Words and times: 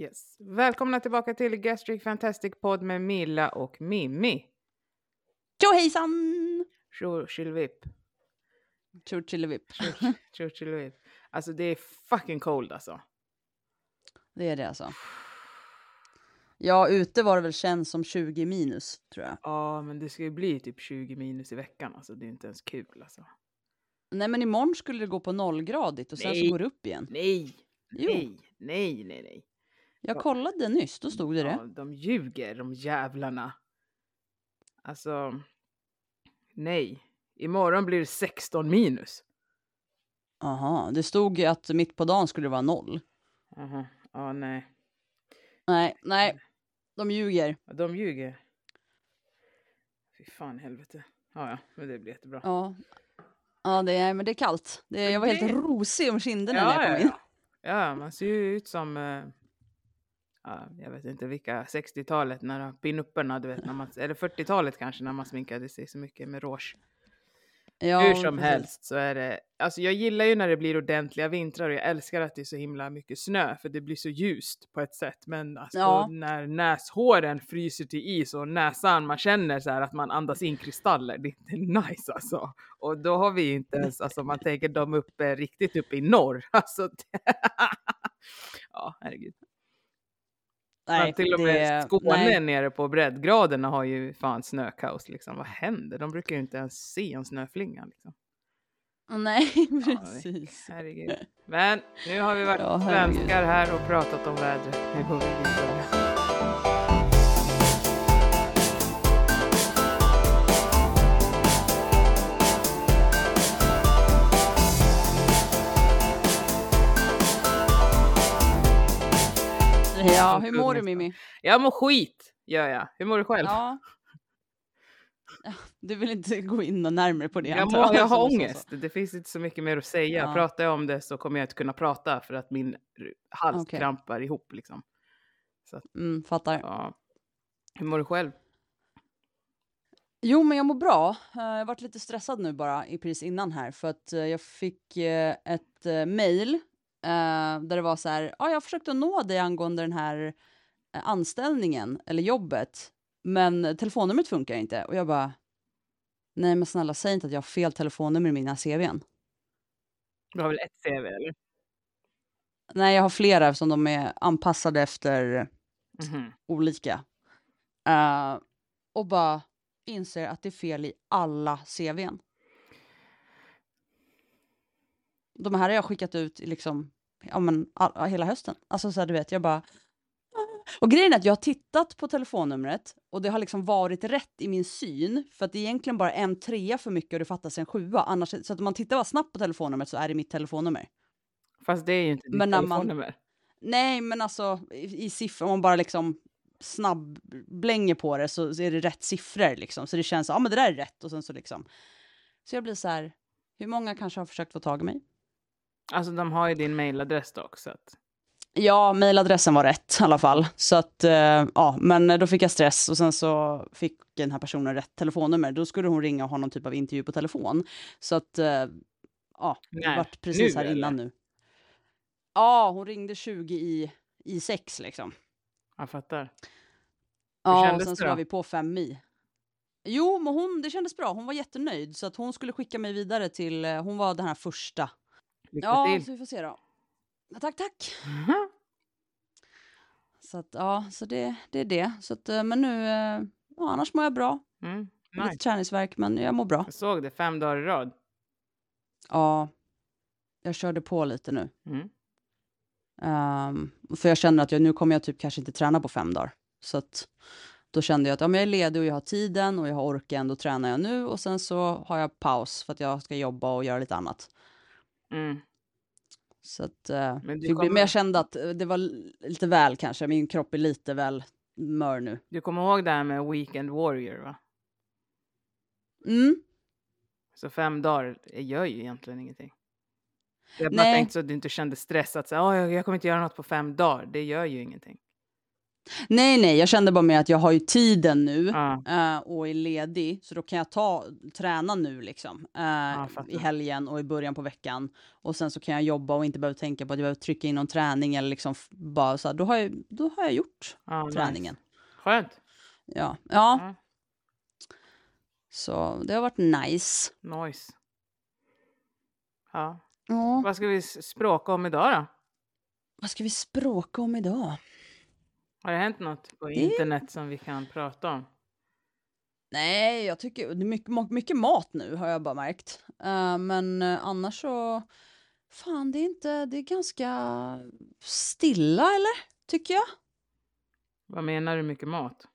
Yes. 0.00 0.36
Välkomna 0.38 1.00
tillbaka 1.00 1.34
till 1.34 1.56
Gastric 1.56 2.02
Fantastic 2.02 2.52
Podd 2.60 2.82
med 2.82 3.00
Milla 3.00 3.48
och 3.48 3.80
Mimmi. 3.80 4.46
Tjo 5.62 5.72
hejsan! 5.72 6.10
Tjortjillvipp. 6.98 7.84
Tjortjillevipp. 9.04 9.72
Tjortjillvipp. 10.32 10.94
Alltså 11.30 11.52
det 11.52 11.64
är 11.64 11.78
fucking 12.08 12.40
cold 12.40 12.72
alltså. 12.72 13.00
Det 14.34 14.48
är 14.48 14.56
det 14.56 14.68
alltså. 14.68 14.92
Ja, 16.58 16.88
ute 16.88 17.22
var 17.22 17.36
det 17.36 17.42
väl 17.42 17.52
känns 17.52 17.90
som 17.90 18.04
20 18.04 18.46
minus 18.46 19.00
tror 19.14 19.26
jag. 19.26 19.38
Ja, 19.42 19.82
men 19.82 19.98
det 19.98 20.08
ska 20.08 20.22
ju 20.22 20.30
bli 20.30 20.60
typ 20.60 20.80
20 20.80 21.16
minus 21.16 21.52
i 21.52 21.54
veckan. 21.54 21.94
Alltså 21.94 22.14
det 22.14 22.26
är 22.26 22.28
inte 22.28 22.46
ens 22.46 22.62
kul 22.62 23.02
alltså. 23.02 23.24
Nej, 24.10 24.28
men 24.28 24.42
imorgon 24.42 24.74
skulle 24.74 25.00
det 25.00 25.06
gå 25.06 25.20
på 25.20 25.32
nollgradigt 25.32 26.12
och 26.12 26.18
sen 26.18 26.30
Nej. 26.30 26.44
så 26.44 26.52
går 26.52 26.58
det 26.58 26.64
upp 26.64 26.86
igen. 26.86 27.06
Nej! 27.10 27.56
Jo. 27.90 28.10
Nej, 28.10 28.38
nej, 28.58 29.04
nej, 29.04 29.22
nej. 29.22 29.44
Jag 30.00 30.16
kollade 30.16 30.68
nyss, 30.68 30.98
då 31.00 31.10
stod 31.10 31.34
det 31.34 31.42
det. 31.42 31.48
Ja, 31.50 31.64
de 31.64 31.92
ljuger, 31.94 32.54
de 32.54 32.72
jävlarna. 32.74 33.52
Alltså, 34.82 35.40
nej. 36.54 37.02
Imorgon 37.34 37.84
blir 37.84 37.98
det 37.98 38.06
16 38.06 38.68
minus. 38.70 39.24
Aha, 40.38 40.90
det 40.92 41.02
stod 41.02 41.38
ju 41.38 41.44
att 41.44 41.68
mitt 41.68 41.96
på 41.96 42.04
dagen 42.04 42.28
skulle 42.28 42.44
det 42.44 42.50
vara 42.50 42.62
noll. 42.62 43.00
Aha. 43.56 43.84
Ja, 44.12 44.32
nej. 44.32 44.66
Nej, 45.66 45.96
nej, 46.02 46.40
de 46.96 47.10
ljuger. 47.10 47.56
Ja, 47.64 47.72
De 47.72 47.96
ljuger. 47.96 48.40
Fy 50.18 50.24
fan 50.24 50.58
helvete. 50.58 51.04
Ja, 51.34 51.50
ja, 51.50 51.58
men 51.74 51.88
det 51.88 51.98
blir 51.98 52.12
jättebra. 52.12 52.40
Ja, 52.44 52.74
ja 53.62 53.82
det 53.82 53.92
är, 53.92 54.14
men 54.14 54.24
det 54.26 54.32
är 54.32 54.34
kallt. 54.34 54.84
Det, 54.88 55.10
jag 55.10 55.20
var 55.20 55.26
helt 55.26 55.40
det- 55.40 55.52
rosig 55.52 56.12
om 56.12 56.20
kinderna 56.20 56.64
när 56.64 56.74
Ja, 56.74 56.82
jag 56.82 56.92
ja, 56.92 56.96
kom 56.96 57.02
in. 57.06 57.12
ja. 57.62 57.70
ja, 57.88 57.94
man 57.94 58.12
ser 58.12 58.26
ju 58.26 58.56
ut 58.56 58.68
som, 58.68 58.96
eh, 58.96 59.24
ja, 60.44 60.68
jag 60.78 60.90
vet 60.90 61.04
inte 61.04 61.26
vilka, 61.26 61.62
60-talet 61.64 62.42
när 62.42 62.72
pinupperna, 62.72 63.38
du 63.40 63.48
vet, 63.48 63.64
när 63.64 63.72
man, 63.72 63.88
eller 63.96 64.14
40-talet 64.14 64.78
kanske 64.78 65.04
när 65.04 65.12
man 65.12 65.26
sminkade 65.26 65.68
sig 65.68 65.86
så 65.86 65.98
mycket 65.98 66.28
med 66.28 66.42
rouge. 66.42 66.76
Ja, 67.80 68.00
Hur 68.00 68.14
som 68.14 68.36
precis. 68.36 68.50
helst 68.50 68.84
så 68.84 68.96
är 68.96 69.14
det, 69.14 69.40
alltså 69.58 69.80
jag 69.80 69.92
gillar 69.92 70.24
ju 70.24 70.34
när 70.34 70.48
det 70.48 70.56
blir 70.56 70.76
ordentliga 70.76 71.28
vintrar 71.28 71.68
och 71.68 71.74
jag 71.74 71.82
älskar 71.84 72.20
att 72.20 72.34
det 72.34 72.40
är 72.40 72.44
så 72.44 72.56
himla 72.56 72.90
mycket 72.90 73.18
snö 73.18 73.56
för 73.56 73.68
det 73.68 73.80
blir 73.80 73.96
så 73.96 74.08
ljust 74.08 74.72
på 74.72 74.80
ett 74.80 74.94
sätt. 74.94 75.26
Men 75.26 75.58
alltså 75.58 75.78
Ja. 75.78 76.06
när 76.10 76.46
näshåren 76.46 77.40
fryser 77.40 77.84
till 77.84 78.00
is 78.20 78.34
och 78.34 78.48
näsan, 78.48 79.06
man 79.06 79.18
känner 79.18 79.60
så 79.60 79.70
här 79.70 79.80
att 79.82 79.92
man 79.92 80.10
andas 80.10 80.42
in 80.42 80.56
kristaller, 80.56 81.18
det 81.18 81.28
är 81.28 81.34
inte 81.56 81.80
nice 81.88 82.12
alltså. 82.12 82.52
Och 82.78 82.98
då 82.98 83.16
har 83.16 83.30
vi 83.32 83.52
inte 83.52 83.76
ens, 83.76 84.00
alltså 84.00 84.22
man 84.22 84.38
tänker 84.38 84.68
de 84.68 84.94
uppe, 84.94 85.34
riktigt 85.34 85.76
uppe 85.76 85.96
i 85.96 86.00
norr. 86.00 86.44
Alltså, 86.50 86.90
ja 88.72 88.96
herregud. 89.00 89.34
Nej, 90.88 91.06
Ja, 91.08 91.12
till 91.12 91.34
och 91.34 91.40
med 91.40 91.54
det- 91.54 91.82
Skåne 91.82 92.16
nej. 92.16 92.40
nere 92.40 92.70
på 92.70 92.88
breddgraderna 92.88 93.68
har 93.68 93.84
ju 93.84 94.12
fan 94.14 94.42
snökaos 94.42 95.08
liksom. 95.08 95.36
Vad 95.36 95.46
händer? 95.46 95.98
De 95.98 96.10
brukar 96.10 96.34
ju 96.34 96.40
inte 96.40 96.56
ens 96.56 96.92
se 96.92 97.12
en 97.12 97.24
snöflinga 97.24 97.84
liksom. 97.84 98.12
Nej, 99.10 99.52
Ja, 99.86 99.96
precis. 100.00 100.66
Herregud. 100.68 101.16
Men 101.46 101.80
nu 102.08 102.20
har 102.20 102.34
vi 102.34 102.44
varit 102.44 102.60
Ja, 102.60 102.80
svenskar 102.80 103.44
här 103.44 103.74
och 103.74 103.86
pratat 103.86 104.26
om 104.26 104.34
vädret. 104.34 104.78
Nu 104.96 105.02
går 105.08 105.14
vi 105.20 105.26
vidare. 105.26 106.07
Ja, 120.16 120.38
hur 120.38 120.52
mår 120.52 120.74
du 120.74 120.82
Mimmi? 120.82 121.12
Jag 121.42 121.60
mår 121.60 121.70
skit, 121.70 122.34
gör 122.46 122.68
jag. 122.68 122.88
Hur 122.98 123.06
mår 123.06 123.18
du 123.18 123.24
själv? 123.24 123.46
Ja. 123.46 123.78
Du 125.80 125.94
vill 125.94 126.10
inte 126.10 126.40
gå 126.40 126.62
in 126.62 126.86
och 126.86 126.92
närmare 126.92 127.28
på 127.28 127.40
det? 127.40 127.48
jag, 127.48 127.72
mår, 127.72 127.94
jag 127.94 128.06
har 128.06 128.24
ångest. 128.24 128.68
Det 128.70 128.90
finns 128.90 129.14
inte 129.14 129.30
så 129.30 129.38
mycket 129.38 129.64
mer 129.64 129.76
att 129.76 129.84
säga. 129.84 130.24
Ja. 130.24 130.34
Pratar 130.34 130.64
jag 130.64 130.74
om 130.74 130.86
det 130.86 131.00
så 131.00 131.18
kommer 131.18 131.40
jag 131.40 131.44
inte 131.44 131.54
kunna 131.54 131.72
prata 131.72 132.20
för 132.20 132.34
att 132.34 132.50
min 132.50 132.76
hals 133.28 133.62
Okej. 133.62 133.78
krampar 133.78 134.20
ihop 134.20 134.52
liksom. 134.52 134.82
så. 135.70 135.80
Mm, 135.94 136.24
fattar. 136.24 136.60
Ja. 136.62 136.98
Hur 137.74 137.86
mår 137.86 137.98
du 137.98 138.04
själv? 138.04 138.30
Jo, 140.22 140.42
men 140.42 140.56
jag 140.56 140.66
mår 140.66 140.74
bra. 140.74 141.16
Eh, 141.36 141.42
Jag 141.42 141.66
varit 141.66 141.80
lite 141.80 142.00
stressad 142.00 142.40
nu 142.40 142.52
bara 142.52 142.86
i 142.86 142.98
precis 142.98 143.22
innan 143.22 143.52
här 143.52 143.70
för 143.70 143.88
att 143.88 144.12
eh, 144.12 144.26
jag 144.26 144.40
fick 144.40 144.96
eh, 144.96 145.36
ett 145.44 145.86
uh, 147.06 147.62
där 147.68 147.76
det 147.76 147.82
var 147.82 147.96
så 147.96 148.08
här. 148.08 148.34
Ja, 148.38 148.46
jag 148.48 148.56
har 148.56 148.60
försökt 148.60 148.88
att 148.88 148.96
nå 148.96 149.22
dig 149.22 149.38
angående 149.38 149.82
den 149.82 149.92
här 149.92 150.34
eh, 150.96 151.08
anställningen 151.08 152.00
eller 152.06 152.22
jobbet, 152.22 152.92
men 153.24 153.76
telefonnumret 153.76 154.28
funkar 154.28 154.54
inte 154.56 154.84
och 154.84 154.94
jag 154.94 155.06
bara. 155.06 155.32
Nej, 156.36 156.54
men 156.56 156.66
snälla 156.66 156.94
säg 156.94 157.14
inte 157.14 157.26
att 157.26 157.32
jag 157.32 157.36
har 157.38 157.42
fel 157.42 157.72
telefonnummer 157.72 158.28
i 158.28 158.32
mina 158.32 158.56
CVn. 158.56 159.00
Du 160.34 160.42
har 160.42 160.48
väl 160.48 160.58
ett 160.58 160.82
CV 160.84 161.06
eller? 161.06 161.34
Nej, 162.74 162.94
jag 162.96 163.02
har 163.02 163.08
flera 163.10 163.46
eftersom 163.48 163.68
de 163.68 163.86
är 163.86 164.12
anpassade 164.20 164.80
efter 164.82 165.48
Mhm. 166.02 166.32
olika. 166.48 167.04
Eh, 167.88 168.38
och 168.94 169.06
bara 169.06 169.42
inser 169.86 170.26
att 170.28 170.42
det 170.42 170.48
är 170.48 170.50
fel 170.50 170.84
i 170.84 170.92
alla 171.08 171.56
CVn. 171.66 172.18
De 175.38 175.54
här 175.54 175.62
har 175.68 175.70
jag 175.70 175.84
skickat 175.84 176.14
ut 176.14 176.38
liksom, 176.38 176.90
ja, 177.24 177.38
men, 177.40 177.66
all, 177.74 178.08
hela 178.08 178.26
hösten. 178.26 178.54
Alltså 178.68 178.92
så 178.92 179.00
här, 179.00 179.06
du 179.06 179.12
vet, 179.12 179.32
jag 179.32 179.42
bara... 179.42 179.62
Och 180.80 180.90
grejen 180.90 181.12
är 181.12 181.16
att 181.16 181.24
jag 181.24 181.32
har 181.32 181.36
tittat 181.36 181.96
på 181.96 182.08
telefonnumret 182.08 182.94
och 183.10 183.22
det 183.22 183.28
har 183.28 183.38
liksom 183.38 183.64
varit 183.64 184.04
rätt 184.04 184.34
i 184.38 184.48
min 184.48 184.64
syn 184.64 185.24
för 185.32 185.44
att 185.44 185.52
det 185.52 185.58
är 185.58 185.62
egentligen 185.62 185.98
bara 185.98 186.12
en 186.12 186.40
trea 186.40 186.78
för 186.78 186.90
mycket 186.90 187.12
och 187.12 187.18
det 187.18 187.24
fattas 187.24 187.58
en 187.58 187.66
sjua. 187.66 188.02
Annars, 188.02 188.30
så 188.30 188.52
att 188.52 188.58
om 188.58 188.64
man 188.64 188.74
tittar 188.74 188.96
bara 188.96 189.04
snabbt 189.04 189.32
på 189.32 189.38
telefonnumret 189.38 189.88
så 189.88 189.96
är 189.96 190.08
det 190.08 190.14
mitt 190.14 190.30
telefonnummer. 190.30 190.88
Fast 191.66 191.86
det 191.86 191.92
är 191.92 192.04
ju 192.04 192.12
inte 192.12 192.28
ditt 192.28 192.38
när 192.38 192.46
man- 192.46 192.68
telefonnummer. 192.68 193.14
Nej, 193.60 194.00
men 194.00 194.20
alltså 194.20 194.60
i, 194.70 195.04
i 195.04 195.10
siffror, 195.10 195.46
om 195.46 195.50
man 195.50 195.62
bara 195.62 195.76
liksom 195.76 196.20
snabb 196.60 197.18
blänger 197.46 197.94
på 197.94 198.16
det 198.16 198.28
så, 198.28 198.54
så 198.54 198.62
är 198.62 198.70
det 198.70 198.80
rätt 198.80 199.02
siffror 199.02 199.56
liksom. 199.56 199.86
Så 199.86 199.96
det 199.96 200.02
känns, 200.02 200.28
ja 200.28 200.38
men 200.38 200.50
det 200.50 200.56
där 200.56 200.72
är 200.72 200.76
rätt 200.76 201.04
och 201.04 201.10
sen 201.10 201.22
så 201.22 201.32
liksom. 201.32 201.64
Så 202.44 202.56
jag 202.56 202.62
blir 202.62 202.74
så 202.74 202.88
här, 202.88 203.12
hur 203.58 203.66
många 203.66 203.94
kanske 203.94 204.20
har 204.20 204.26
försökt 204.26 204.52
få 204.52 204.60
tag 204.60 204.80
i 204.80 204.84
mig? 204.84 205.00
Alltså 205.92 206.12
de 206.12 206.32
har 206.32 206.48
ju 206.48 206.54
din 206.54 206.76
mailadress 206.76 207.32
dock 207.32 207.58
så 207.58 207.70
att. 207.70 207.96
Ja, 208.52 208.92
mejladressen 208.92 209.54
var 209.54 209.64
rätt 209.64 209.98
i 210.00 210.04
alla 210.04 210.18
fall. 210.18 210.46
Så 210.56 210.76
att, 210.76 211.04
eh, 211.04 211.46
ja, 211.54 211.76
men 211.80 212.20
då 212.20 212.26
fick 212.26 212.42
jag 212.42 212.50
stress 212.50 212.88
och 212.88 212.96
sen 212.96 213.12
så 213.12 213.64
fick 213.72 213.92
den 214.14 214.30
här 214.30 214.38
personen 214.38 214.74
rätt 214.74 214.96
telefonnummer. 214.96 215.52
Då 215.52 215.66
skulle 215.66 215.88
hon 215.88 216.02
ringa 216.02 216.24
och 216.24 216.30
ha 216.30 216.36
någon 216.36 216.50
typ 216.50 216.66
av 216.66 216.74
intervju 216.74 217.02
på 217.02 217.12
telefon. 217.12 217.64
Så 218.00 218.14
att, 218.14 218.38
eh, 218.38 218.66
ja, 219.38 219.56
det 219.70 219.96
vart 219.96 220.20
precis 220.20 220.54
nu, 220.54 220.62
här 220.62 220.72
innan 220.72 220.94
eller? 220.94 221.04
nu. 221.04 221.10
Ja, 222.34 222.70
hon 222.70 222.86
ringde 222.86 223.14
20 223.14 223.54
i, 223.54 223.92
i 224.24 224.40
sex 224.40 224.80
liksom. 224.80 225.12
Jag 225.76 225.90
fattar. 225.90 226.32
Ja, 227.42 227.74
och 227.74 227.82
sen 227.82 227.96
så 227.96 228.04
då? 228.04 228.10
var 228.10 228.16
vi 228.16 228.24
på 228.24 228.42
fem 228.42 228.74
mi. 228.74 228.98
Jo, 229.84 230.18
men 230.18 230.34
hon, 230.34 230.62
det 230.62 230.70
kändes 230.70 230.96
bra. 230.96 231.12
Hon 231.12 231.26
var 231.26 231.32
jättenöjd 231.32 231.96
så 231.96 232.06
att 232.06 232.16
hon 232.16 232.32
skulle 232.32 232.52
skicka 232.52 232.78
mig 232.78 232.92
vidare 232.92 233.28
till, 233.28 233.64
eh, 233.64 233.82
hon 233.82 233.96
var 233.96 234.14
den 234.14 234.26
här 234.26 234.34
första. 234.34 234.90
Lycka 235.50 235.66
Ja, 235.68 235.86
till. 235.86 236.04
så 236.04 236.12
vi 236.12 236.18
får 236.18 236.24
se 236.26 236.42
då. 236.42 236.58
Tack, 237.40 237.56
tack. 237.56 237.92
Mhm. 238.06 238.48
Så 240.20 240.38
att, 240.38 240.48
ja, 240.52 240.84
så 240.92 241.04
det, 241.06 241.34
det 241.50 241.58
är 241.58 241.64
det. 241.64 241.92
Så 242.00 242.12
att, 242.14 242.28
eh, 242.28 242.42
men 242.44 242.60
nu, 242.60 242.84
eh, 242.86 243.20
ja, 243.56 243.70
annars 243.70 243.94
mår 243.94 244.04
jag 244.04 244.14
bra. 244.14 244.38
Mm. 244.62 244.88
Lite 245.12 245.26
Nice. 245.26 245.38
träningsvärk, 245.38 245.96
men 245.96 246.16
jag 246.16 246.34
mår 246.34 246.44
bra. 246.44 246.62
Jag 246.66 246.74
såg 246.74 247.02
det 247.02 247.10
fem 247.10 247.38
dagar 247.38 247.56
i 247.56 247.62
rad. 247.64 247.92
Ja, 249.08 249.48
jag 250.42 250.54
körde 250.54 250.80
på 250.80 251.04
lite 251.04 251.32
nu. 251.32 251.48
Mm. 251.66 251.88
Ehm, 253.02 253.70
för 253.96 254.08
jag 254.08 254.18
känner 254.18 254.42
att 254.42 254.52
jag, 254.52 254.62
nu 254.62 254.72
kommer 254.72 254.94
jag 254.94 255.02
typ 255.02 255.20
kanske 255.20 255.40
inte 255.40 255.52
träna 255.52 255.80
på 255.80 255.88
fem 255.88 256.14
dagar. 256.14 256.34
Så 256.60 256.78
att 256.78 257.08
då 257.70 257.82
kände 257.82 258.08
jag 258.08 258.14
att 258.14 258.20
ja, 258.20 258.28
jag 258.28 258.42
är 258.42 258.46
ledig 258.46 258.80
och 258.82 258.86
jag 258.86 258.94
har 258.94 259.00
tiden 259.00 259.58
och 259.58 259.68
jag 259.68 259.74
har 259.74 259.82
orken, 259.82 260.28
då 260.28 260.36
tränar 260.36 260.68
jag 260.68 260.80
nu 260.80 261.06
och 261.06 261.20
sen 261.20 261.38
så 261.38 261.84
har 261.86 261.98
jag 261.98 262.18
paus 262.20 262.62
för 262.62 262.72
att 262.72 262.80
jag 262.80 263.02
ska 263.02 263.16
jobba 263.16 263.54
och 263.56 263.64
göra 263.64 263.78
lite 263.78 263.96
annat. 263.96 264.30
Mm. 265.12 265.40
Så 266.48 266.64
att, 266.64 266.90
eh, 266.90 267.18
Men 267.24 267.40
du 267.40 267.48
men 267.48 267.56
kommer- 267.56 267.80
jag 267.80 267.88
kände 267.88 268.18
att 268.18 268.36
eh, 268.36 268.48
det 268.48 268.64
var 268.64 268.78
lite 269.28 269.46
väl 269.46 269.76
kanske, 269.76 270.06
min 270.06 270.26
kropp 270.26 270.54
är 270.54 270.58
lite 270.58 270.94
väl 270.94 271.24
mör 271.56 272.00
nu. 272.00 272.18
Du 272.28 272.40
kommer 272.40 272.62
ihåg 272.62 272.84
det 272.84 272.90
här 272.90 273.04
med 273.04 273.24
Weekend 273.24 273.70
Warrior 273.70 274.18
va? 274.22 274.36
Mm. 276.06 276.42
Så 277.34 277.50
fem 277.50 277.82
dagar 277.82 278.18
gör 278.32 278.64
ju 278.64 278.80
egentligen 278.80 279.20
ingenting. 279.20 279.50
Jag 280.58 280.72
bara 280.72 280.82
Nej. 280.82 280.94
tänkte 280.96 281.12
så 281.12 281.18
att 281.20 281.28
du 281.28 281.34
inte 281.34 281.48
kände 281.48 281.76
stress 281.76 282.16
att 282.16 282.28
säga, 282.28 282.42
"Åh, 282.42 282.56
jag, 282.56 282.72
jag 282.72 282.84
kommer 282.84 282.96
inte 282.96 283.08
göra 283.08 283.20
något 283.20 283.36
på 283.36 283.42
fem 283.42 283.76
dagar. 283.76 284.06
Det 284.06 284.22
gör 284.24 284.44
ju 284.44 284.62
ingenting. 284.62 284.98
Nej, 286.08 286.40
nej, 286.40 286.56
jag 286.58 286.68
kände 286.68 286.92
bara 286.92 287.02
med 287.02 287.20
att 287.20 287.28
jag 287.28 287.38
har 287.38 287.52
ju 287.52 287.60
tiden 287.60 288.24
nu 288.24 288.46
Ja, 288.46 288.82
eh, 288.86 289.18
och 289.18 289.48
är 289.48 289.54
ledig, 289.54 290.24
så 290.24 290.34
då 290.34 290.42
kan 290.42 290.58
jag 290.58 290.70
ta, 290.70 291.04
träna 291.36 291.74
nu 291.74 292.00
liksom 292.00 292.46
fattar. 292.54 293.30
i 293.30 293.38
helgen 293.38 293.88
och 293.88 294.00
i 294.00 294.02
början 294.02 294.34
på 294.34 294.42
veckan. 294.42 294.88
Och 295.22 295.36
sen 295.36 295.50
så 295.50 295.60
kan 295.60 295.74
jag 295.74 295.82
jobba 295.82 296.14
och 296.14 296.24
inte 296.24 296.38
behöva 296.38 296.58
tänka 296.58 296.86
på 296.86 296.92
att 296.92 296.98
jag 296.98 297.04
behöver 297.04 297.20
trycka 297.20 297.48
in 297.48 297.54
någon 297.54 297.66
träning 297.66 298.14
eller 298.14 298.28
liksom 298.28 298.54
bara 298.70 299.18
så 299.18 299.28
här, 299.28 299.34
då 299.34 299.44
har 299.44 299.56
jag, 299.56 299.72
då 299.88 300.10
har 300.16 300.24
jag 300.24 300.32
gjort 300.32 300.76
nice. 300.86 301.18
träningen. 301.18 301.56
Skönt. 301.96 302.40
Ja, 302.86 303.16
ja, 303.22 303.74
så 305.50 306.02
det 306.04 306.14
har 306.14 306.20
varit 306.20 306.38
nice. 306.38 307.12
nice. 307.20 307.72
Ja. 309.52 309.80
Vad 310.44 310.56
ska 310.56 310.66
vi 310.66 310.82
språka 310.82 311.52
om 311.52 311.66
idag 311.66 311.92
då? 311.92 312.06
vad 313.00 313.10
ska 313.10 313.24
vi 313.24 313.30
språka 313.30 314.02
om 314.02 314.16
idag? 314.16 314.56
Har 315.62 315.72
det 315.72 315.78
hänt 315.78 315.98
något 315.98 316.38
på 316.38 316.50
internet 316.50 317.10
som 317.10 317.28
vi 317.28 317.38
kan 317.38 317.66
prata 317.66 318.10
om? 318.10 318.24
Nej, 319.50 320.04
jag 320.04 320.18
tycker 320.18 320.54
det 320.54 320.62
är 320.62 320.66
mycket, 320.66 321.10
mycket 321.10 321.36
mat 321.36 321.70
nu 321.72 321.94
har 321.94 322.08
jag 322.08 322.22
bara 322.22 322.34
märkt. 322.34 322.84
Eh, 323.02 323.38
men 323.38 323.82
eh, 323.82 324.06
annars 324.06 324.40
så, 324.40 324.82
fan 325.50 325.92
det 325.92 325.98
är 325.98 326.04
inte, 326.04 326.46
det 326.46 326.56
är 326.56 326.62
ganska 326.62 327.10
stilla 328.00 328.82
eller? 328.82 329.46
Tycker 329.46 329.74
jag. 329.74 329.84
Vad 331.06 331.24
menar 331.24 331.56
du 331.56 331.62
mycket 331.62 331.88
mat? 331.88 332.28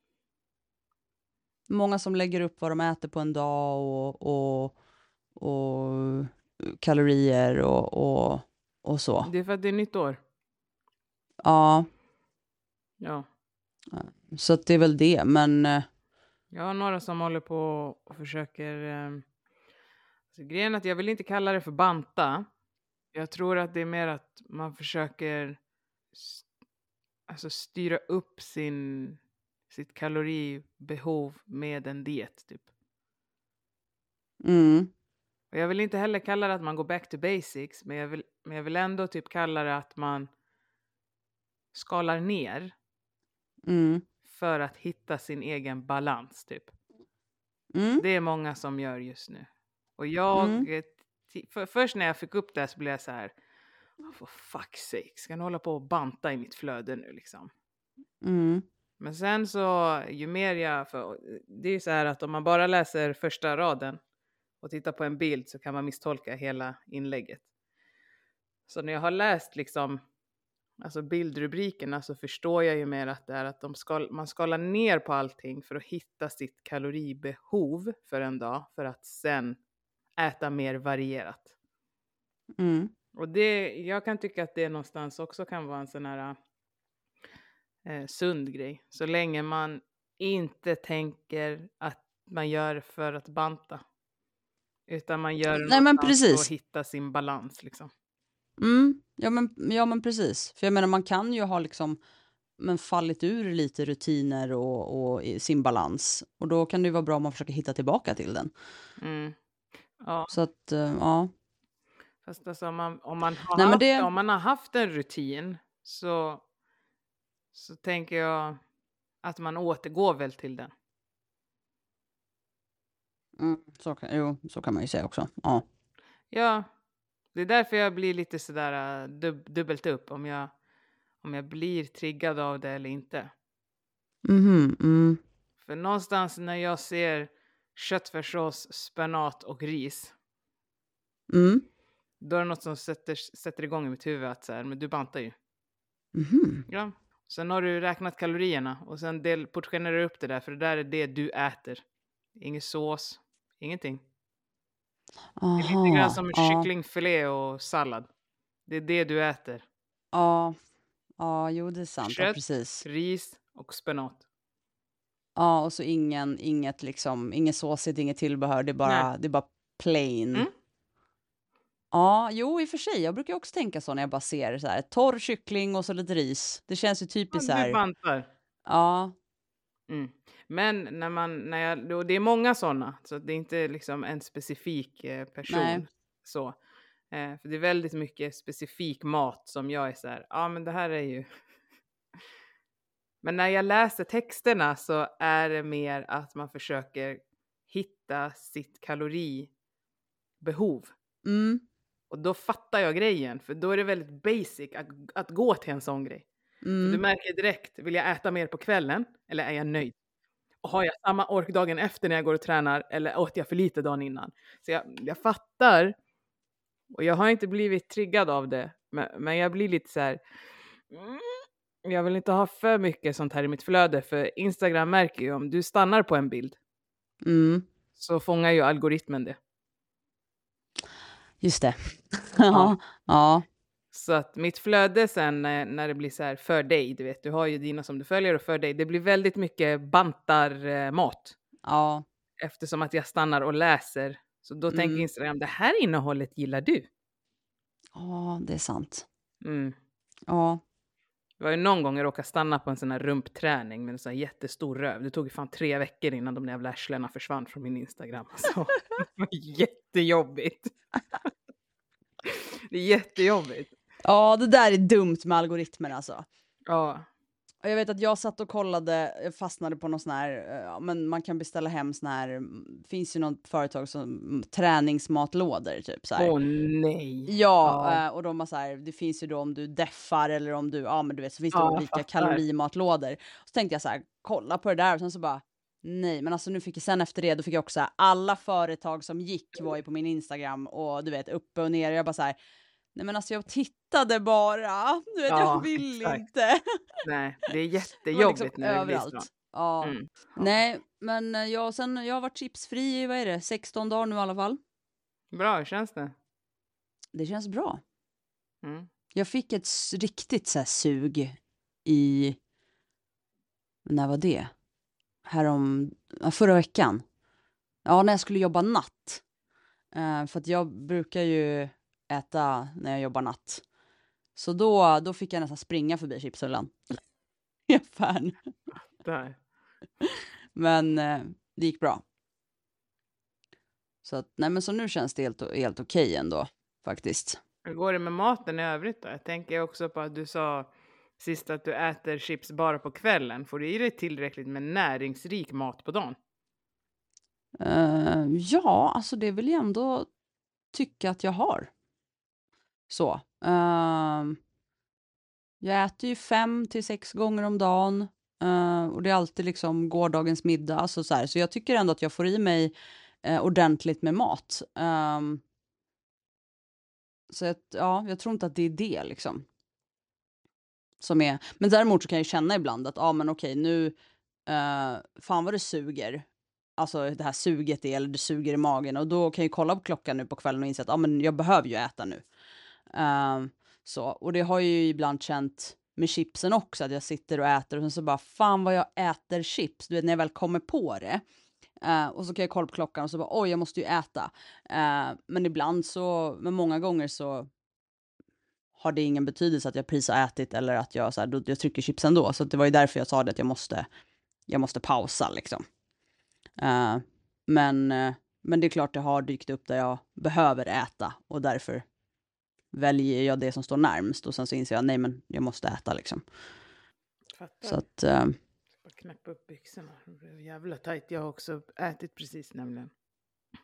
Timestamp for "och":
3.82-4.22, 4.22-4.78, 5.34-5.92, 7.60-7.94, 7.94-8.40, 8.82-9.02, 18.04-18.16, 35.52-35.58, 49.96-50.08, 55.76-55.82, 64.60-64.70, 83.18-83.30, 104.52-105.14, 105.14-105.22, 106.40-106.48, 139.44-139.64, 148.88-149.00, 157.26-157.62, 163.56-163.74, 165.64-165.74, 172.66-172.70, 175.76-175.86, 181.92-182.06, 202.08-202.20, 212.34-212.42, 216.98-217.04, 238.36-238.42, 243.42-243.54, 267.64-267.70, 268.40-268.50, 278.14-278.24, 284.94-285.00, 290.68-291.04, 291.62-291.72, 358.86-359.04, 378.98-379.08, 380.62-380.68, 384.06-384.34, 387.40-387.48, 387.78-387.84, 392.08-392.26, 393.04-393.12, 411.28-411.42, 414.26-414.36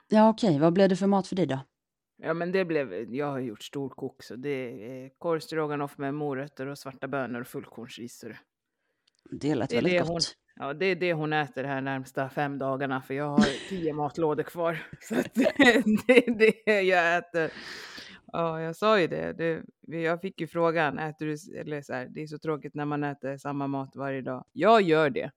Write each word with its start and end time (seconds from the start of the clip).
ja 0.07 0.29
okej, 0.29 0.59
vad 0.59 0.73
blev 0.73 0.89
det 0.89 0.95
för 0.95 1.07
mat 1.07 1.27
för 1.27 1.35
dig 1.35 1.45
då? 1.45 1.59
Ja 2.21 2.33
men 2.33 2.51
det 2.51 2.65
blev, 2.65 3.13
jag 3.15 3.25
har 3.31 3.39
gjort 3.39 3.63
storkok 3.63 4.23
så 4.23 4.35
det 4.35 4.49
är 5.05 5.09
korv 5.17 5.89
med 5.97 6.13
morötter 6.13 6.67
och 6.67 6.77
svarta 6.77 7.07
bönor 7.07 7.41
och 7.41 7.47
fullkornsris. 7.47 8.25
det- 9.31 9.55
lät 9.55 9.69
Det 9.69 9.75
väldigt 9.75 9.93
det 9.93 9.99
hon- 10.01 10.13
gott. 10.13 10.35
Ja 10.55 10.73
det 10.73 10.85
är 10.85 10.95
det 10.95 11.13
hon 11.13 11.33
äter 11.33 11.63
här 11.63 11.81
närmsta 11.81 12.29
fem 12.29 12.57
dagarna 12.57 13.01
för 13.01 13.13
jag 13.13 13.29
har 13.29 13.69
tio 13.69 13.93
matlådor 13.93 14.43
kvar. 14.43 14.87
Så 15.01 15.15
att 15.19 15.33
det 15.33 15.59
är 15.59 16.37
det 16.65 16.81
jag 16.81 17.17
äter. 17.17 17.51
Ja 18.31 18.61
jag 18.61 18.75
sa 18.75 18.99
ju 18.99 19.07
det, 19.07 19.33
det, 19.33 19.63
jag 20.01 20.21
fick 20.21 20.41
ju 20.41 20.47
frågan, 20.47 20.99
äter 20.99 21.25
du, 21.25 21.59
eller 21.59 21.81
så 21.81 21.93
här, 21.93 22.07
det 22.09 22.21
är 22.21 22.27
så 22.27 22.39
tråkigt 22.39 22.75
när 22.75 22.85
man 22.85 23.03
äter 23.03 23.37
samma 23.37 23.67
mat 23.67 23.95
varje 23.95 24.21
dag. 24.21 24.45
Jag 24.51 24.81
gör 24.81 25.09
det. 25.09 25.31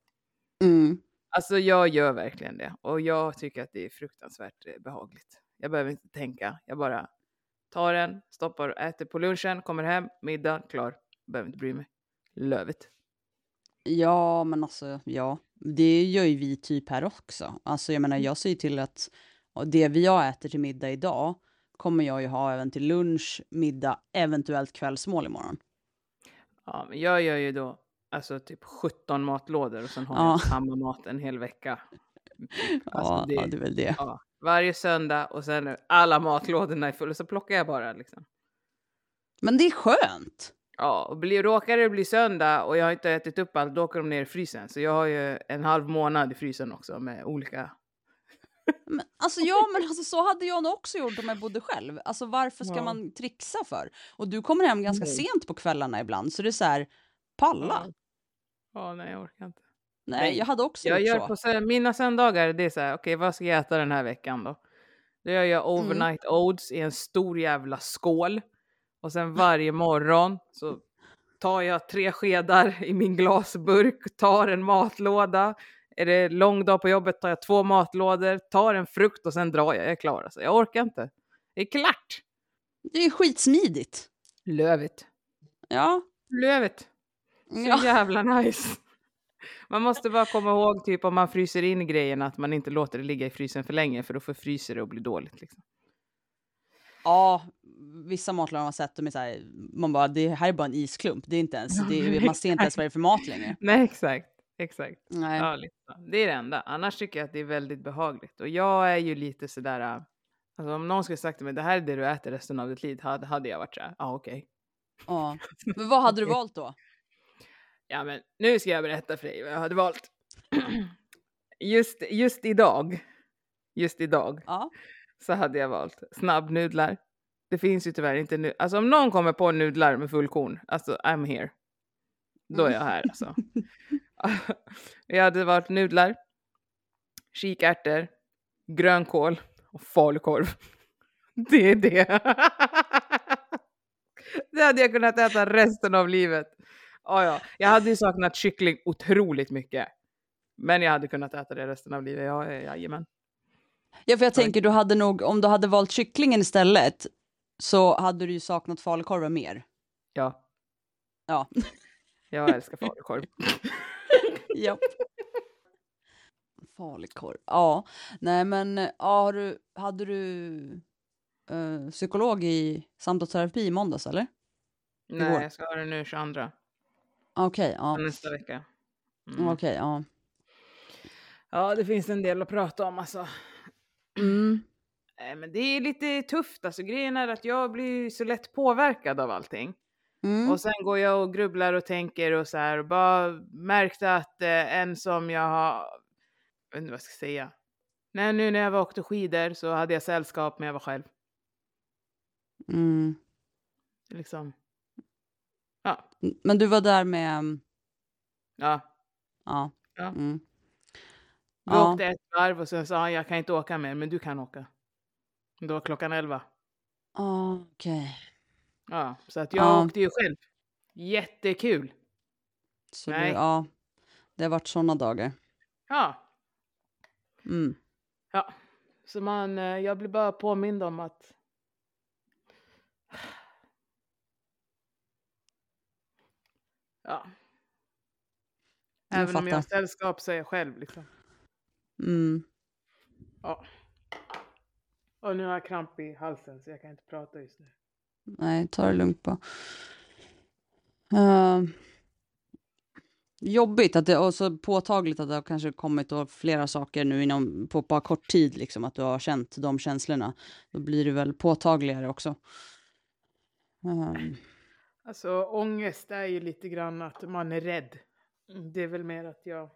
Mm. 0.65 0.99
Alltså 1.37 1.59
jag 1.59 1.89
gör 1.89 2.13
verkligen 2.13 2.59
det 2.59 2.75
och 2.83 3.01
jag 3.01 3.39
tycker 3.39 3.63
att 3.63 3.73
det 3.73 3.85
är 3.85 3.91
fruktansvärt 3.91 4.67
eh, 4.67 4.83
behagligt. 4.83 5.41
Jag 5.57 5.71
behöver 5.71 5.91
inte 5.91 6.09
tänka, 6.09 6.59
jag 6.67 6.79
bara 6.79 7.09
tar 7.73 7.95
den, 7.95 8.21
stoppar 8.31 8.69
och 8.69 8.81
äter 8.81 9.05
på 9.05 9.19
lunchen, 9.19 9.63
kommer 9.63 9.83
hem, 9.83 10.09
middag, 10.23 10.63
klar. 10.69 10.97
Behöver 11.27 11.49
inte 11.49 11.59
bry 11.59 11.75
mig. 11.75 11.87
Lövet. 12.35 12.89
Ja, 13.85 14.45
men 14.45 14.63
alltså, 14.65 15.01
ja. 15.05 15.39
Det 15.55 16.05
gör 16.05 16.25
ju 16.25 16.37
vi 16.37 16.57
typ 16.57 16.89
här 16.89 17.05
också. 17.05 17.61
Alltså, 17.65 17.93
jag 17.93 18.03
menar, 18.03 18.19
jag 18.19 18.37
säger 18.37 18.57
till 18.57 18.79
att 18.79 19.09
det 19.67 19.89
vi 19.89 20.05
jag 20.05 20.29
äter 20.29 20.49
till 20.49 20.61
middag 20.61 20.91
idag 20.91 21.35
kommer 21.83 22.05
jag 22.05 22.23
ju 22.23 22.29
ha 22.29 22.53
även 22.53 22.71
till 22.71 22.87
lunch, 22.89 23.43
middag, 23.51 23.99
eventuellt 24.12 24.73
kvällsmål 24.73 25.27
imorgon. 25.27 25.57
Ja, 26.67 26.87
men 26.89 27.01
jag 27.01 27.23
gör 27.23 27.37
ju 27.37 27.53
då 27.53 27.79
alltså 28.11 28.39
typ 28.39 28.65
17 28.65 29.25
matlådor 29.25 29.83
och 29.85 29.91
sen 29.91 30.07
har 30.07 30.17
Ja. 30.17 30.31
jag 30.31 30.41
samma 30.41 30.77
mat 30.77 31.07
en 31.07 31.19
hel 31.19 31.39
vecka. 31.39 31.79
Alltså, 32.85 33.12
ja, 33.12 33.25
det- 33.29 33.35
ja, 33.35 33.47
det 33.47 33.57
är 33.57 33.61
väl 33.61 33.77
det. 33.77 33.95
Ja, 33.99 34.21
varje 34.41 34.75
söndag 34.75 35.27
och 35.27 35.45
sen 35.45 35.77
alla 35.89 36.21
matlådorna 36.21 36.89
är 36.89 36.93
fulla 36.93 37.15
så 37.15 37.25
plockar 37.27 37.55
jag 37.55 37.67
bara 37.67 37.93
liksom. 37.93 38.25
Men 39.43 39.57
det 39.59 39.65
är 39.65 39.71
skönt. 39.71 40.53
Ja, 40.79 41.05
och 41.05 41.17
blir, 41.17 41.43
råkar 41.43 41.77
det 41.77 41.89
bli 41.91 42.05
söndag 42.05 42.65
och 42.65 42.77
jag 42.77 42.85
har 42.85 42.93
inte 42.93 43.11
ätit 43.11 43.39
upp 43.39 43.57
allt, 43.57 43.75
då 43.75 43.83
åker 43.85 43.99
de 43.99 44.09
ner 44.09 44.23
i 44.23 44.27
frysen. 44.27 44.69
Så 44.69 44.81
jag 44.81 44.93
har 44.93 45.07
ju 45.07 45.39
en 45.49 45.65
halv 45.65 45.89
månad 45.89 46.33
i 46.33 46.35
frysen 46.35 46.73
också 46.73 46.99
med 46.99 47.25
olika. 47.25 47.71
Men, 48.87 49.07
alltså, 49.23 49.40
ja, 49.40 49.66
men 49.73 49.83
alltså, 49.83 50.04
så 50.04 50.28
hade 50.28 50.47
jag 50.47 50.62
nog 50.62 50.73
också 50.73 50.99
gjort 50.99 51.19
om 51.19 51.28
jag 51.28 51.38
bodde 51.38 51.61
själv. 51.61 52.00
Alltså, 52.04 52.26
varför 52.26 52.64
ska 52.64 52.76
Ja. 52.76 52.83
man 52.83 53.12
trixa 53.14 53.59
för? 53.64 53.90
Och 54.16 54.28
du 54.28 54.42
kommer 54.42 54.64
hem 54.64 54.83
ganska 54.83 55.04
Nej. 55.04 55.14
sent 55.14 55.47
på 55.47 55.54
kvällarna 55.54 56.00
ibland, 56.00 56.33
så 56.33 56.42
det 56.42 56.49
är 56.49 56.52
så 56.52 56.64
här, 56.64 56.87
palla. 57.37 57.83
Ja. 57.87 57.92
Ja, 58.75 58.95
nej 58.95 59.12
jag 59.12 59.23
orkar 59.23 59.47
inte. 59.47 59.62
Nej, 60.07 60.21
Nej, 60.21 60.38
jag 60.38 60.47
hade 60.47 60.62
också 60.62 60.88
Jag 60.88 61.00
gjort 61.00 61.07
gör 61.28 61.37
så. 61.37 61.52
på 61.52 61.61
mina 61.61 61.95
söndagar, 61.95 62.52
det 62.52 62.64
är 62.64 62.71
så 62.71 62.81
här, 62.81 62.95
okej 62.95 63.16
vad 63.16 63.35
ska 63.35 63.45
jag 63.45 63.59
äta 63.59 63.78
den 63.78 63.92
här 63.92 64.02
veckan 64.02 64.45
då? 64.45 64.61
Då 65.25 65.31
gör 65.31 65.45
jag 65.45 65.69
overnight 65.69 66.25
oats 66.26 66.73
i 66.73 66.81
en 66.81 66.92
stor 66.92 67.38
jävla 67.40 67.78
skål. 67.78 68.40
Och 69.02 69.12
sen 69.12 69.35
varje 69.35 69.73
morgon 69.73 70.38
så 70.52 70.78
tar 71.40 71.62
jag 71.62 71.88
tre 71.88 72.12
skedar 72.12 72.85
i 72.85 72.95
min 72.95 73.16
glasburk, 73.16 74.16
tar 74.16 74.49
en 74.49 74.62
matlåda. 74.62 75.54
Är 75.97 76.07
det 76.07 76.29
lång 76.29 76.65
dag 76.65 76.81
på 76.81 76.89
jobbet 76.89 77.21
tar 77.21 77.29
jag 77.29 77.43
två 77.43 77.63
matlådor, 77.63 78.39
tar 78.39 78.75
en 78.75 78.87
frukt 78.87 79.27
och 79.27 79.33
sen 79.33 79.51
drar 79.51 79.75
jag. 79.75 79.85
Jag 79.85 79.91
är 79.91 79.97
klar 79.97 80.23
alltså. 80.23 80.43
Jag 80.43 80.57
orkar 80.57 80.83
inte. 80.83 81.11
Det 81.55 81.61
är 81.61 81.67
klart. 81.67 82.23
Det 82.93 82.99
är 82.99 83.11
skitsmidigt. 83.11 84.09
Lövet. 84.45 85.07
Ja. 85.69 86.03
Lövet. 86.43 86.89
Så 87.51 87.69
ja. 87.69 87.85
jävla 87.85 88.23
nice. 88.23 88.77
Man 89.69 89.83
måste 89.83 90.11
bara 90.11 90.27
komma 90.27 90.51
ihåg 90.51 90.85
typ 90.85 91.05
om 91.05 91.15
man 91.15 91.29
fryser 91.29 91.63
in 91.63 91.87
grejerna 91.87 92.27
att 92.27 92.39
man 92.39 92.53
inte 92.53 92.71
låter 92.71 92.99
det 92.99 93.05
ligga 93.05 93.27
i 93.27 93.31
frysen 93.31 93.65
för 93.65 93.73
länge 93.73 94.03
för 94.03 94.15
då 94.15 94.21
förfryser 94.21 94.75
det 94.75 94.83
och 94.83 94.89
blir 94.89 95.01
dåligt. 95.01 95.41
Liksom. 95.41 95.63
Ja, 97.05 97.43
vissa 98.07 98.33
matlagar 98.33 98.61
man 98.61 98.67
har 98.67 98.73
sett, 98.73 98.97
de 98.97 99.07
är 99.07 99.11
så 99.11 99.19
här, 99.19 99.43
man 99.73 99.93
bara, 99.93 100.09
det 100.09 100.29
här 100.29 100.49
är 100.49 100.53
bara 100.53 100.65
en 100.65 100.75
isklump. 100.75 101.25
Det 101.27 101.37
är 101.37 101.41
inte 101.41 101.57
ens, 101.57 101.89
det 101.89 101.99
är, 101.99 102.27
man 102.27 102.35
ser 102.35 102.53
inte 102.53 102.63
ens 102.63 102.77
vad 102.77 102.85
det 102.85 102.89
är 102.89 102.91
för 102.91 103.01
mat 103.01 103.27
längre. 103.27 103.57
Nej, 103.61 103.85
exakt. 103.85 104.27
Exakt. 104.62 105.00
Nej. 105.11 105.38
Ja, 105.38 105.59
så. 105.87 106.00
Det 106.11 106.19
är 106.19 106.26
det 106.26 106.33
enda. 106.33 106.61
Annars 106.61 106.97
tycker 106.97 107.19
jag 107.19 107.26
att 107.26 107.33
det 107.33 107.40
är 107.40 107.45
väldigt 107.45 107.85
behagligt. 107.85 108.40
Och 108.40 108.49
jag 108.49 108.92
är 108.92 108.97
ju 108.97 109.14
lite 109.14 109.49
sådär, 109.49 109.81
äh, 109.81 110.02
alltså 110.59 110.75
om 110.75 110.88
någon 110.88 111.04
skulle 111.04 111.16
sagt 111.16 111.38
till 111.38 111.45
mig, 111.45 111.54
det 111.54 111.62
här 111.62 111.76
är 111.76 111.81
det 111.81 111.97
du 111.97 112.07
äter 112.07 112.31
resten 112.31 112.61
av 112.61 112.69
ditt 112.69 112.83
liv, 112.83 113.00
hade, 113.00 113.26
hade 113.26 113.49
jag 113.49 113.59
varit 113.59 113.75
såhär, 113.75 113.95
ja 113.99 114.04
ah, 114.04 114.14
okej. 114.14 114.49
Ja. 115.07 115.38
Men 115.76 115.88
vad 115.88 116.02
hade 116.02 116.21
du 116.21 116.26
valt 116.26 116.54
då? 116.54 116.75
Ja 117.87 118.04
men 118.04 118.21
nu 118.38 118.59
ska 118.59 118.71
jag 118.71 118.83
berätta 118.83 119.16
för 119.16 119.28
dig 119.28 119.42
vad 119.42 119.52
jag 119.52 119.59
hade 119.59 119.75
valt. 119.75 120.11
Just, 121.61 122.02
just 122.11 122.45
idag, 122.45 123.04
just 123.75 124.00
idag, 124.00 124.42
Ja. 124.47 124.71
så 125.26 125.33
hade 125.33 125.59
jag 125.59 125.69
valt 125.69 126.02
snabbnudlar. 126.12 126.97
Det 127.50 127.59
finns 127.59 127.87
ju 127.87 127.92
tyvärr 127.92 128.14
inte 128.14 128.37
nu. 128.37 128.54
Alltså 128.59 128.78
om 128.78 128.90
någon 128.90 129.11
kommer 129.11 129.33
på 129.33 129.52
nudlar 129.52 129.97
med 129.97 130.11
fullkorn, 130.11 130.61
alltså 130.69 130.97
I'm 131.04 131.26
here. 131.26 131.50
Då 132.49 132.64
är 132.64 132.71
jag 132.73 132.81
här 132.81 133.02
alltså. 133.02 133.35
jag 135.07 135.25
hade 135.25 135.45
valt 135.45 135.69
nudlar, 135.69 136.17
kikärtor, 137.33 138.09
grönkål 138.67 139.41
och 139.73 139.83
falukorv. 139.83 140.47
Det 141.35 141.71
är 141.71 141.76
det. 141.76 142.07
det 144.52 144.62
hade 144.62 144.81
jag 144.81 144.93
kunnat 144.93 145.19
äta 145.19 145.47
resten 145.47 145.95
av 145.95 146.09
livet. 146.09 146.47
Ja, 147.05 147.25
ja. 147.25 147.41
Jag 147.59 147.69
hade 147.69 147.91
ju 147.91 147.97
saknat 147.97 148.37
kyckling 148.37 148.76
otroligt 148.85 149.50
mycket. 149.50 149.88
Men 150.57 150.83
jag 150.83 150.93
hade 150.93 151.09
kunnat 151.09 151.35
äta 151.35 151.55
det 151.55 151.67
resten 151.67 151.93
av 151.95 152.02
livet. 152.02 152.25
Ja, 152.25 152.52
jajamän. 152.52 153.07
Ja, 154.05 154.17
för 154.17 154.25
jag 154.25 154.35
tänker 154.35 154.61
du 154.61 154.69
hade 154.69 154.95
nog, 154.95 155.23
om 155.23 155.41
du 155.41 155.49
hade 155.49 155.67
valt 155.67 155.91
kycklingen 155.91 156.41
istället, 156.41 157.07
så 157.59 158.00
hade 158.00 158.26
du 158.26 158.33
ju 158.33 158.41
saknat 158.41 158.81
falukorven 158.81 159.33
mer. 159.33 159.64
Ja, 160.12 160.45
Ja. 161.26 161.49
jag 162.29 162.50
älskar 162.55 162.76
falukorv. 162.76 163.25
Japp. 164.56 164.80
Falukorv. 166.76 167.37
Ja, 167.47 167.87
nej 168.21 168.44
men 168.44 168.76
ja, 168.76 168.92
har 168.99 169.32
du, 169.32 169.59
hade 169.75 170.04
du 170.04 170.80
eh, 171.50 171.90
psykolog 171.90 172.44
i 172.44 172.87
samtalsterapi 172.99 173.66
i 173.66 173.71
måndags 173.71 174.06
eller? 174.06 174.26
Nej, 175.09 175.28
Igår. 175.28 175.42
jag 175.42 175.52
ska 175.52 175.64
ha 175.64 175.75
det 175.75 175.85
nu 175.85 176.04
22. 176.04 176.50
Okej, 177.35 177.75
ja. 177.78 177.97
Nästa 177.97 178.30
vecka. 178.30 178.64
Mm. 179.30 179.49
Okej, 179.49 179.75
ja. 179.75 180.04
Ja, 181.50 181.75
det 181.75 181.85
finns 181.85 182.09
en 182.09 182.23
del 182.23 182.42
att 182.42 182.49
prata 182.49 182.85
om 182.87 182.99
alltså. 182.99 183.28
Mm. 184.18 184.62
Nej, 185.18 185.37
men 185.37 185.52
det 185.52 185.59
är 185.59 185.80
lite 185.80 186.23
tufft. 186.23 186.64
Alltså, 186.64 186.82
grejen 186.82 187.16
är 187.16 187.28
att 187.28 187.44
jag 187.44 187.73
blir 187.73 188.11
så 188.11 188.25
lätt 188.25 188.52
påverkad 188.52 189.21
av 189.21 189.30
allting. 189.30 189.75
Mm. 190.23 190.50
Och 190.50 190.61
sen 190.61 190.73
går 190.85 190.99
jag 190.99 191.23
och 191.23 191.35
grubblar 191.35 191.73
och 191.73 191.87
tänker 191.87 192.33
och 192.33 192.49
så 192.49 192.59
här. 192.59 192.79
Och 192.79 192.87
bara 192.87 193.29
märkte 193.52 194.14
att 194.17 194.43
eh, 194.43 194.76
en 194.76 194.97
som 194.97 195.31
jag 195.31 195.49
har... 195.49 195.75
Jag 196.71 196.76
vet 196.76 196.83
inte 196.83 196.91
vad 196.91 196.95
jag 196.95 197.02
ska 197.02 197.19
säga. 197.19 197.50
Nej, 198.12 198.33
nu 198.33 198.50
när 198.50 198.61
jag 198.61 198.71
var 198.71 198.81
åkte 198.81 199.02
skidor 199.02 199.52
så 199.55 199.73
hade 199.73 199.95
jag 199.95 200.02
sällskap 200.02 200.59
men 200.59 200.67
jag 200.67 200.73
var 200.73 200.81
själv. 200.81 201.02
Mm. 202.69 203.14
Liksom. 204.11 204.52
Ja. 205.83 206.09
Men 206.45 206.59
du 206.59 206.67
var 206.67 206.81
där 206.81 207.05
med, 207.05 207.31
mm, 207.38 207.61
Ja. 208.57 208.81
ja. 209.45 209.71
Ja. 209.97 210.05
Mm. 210.09 210.41
Vi 211.64 211.73
Ja. 211.73 211.93
åkte 211.93 212.05
ett 212.07 212.21
varv 212.37 212.61
och 212.61 212.69
så 212.69 212.87
sa 212.87 212.99
han 213.00 213.12
jag 213.12 213.29
kan 213.29 213.37
inte 213.38 213.52
åka 213.52 213.79
mer 213.79 213.95
men 213.95 214.09
du 214.11 214.19
kan 214.19 214.38
åka. 214.38 214.67
Då 215.61 215.75
var 215.75 215.81
klockan 215.81 216.12
elva. 216.12 216.43
Ah, 217.14 217.55
Okej. 217.73 218.17
Ja, 218.93 219.15
så 219.29 219.41
att 219.41 219.53
jag 219.53 219.65
Ja. 219.65 219.85
åkte 219.85 220.01
ju 220.01 220.11
själv. 220.11 220.37
Jättekul. 220.93 221.93
Så 222.93 223.11
du, 223.11 223.17
Nej. 223.17 223.33
ja. 223.33 223.67
Det 224.37 224.43
har 224.43 224.51
varit 224.51 224.67
sådana 224.67 224.95
dagar. 224.95 225.33
Ja, 225.89 226.29
Mm. 227.47 227.75
ja. 228.33 228.55
Så 229.05 229.21
man, 229.21 229.59
eh, 229.59 229.79
jag 229.79 229.99
blir 229.99 230.09
bara 230.09 230.33
påmind 230.33 230.83
om 230.83 231.01
att 231.01 231.35
Ja. 237.03 237.27
Jag 239.09 239.21
Även 239.21 239.37
om 239.37 239.49
jag 239.49 239.55
har 239.57 239.63
sällskap 239.63 240.21
så 240.21 240.33
är 240.33 240.37
jag 240.37 240.47
själv 240.47 240.79
liksom. 240.79 241.05
Mm. 242.02 242.43
Ja. 243.43 243.65
Och 245.21 245.37
nu 245.37 245.45
har 245.45 245.52
jag 245.52 245.65
kramp 245.67 246.00
i 246.00 246.15
halsen 246.15 246.63
så 246.63 246.71
jag 246.71 246.81
kan 246.81 246.91
inte 246.91 247.05
prata 247.05 247.41
just 247.41 247.59
nu. 247.61 247.67
Nej, 248.25 248.69
ta 248.69 248.87
det 248.87 248.93
lugnt 248.93 249.23
bara. 249.23 249.39
Uh, 251.15 251.69
jobbigt 253.41 253.97
att 253.97 254.06
det, 254.06 254.19
och 254.19 254.35
så 254.35 254.56
påtagligt 254.56 255.21
att 255.21 255.28
det 255.28 255.35
har 255.35 255.43
kanske 255.43 255.73
kommit 255.73 256.08
då 256.08 256.26
flera 256.26 256.67
saker 256.67 257.04
nu 257.04 257.23
inom, 257.23 257.69
på 257.69 257.82
bara 257.82 258.00
kort 258.00 258.28
tid, 258.28 258.56
liksom, 258.56 258.85
att 258.85 258.95
du 258.95 259.02
har 259.02 259.19
känt 259.19 259.56
de 259.58 259.78
känslorna. 259.78 260.35
Då 260.71 260.80
blir 260.80 261.04
det 261.04 261.13
väl 261.13 261.35
påtagligare 261.35 262.08
också. 262.08 262.35
Ehm, 263.85 264.37
Alltså 265.04 265.45
ångest 265.45 266.11
är 266.11 266.25
ju 266.25 266.41
lite 266.41 266.69
grann 266.69 267.02
att 267.02 267.23
man 267.23 267.52
är 267.52 267.61
rädd. 267.61 267.99
Det 268.73 268.82
är 268.82 268.87
väl 268.87 269.04
mer 269.04 269.25
att 269.25 269.41
jag 269.45 269.71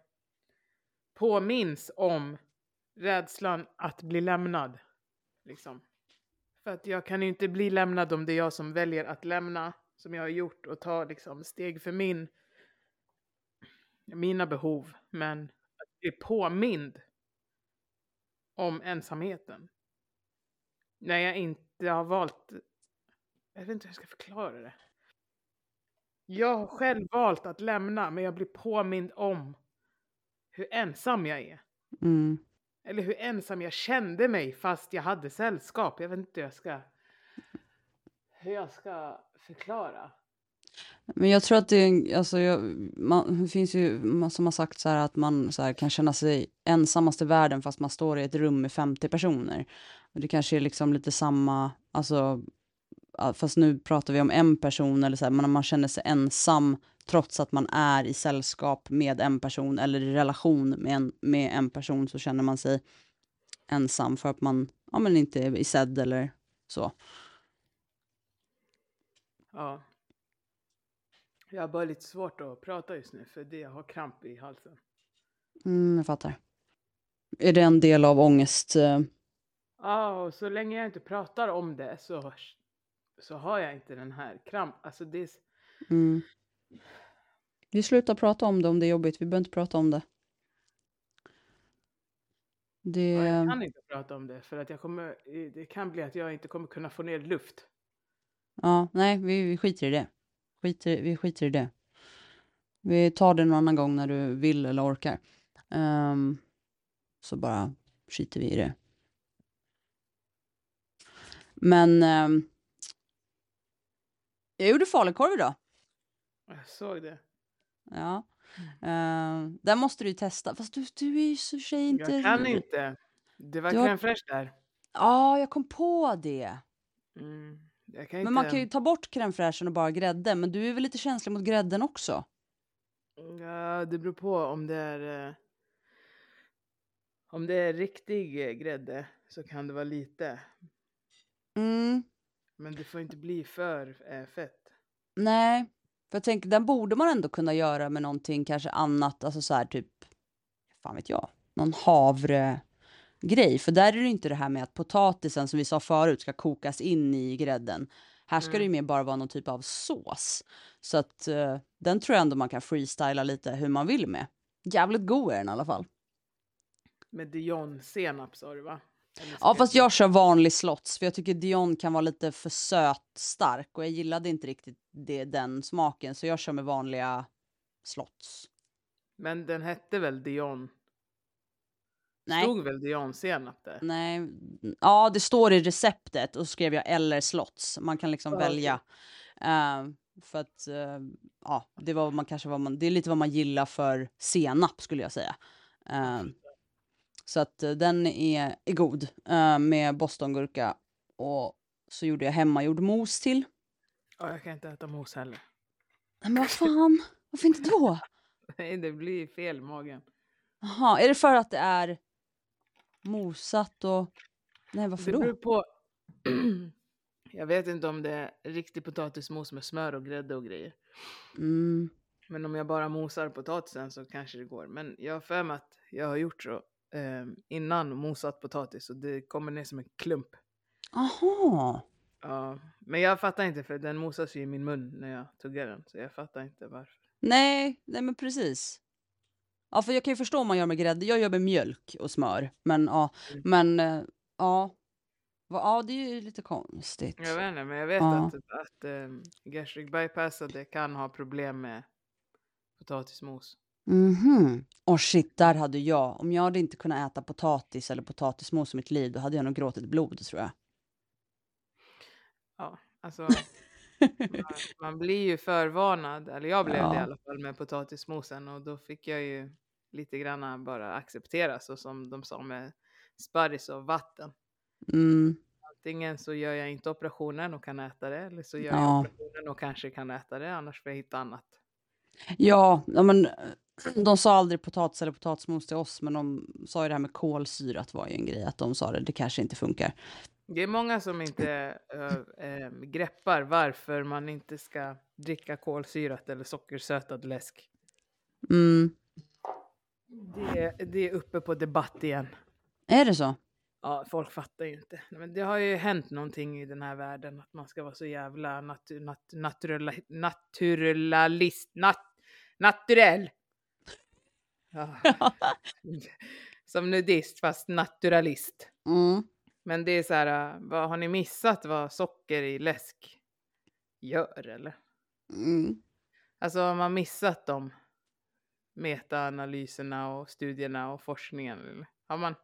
påminns 1.13 1.91
om 1.95 2.37
rädslan 2.95 3.65
att 3.75 4.03
bli 4.03 4.21
lämnad. 4.21 4.79
Liksom. 5.45 5.81
För 6.67 6.73
att 6.73 6.87
jag 6.87 7.05
kan 7.05 7.21
ju 7.21 7.27
inte 7.27 7.47
bli 7.47 7.69
lämnad 7.69 8.13
om 8.13 8.25
det 8.25 8.33
är 8.33 8.37
jag 8.37 8.53
som 8.53 8.73
väljer 8.73 9.05
att 9.05 9.25
lämna, 9.25 9.73
som 9.95 10.13
jag 10.13 10.21
har 10.21 10.27
gjort, 10.27 10.65
och 10.65 10.81
ta 10.81 11.03
liksom 11.03 11.43
steg 11.43 11.81
för 11.81 11.91
min, 11.91 12.27
mina 14.05 14.45
behov. 14.45 14.93
Men 15.09 15.43
att 15.77 15.99
bli 15.99 16.11
påmind 16.11 17.01
om 18.55 18.81
ensamheten. 18.81 19.69
När 20.97 21.17
jag 21.17 21.37
inte 21.37 21.89
har 21.89 22.03
valt, 22.03 22.51
jag 23.53 23.61
vet 23.61 23.69
inte 23.69 23.87
hur 23.87 23.89
jag 23.89 23.95
ska 23.95 24.07
förklara 24.07 24.59
det. 24.59 24.73
Jag 26.25 26.57
har 26.57 26.67
själv 26.67 27.07
valt 27.11 27.45
att 27.45 27.61
lämna, 27.61 28.11
men 28.11 28.23
jag 28.23 28.35
blir 28.35 28.45
påmind 28.45 29.11
om 29.15 29.57
hur 30.51 30.67
ensam 30.71 31.25
jag 31.25 31.41
är. 31.41 31.61
mm, 32.01 32.37
eller 32.87 33.03
hur 33.03 33.15
ensam 33.19 33.61
jag 33.61 33.73
kände 33.73 34.27
mig 34.27 34.53
fast 34.53 34.93
jag 34.93 35.03
hade 35.03 35.29
sällskap. 35.29 35.99
Jag 35.99 36.09
vet 36.09 36.19
inte 36.19 36.31
hur 36.41 36.43
jag 36.43 36.53
ska, 36.53 36.79
hur 38.31 38.51
jag 38.53 38.71
ska 38.71 39.19
förklara. 39.39 40.11
Men 41.05 41.29
jag 41.29 41.43
tror 41.43 41.57
att 41.57 41.67
det, 41.67 41.75
är- 41.77 42.17
alltså, 42.17 42.39
jag, 42.39 42.61
man, 42.97 43.41
det 43.43 43.47
finns 43.49 43.73
ju 43.75 43.99
man 43.99 44.29
som 44.29 44.45
har 44.45 44.51
sagt 44.51 44.79
så 44.79 44.89
här 44.89 44.97
att 45.05 45.15
man 45.15 45.51
så 45.51 45.61
här, 45.63 45.73
kan 45.73 45.89
känna 45.89 46.13
sig 46.13 46.47
ensammast 46.65 47.21
i 47.21 47.25
världen 47.25 47.61
fast 47.61 47.79
man 47.79 47.89
står 47.89 48.19
i 48.19 48.23
ett 48.23 48.35
rum 48.35 48.61
med 48.61 48.71
50 48.71 49.09
personer. 49.09 49.65
Och 50.13 50.19
det 50.19 50.27
kanske 50.27 50.55
är 50.55 50.59
liksom 50.59 50.93
lite 50.93 51.11
samma, 51.11 51.71
alltså, 51.91 52.41
fast 53.33 53.57
nu 53.57 53.79
pratar 53.79 54.13
vi 54.13 54.21
om 54.21 54.31
en 54.31 54.57
person 54.57 55.03
eller 55.03 55.17
så 55.17 55.25
här, 55.25 55.31
men 55.31 55.51
man 55.51 55.63
känner 55.63 55.87
sig 55.87 56.03
ensam 56.05 56.77
trots 57.07 57.39
att 57.39 57.51
man 57.51 57.67
är 57.71 58.03
i 58.03 58.13
sällskap 58.13 58.89
med 58.89 59.21
en 59.21 59.39
person 59.39 59.79
eller 59.79 60.01
i 60.01 60.13
relation 60.13 60.69
med 60.69 60.95
en, 60.95 61.11
med 61.21 61.51
en 61.57 61.69
person 61.69 62.07
så 62.07 62.19
känner 62.19 62.43
man 62.43 62.57
sig 62.57 62.81
ensam 63.71 64.17
för 64.17 64.29
att 64.29 64.41
man 64.41 64.69
ja, 64.91 64.99
men 64.99 65.17
inte 65.17 65.39
är 65.39 65.63
sedd 65.63 65.97
eller 65.99 66.31
så. 66.67 66.91
Ja. 69.51 69.81
Jag 71.51 71.61
har 71.61 71.67
bara 71.67 71.85
lite 71.85 72.03
svårt 72.03 72.41
att 72.41 72.61
prata 72.61 72.95
just 72.95 73.13
nu 73.13 73.25
för 73.25 73.43
det 73.43 73.59
jag 73.59 73.69
har 73.69 73.83
kramp 73.83 74.25
i 74.25 74.35
halsen. 74.35 74.77
Mm, 75.65 75.97
jag 75.97 76.05
fattar. 76.05 76.39
Är 77.39 77.53
det 77.53 77.61
en 77.61 77.79
del 77.79 78.05
av 78.05 78.19
ångest? 78.19 78.75
eh, 78.75 78.99
Ja, 79.81 80.21
och 80.23 80.33
så 80.33 80.49
länge 80.49 80.77
jag 80.77 80.85
inte 80.85 80.99
pratar 80.99 81.47
om 81.47 81.75
det 81.75 81.97
så, 81.99 82.33
så 83.21 83.37
har 83.37 83.59
jag 83.59 83.73
inte 83.73 83.95
den 83.95 84.11
här 84.11 84.39
kramp. 84.45 84.75
Alltså 84.81 85.05
det 85.05 85.17
är, 85.17 85.29
Mm. 85.89 86.21
Vi 87.71 87.83
slutar 87.83 88.15
prata 88.15 88.45
om 88.45 88.61
det 88.61 88.69
om 88.69 88.79
det 88.79 88.85
är 88.85 88.89
jobbigt. 88.89 89.21
Vi 89.21 89.25
behöver 89.25 89.37
inte 89.37 89.51
prata 89.51 89.77
om 89.77 89.91
det. 89.91 90.01
Det... 92.81 93.11
ja, 93.11 93.25
jag 93.25 93.49
kan 93.49 93.63
inte 93.63 93.81
prata 93.87 94.15
om 94.15 94.27
det 94.27 94.41
för 94.41 94.57
att 94.57 94.69
jag 94.69 94.81
kommer, 94.81 95.15
det 95.53 95.65
kan 95.65 95.91
bli 95.91 96.03
att 96.03 96.15
jag 96.15 96.33
inte 96.33 96.47
kommer 96.47 96.67
kunna 96.67 96.89
få 96.89 97.03
ner 97.03 97.19
luft. 97.19 97.67
Ja, 98.61 98.87
nej, 98.93 99.17
vi, 99.17 99.43
vi 99.43 99.57
skiter 99.57 99.87
i 99.87 99.89
det. 99.89 100.07
Skiter, 100.61 101.01
vi 101.01 101.17
skiter 101.17 101.45
i 101.45 101.49
det. 101.49 101.69
Vi 102.81 103.11
tar 103.11 103.33
det 103.33 103.45
någon 103.45 103.57
annan 103.57 103.75
gång 103.75 103.95
när 103.95 104.07
du 104.07 104.35
vill 104.35 104.65
eller 104.65 104.93
orkar. 104.93 105.19
Ehm, 105.69 106.37
så 107.21 107.35
bara 107.35 107.73
skiter 108.11 108.39
vi 108.39 108.51
i 108.51 108.55
det. 108.55 108.73
Men 111.55 112.03
ehm, 112.03 112.49
jag 114.57 114.69
gjorde 114.69 114.85
falukorv 114.85 115.33
idag. 115.33 115.53
Jag 116.47 116.67
såg 116.67 117.01
det. 117.01 117.19
Ja. 117.91 118.27
Uh, 118.83 119.49
där 119.61 119.75
måste 119.75 120.03
du 120.03 120.07
ju 120.09 120.13
testa. 120.15 120.55
Fast 120.55 120.73
du, 120.73 120.85
du 120.99 121.19
är 121.19 121.29
ju 121.29 121.35
så 121.35 121.59
tjej 121.59 121.89
inte... 121.89 122.11
Jag 122.11 122.23
kan 122.23 122.45
inte. 122.45 122.95
Det 123.37 123.61
var 123.61 123.71
Du 123.71 123.77
har- 123.77 123.87
crème 123.87 123.97
fraîche 123.97 124.23
där. 124.27 124.53
Ja, 124.93 125.39
jag 125.39 125.49
kom 125.49 125.67
på 125.69 126.15
det. 126.23 126.57
Mm. 127.19 127.59
Men 128.11 128.33
man 128.33 128.49
kan 128.49 128.59
ju 128.59 128.65
ta 128.69 128.81
bort 128.81 129.09
crème 129.15 129.65
och 129.67 129.71
bara 129.73 129.91
grädde, 129.91 130.35
men 130.35 130.51
du 130.51 130.69
är 130.69 130.73
väl 130.73 130.83
lite 130.83 130.97
känslig 130.97 131.31
mot 131.31 131.43
grädden 131.43 131.81
också? 131.81 132.25
Ja, 133.39 133.85
det 133.85 133.97
beror 133.99 134.13
på 134.13 134.37
om 134.37 134.67
det 134.67 134.75
är... 134.75 135.27
eh, 135.29 135.33
Om 137.31 137.45
det 137.47 137.53
är 137.53 137.73
riktig 137.73 138.59
grädde 138.61 139.05
så 139.29 139.43
kan 139.43 139.67
det 139.67 139.73
vara 139.73 139.83
lite. 139.83 140.39
Mm, 141.55 142.03
Men 142.55 142.75
det 142.75 142.83
får 142.83 143.01
inte 143.01 143.17
bli 143.17 143.43
för 143.43 144.11
eh, 144.13 144.25
fett. 144.25 144.59
nej, 145.15 145.65
för 146.11 146.15
jag 146.15 146.23
tänker 146.23 146.49
den 146.49 146.65
borde 146.65 146.95
man 146.95 147.09
ändå 147.09 147.29
kunna 147.29 147.53
göra 147.53 147.89
med 147.89 148.01
någonting 148.01 148.45
kanske 148.45 148.69
annat, 148.69 149.23
alltså 149.23 149.41
så 149.41 149.53
här 149.53 149.65
typ, 149.65 149.87
fan 150.83 150.95
vet 150.95 151.09
jag, 151.09 151.29
någon 151.53 151.73
havregrej. 151.73 153.59
För 153.59 153.71
där 153.71 153.97
är 153.97 154.01
det 154.01 154.09
inte 154.09 154.29
det 154.29 154.35
här 154.35 154.49
med 154.49 154.63
att 154.63 154.73
potatisen 154.73 155.47
som 155.47 155.57
vi 155.57 155.65
sa 155.65 155.79
förut 155.79 156.21
ska 156.21 156.33
kokas 156.33 156.81
in 156.81 157.13
i 157.13 157.37
grädden. 157.37 157.87
Här 158.25 158.39
ska 158.39 158.57
det 158.57 158.63
ju 158.63 158.69
mer 158.69 158.81
bara 158.81 159.03
vara 159.03 159.15
någon 159.15 159.27
typ 159.27 159.47
av 159.47 159.61
sås. 159.61 160.43
Så 160.81 160.97
att 160.97 161.27
eh, 161.27 161.57
den 161.79 161.99
tror 161.99 162.15
jag 162.15 162.21
ändå 162.21 162.35
man 162.35 162.49
kan 162.49 162.61
freestyla 162.61 163.23
lite 163.23 163.51
hur 163.51 163.69
man 163.69 163.87
vill 163.87 164.07
med. 164.07 164.27
Jävligt 164.63 165.05
god 165.05 165.33
är 165.33 165.37
den 165.37 165.49
i 165.49 165.51
alla 165.51 165.65
fall. 165.65 165.85
Med 167.09 167.27
Dijon-senap 167.27 168.35
sa 168.35 168.53
du 168.53 168.61
va? 168.61 168.79
Ja, 169.39 169.55
fast 169.55 169.75
jag 169.75 169.91
kör 169.91 170.07
vanlig 170.07 170.53
slots 170.53 170.99
för 170.99 171.05
jag 171.05 171.13
tycker 171.13 171.33
Dion 171.33 171.75
kan 171.75 171.93
vara 171.93 172.01
lite 172.01 172.31
för 172.31 172.49
söt 172.49 173.03
stark 173.17 173.77
och 173.77 173.83
jag 173.83 173.91
gillade 173.91 174.29
inte 174.29 174.47
riktigt 174.47 174.77
det, 174.91 175.25
den 175.25 175.63
smaken 175.63 176.15
så 176.15 176.27
jag 176.27 176.39
kör 176.39 176.53
med 176.53 176.65
vanliga 176.65 177.25
slots. 177.83 178.45
Men 179.17 179.45
den 179.45 179.61
hette 179.61 179.99
väl 179.99 180.23
Dijon? 180.23 180.69
Nej. 182.25 182.43
Stod 182.43 182.63
väl 182.63 182.79
Dijon-senap 182.79 183.63
där? 183.63 183.79
Nej, 183.81 184.29
ja 184.79 185.09
det 185.13 185.19
står 185.19 185.53
i 185.53 185.59
receptet 185.59 186.35
och 186.35 186.47
så 186.47 186.51
skrev 186.51 186.73
jag 186.73 186.83
eller 186.87 187.21
slots. 187.21 187.79
Man 187.81 187.97
kan 187.97 188.11
liksom 188.11 188.33
Ja, 188.33 188.39
välja. 188.39 188.79
Eh, 189.41 189.85
för 190.21 190.39
att 190.39 190.67
eh, 190.67 190.99
ja, 191.45 191.69
det 191.81 191.93
var 191.93 192.11
man 192.11 192.25
kanske 192.25 192.49
vad 192.49 192.59
man, 192.59 192.79
det 192.79 192.85
är 192.85 192.91
lite 192.91 193.09
vad 193.09 193.17
man 193.17 193.29
gillar 193.29 193.65
för 193.65 194.09
senap 194.17 194.81
skulle 194.81 195.01
jag 195.01 195.11
säga. 195.11 195.35
Eh, 195.89 196.21
så 197.29 197.39
att 197.39 197.63
eh, 197.63 197.71
den 197.71 198.07
är, 198.07 198.55
är 198.65 198.73
god 198.73 199.07
eh, 199.29 199.59
med 199.59 199.97
bostongurka 199.97 200.77
och 201.15 201.53
så 201.87 202.05
gjorde 202.05 202.25
jag 202.25 202.31
hemmagjord 202.31 202.79
mos 202.79 203.19
till. 203.19 203.45
Ja, 204.17 204.31
jag 204.31 204.43
kan 204.43 204.53
inte 204.53 204.69
äta 204.69 204.87
mos 204.87 205.15
heller. 205.15 205.41
Nej, 206.23 206.31
men 206.31 206.43
vad 206.43 206.49
fan, 206.49 206.99
varför 207.29 207.47
inte 207.47 207.69
då? 207.69 207.99
Nej, 208.57 208.77
det 208.77 208.91
blir 208.91 209.27
fel 209.27 209.57
i 209.57 209.61
magen. 209.61 210.01
Jaha, 210.59 210.99
är 210.99 211.07
det 211.07 211.15
för 211.15 211.35
att 211.35 211.51
det 211.51 211.57
är 211.57 211.97
mosat 213.01 213.83
och... 213.83 214.11
Nej, 214.73 214.87
varför 214.87 215.11
Det 215.11 215.17
beror 215.17 215.33
då? 215.33 215.37
på. 215.37 215.65
jag 217.31 217.45
vet 217.45 217.67
inte 217.67 217.87
om 217.87 218.01
det 218.01 218.11
är 218.11 218.31
riktig 218.43 218.83
potatismos 218.83 219.51
med 219.51 219.63
smör 219.63 219.95
och 219.95 220.05
grädde 220.05 220.35
och 220.35 220.45
grejer. 220.45 220.73
Mm. 221.37 221.89
Men 222.27 222.45
om 222.45 222.55
jag 222.55 222.67
bara 222.67 222.89
mosar 222.89 223.29
potatisen 223.29 223.91
så 223.91 224.05
kanske 224.05 224.37
det 224.37 224.45
går. 224.45 224.67
Men 224.67 224.95
jag 224.99 225.13
har 225.13 225.21
för 225.21 225.43
mig 225.43 225.55
att 225.55 225.77
jag 225.91 226.07
har 226.07 226.15
gjort 226.15 226.43
så 226.43 226.63
eh, 226.93 227.25
innan 227.47 227.95
mosat 227.95 228.41
potatis 228.41 228.89
och 228.89 228.95
det 228.95 229.21
kommer 229.21 229.51
ner 229.51 229.63
som 229.63 229.79
en 229.79 229.85
klump. 229.95 230.27
Aha. 230.91 231.81
Ja, 232.21 232.59
men 232.79 233.01
jag 233.01 233.19
fattar 233.19 233.43
inte 233.43 233.63
för 233.63 233.77
den 233.79 233.97
mosas 233.97 234.35
ju 234.35 234.41
i 234.41 234.45
min 234.45 234.63
mun 234.63 234.89
när 234.99 235.11
jag 235.11 235.25
tuggar 235.41 235.67
den. 235.67 235.83
Så 235.87 235.97
jag 235.97 236.13
fattar 236.13 236.41
inte 236.41 236.67
varför. 236.67 236.93
Nej, 237.19 237.81
nej 237.85 238.01
men 238.01 238.15
precis. 238.15 238.81
Ja, 239.71 239.81
för 239.81 239.91
jag 239.93 240.03
kan 240.03 240.11
ju 240.11 240.15
förstå 240.15 240.39
om 240.39 240.47
man 240.47 240.57
gör 240.57 240.65
med 240.65 240.77
grädde. 240.77 241.05
Jag 241.05 241.19
gör 241.19 241.29
med 241.29 241.41
mjölk 241.41 241.95
och 241.99 242.11
smör. 242.11 242.51
Men 242.63 242.85
ja, 242.85 243.09
Mm. 243.31 243.41
men 243.45 243.79
eh, 243.79 244.03
ja. 244.37 244.73
Ja, 245.49 245.83
det 245.87 245.93
är 245.93 246.09
ju 246.15 246.21
lite 246.21 246.41
konstigt. 246.41 247.15
Jag 247.19 247.35
vet 247.35 247.49
inte, 247.49 247.63
men 247.63 247.77
jag 247.77 247.87
vet 247.87 248.01
Ja. 248.01 248.27
att, 248.27 248.33
att 248.35 248.83
um, 248.83 249.23
gastric 249.43 249.91
bypassade 249.91 250.65
kan 250.65 250.95
ha 250.95 251.09
problem 251.09 251.61
med 251.61 251.83
potatismos. 252.79 253.57
Mhm. 253.87 254.65
Och 254.85 255.01
shit, 255.01 255.37
där 255.37 255.55
hade 255.55 255.77
jag. 255.79 256.19
Om 256.21 256.31
jag 256.31 256.43
hade 256.43 256.59
inte 256.59 256.77
kunnat 256.77 257.11
äta 257.11 257.21
potatis 257.21 257.91
eller 257.91 258.01
potatismos 258.01 258.73
i 258.73 258.77
mitt 258.77 258.91
liv, 258.91 259.11
då 259.11 259.19
hade 259.19 259.35
jag 259.35 259.45
nog 259.45 259.53
gråtit 259.55 259.85
blod 259.85 260.19
tror 260.25 260.41
jag. 260.41 260.51
Ja, 262.57 262.77
alltså 263.01 263.21
man, 264.29 264.43
man 264.81 264.97
blir 264.99 265.21
ju 265.25 265.37
förvarnad, 265.37 266.29
eller 266.29 266.49
jag 266.49 266.65
blev 266.65 266.75
det 266.77 266.81
i 266.95 266.97
Ja. 266.97 267.01
alla 267.03 267.17
fall 267.17 267.39
med 267.39 267.57
potatismosen 267.57 268.47
och 268.47 268.61
då 268.61 268.77
fick 268.77 269.07
jag 269.07 269.21
ju 269.21 269.49
lite 269.91 270.17
grann 270.17 270.63
bara 270.63 270.93
acceptera 270.95 271.59
så 271.59 271.77
som 271.77 272.09
de 272.09 272.23
sa 272.23 272.41
med 272.41 272.71
sparris 273.21 273.69
och 273.69 273.85
vatten. 273.85 274.31
Mm. 274.93 275.35
Antingen 275.75 276.17
så 276.17 276.33
gör 276.33 276.53
jag 276.53 276.71
inte 276.71 276.89
operationen 276.89 277.53
och 277.53 277.63
kan 277.63 277.79
äta 277.79 278.09
det 278.09 278.17
eller 278.19 278.43
så 278.43 278.57
gör 278.57 278.73
Ja. 278.73 278.81
jag 278.81 278.99
operationen 278.99 279.49
och 279.49 279.59
kanske 279.59 279.89
kan 279.89 280.11
äta 280.11 280.39
det 280.39 280.55
annars 280.55 280.83
får 280.83 280.89
jag 280.91 280.97
hitta 280.97 281.17
annat. 281.17 281.45
Ja, 282.37 282.83
ja, 282.87 283.03
men 283.03 283.27
de 283.95 284.17
sa 284.17 284.35
aldrig 284.35 284.61
potatis 284.61 285.01
eller 285.01 285.11
potatismos 285.11 285.67
till 285.67 285.77
oss, 285.77 286.01
men 286.01 286.13
de 286.13 286.47
sa 286.67 286.83
ju 286.83 286.87
det 286.87 286.93
här 286.93 286.99
med 286.99 287.13
kolsyrat 287.13 287.93
var 287.93 288.07
ju 288.07 288.13
en 288.13 288.25
grej, 288.25 288.43
att 288.43 288.57
de 288.57 288.75
sa 288.75 288.91
det, 288.91 288.99
det 288.99 289.11
kanske 289.11 289.41
inte 289.41 289.55
funkar. 289.55 289.93
Det 290.47 290.63
är 290.63 290.67
många 290.67 290.99
som 290.99 291.21
inte 291.21 291.77
äh, 292.39 292.47
äh, 292.49 292.69
greppar 292.69 293.41
varför 293.41 294.03
man 294.03 294.29
inte 294.29 294.57
ska 294.57 294.95
dricka 295.15 295.57
kolsyrat 295.57 296.29
eller 296.29 296.43
sockersötad 296.43 297.25
läsk. 297.25 297.69
Mm. 298.49 298.95
Det, 300.35 300.85
det 300.85 301.09
är 301.09 301.13
uppe 301.13 301.41
på 301.41 301.55
debatt 301.55 302.03
igen. 302.03 302.27
Är 302.87 303.05
det 303.05 303.15
så? 303.15 303.35
Ja, 303.81 304.05
folk 304.11 304.31
fattar 304.31 304.65
ju 304.65 304.73
inte. 304.73 305.01
Men 305.09 305.33
det 305.33 305.41
har 305.41 305.57
ju 305.57 305.75
hänt 305.75 306.11
någonting 306.11 306.61
i 306.61 306.65
den 306.65 306.81
här 306.81 306.95
världen 306.95 307.39
att 307.39 307.53
man 307.53 307.67
ska 307.67 307.83
vara 307.83 307.93
så 307.93 308.05
jävla 308.05 308.61
nat, 308.61 308.91
naturala, 309.33 309.93
naturalist, 310.07 311.71
nat, 311.75 312.05
naturell. 312.57 313.29
Ja. 314.77 315.31
Som 316.65 316.91
nudist 316.91 317.39
fast 317.39 317.67
naturalist. 317.67 318.69
Mm. 318.85 319.23
Men 319.63 319.85
det 319.85 319.91
är 319.91 320.03
så 320.03 320.13
här, 320.13 320.55
äh, 320.55 320.59
vad, 320.61 320.89
har 320.89 320.97
ni 320.97 321.07
missat 321.07 321.65
vad 321.65 321.93
socker 321.93 322.43
i 322.43 322.59
läsk 322.59 323.21
gör 324.01 324.47
eller? 324.47 324.77
Mm. 325.33 325.83
Alltså 326.39 326.59
har 326.59 326.75
man 326.75 326.93
missat 326.93 327.45
de 327.45 327.73
metaanalyserna 328.75 330.15
och 330.15 330.29
studierna 330.29 330.93
och 330.93 331.01
forskningen? 331.01 331.59
Eller? 331.59 331.87
Har 332.07 332.17
man... 332.17 332.35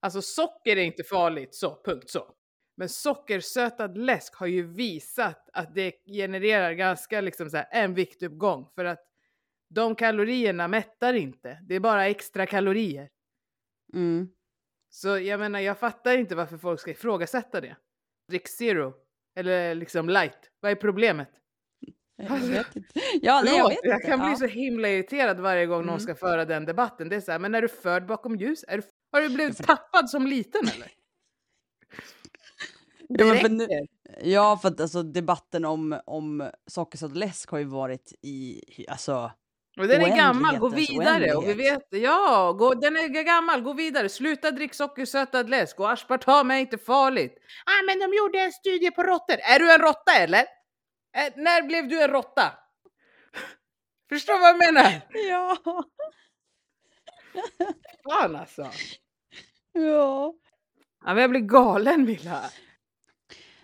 Alltså 0.00 0.22
socker 0.22 0.76
är 0.76 0.82
inte 0.82 1.04
farligt, 1.04 1.54
så 1.54 1.82
punkt 1.84 2.10
så. 2.10 2.34
Men 2.76 2.88
sockersötad 2.88 3.98
läsk 3.98 4.34
har 4.34 4.46
ju 4.46 4.62
visat 4.62 5.48
att 5.52 5.74
det 5.74 5.92
genererar 6.06 6.72
ganska 6.72 7.20
liksom 7.20 7.50
så 7.50 7.56
här 7.56 7.68
en 7.70 7.94
viktuppgång 7.94 8.68
för 8.74 8.84
att 8.84 9.11
de 9.74 9.94
kalorierna 9.94 10.68
mättar 10.68 11.14
inte. 11.14 11.58
Det 11.62 11.74
är 11.74 11.80
bara 11.80 12.06
extra 12.06 12.46
kalorier. 12.46 13.08
Mm. 13.94 14.28
Så 14.90 15.18
jag 15.18 15.40
menar, 15.40 15.60
jag 15.60 15.78
fattar 15.78 16.18
inte 16.18 16.34
varför 16.34 16.58
folk 16.58 16.80
ska 16.80 16.90
ifrågasätta 16.90 17.60
det. 17.60 17.76
Drick 18.28 18.48
zero 18.48 18.94
eller 19.36 19.74
liksom 19.74 20.08
light. 20.08 20.50
Vad 20.60 20.70
är 20.70 20.76
problemet? 20.76 21.28
Jag 22.16 22.38
vet 22.38 22.76
inte. 22.76 22.88
Ja, 23.22 23.42
nej, 23.44 23.56
jag 23.56 23.68
vet 23.68 23.78
jag 23.82 23.96
inte. 23.96 24.06
kan 24.06 24.20
ja. 24.20 24.26
bli 24.28 24.36
så 24.36 24.46
himla 24.46 24.88
irriterad 24.88 25.40
varje 25.40 25.66
gång 25.66 25.80
någon 25.80 25.88
Mm. 25.88 26.00
ska 26.00 26.14
föra 26.14 26.44
den 26.44 26.64
debatten. 26.64 27.08
Det 27.08 27.16
är 27.16 27.20
så 27.20 27.32
här, 27.32 27.38
men 27.38 27.54
är 27.54 27.62
du 27.62 27.68
förd 27.68 28.06
bakom 28.06 28.36
ljus? 28.36 28.64
Är 28.68 28.76
du, 28.76 28.82
har 29.12 29.20
du 29.20 29.28
blivit 29.28 29.66
tappad 29.66 30.10
som 30.10 30.26
liten 30.26 30.68
eller? 30.76 30.92
Ja, 33.08 33.34
för 33.34 33.48
nu-. 33.48 33.86
Ja, 34.22 34.58
för 34.62 34.68
att 34.68 34.80
alltså, 34.80 35.02
debatten 35.02 35.64
om, 35.64 36.00
om 36.06 36.50
sockersöt 36.66 37.16
läsk 37.16 37.50
har 37.50 37.58
ju 37.58 37.64
varit 37.64 38.12
i, 38.22 38.60
alltså, 38.88 39.30
Och 39.76 39.88
den 39.88 40.02
är 40.02 40.16
gammal, 40.16 40.58
gå 40.58 40.68
vidare. 40.68 41.34
Och 41.34 41.48
vi 41.48 41.54
vet, 41.54 41.86
ja, 41.90 42.52
gå, 42.52 42.74
den 42.74 42.96
är 42.96 43.08
gammal, 43.08 43.62
gå 43.62 43.72
vidare. 43.72 44.08
Sluta 44.08 44.50
drick 44.50 44.74
sockersötad 44.74 45.50
läsk 45.50 45.80
och 45.80 45.90
aspartam 45.90 46.50
är 46.50 46.56
inte 46.56 46.78
farligt. 46.78 47.38
Ah, 47.66 47.82
men 47.86 47.98
de 47.98 48.16
gjorde 48.16 48.40
en 48.40 48.52
studie 48.52 48.90
på 48.90 49.02
råttor. 49.02 49.36
Är 49.40 49.58
du 49.58 49.72
en 49.72 49.78
råtta 49.78 50.12
eller? 50.12 50.40
Eh, 51.16 51.32
när 51.36 51.62
blev 51.62 51.88
du 51.88 52.02
en 52.02 52.10
råtta? 52.10 52.52
Förstår 54.08 54.38
vad 54.38 54.48
jag 54.48 54.58
menar? 54.58 55.00
Ja. 55.28 55.56
Fan 58.10 58.36
alltså. 58.36 58.70
ja. 59.72 60.34
Ja, 61.04 61.14
men 61.14 61.18
jag 61.18 61.30
blir 61.30 61.40
galen 61.40 62.04
Milla. 62.04 62.50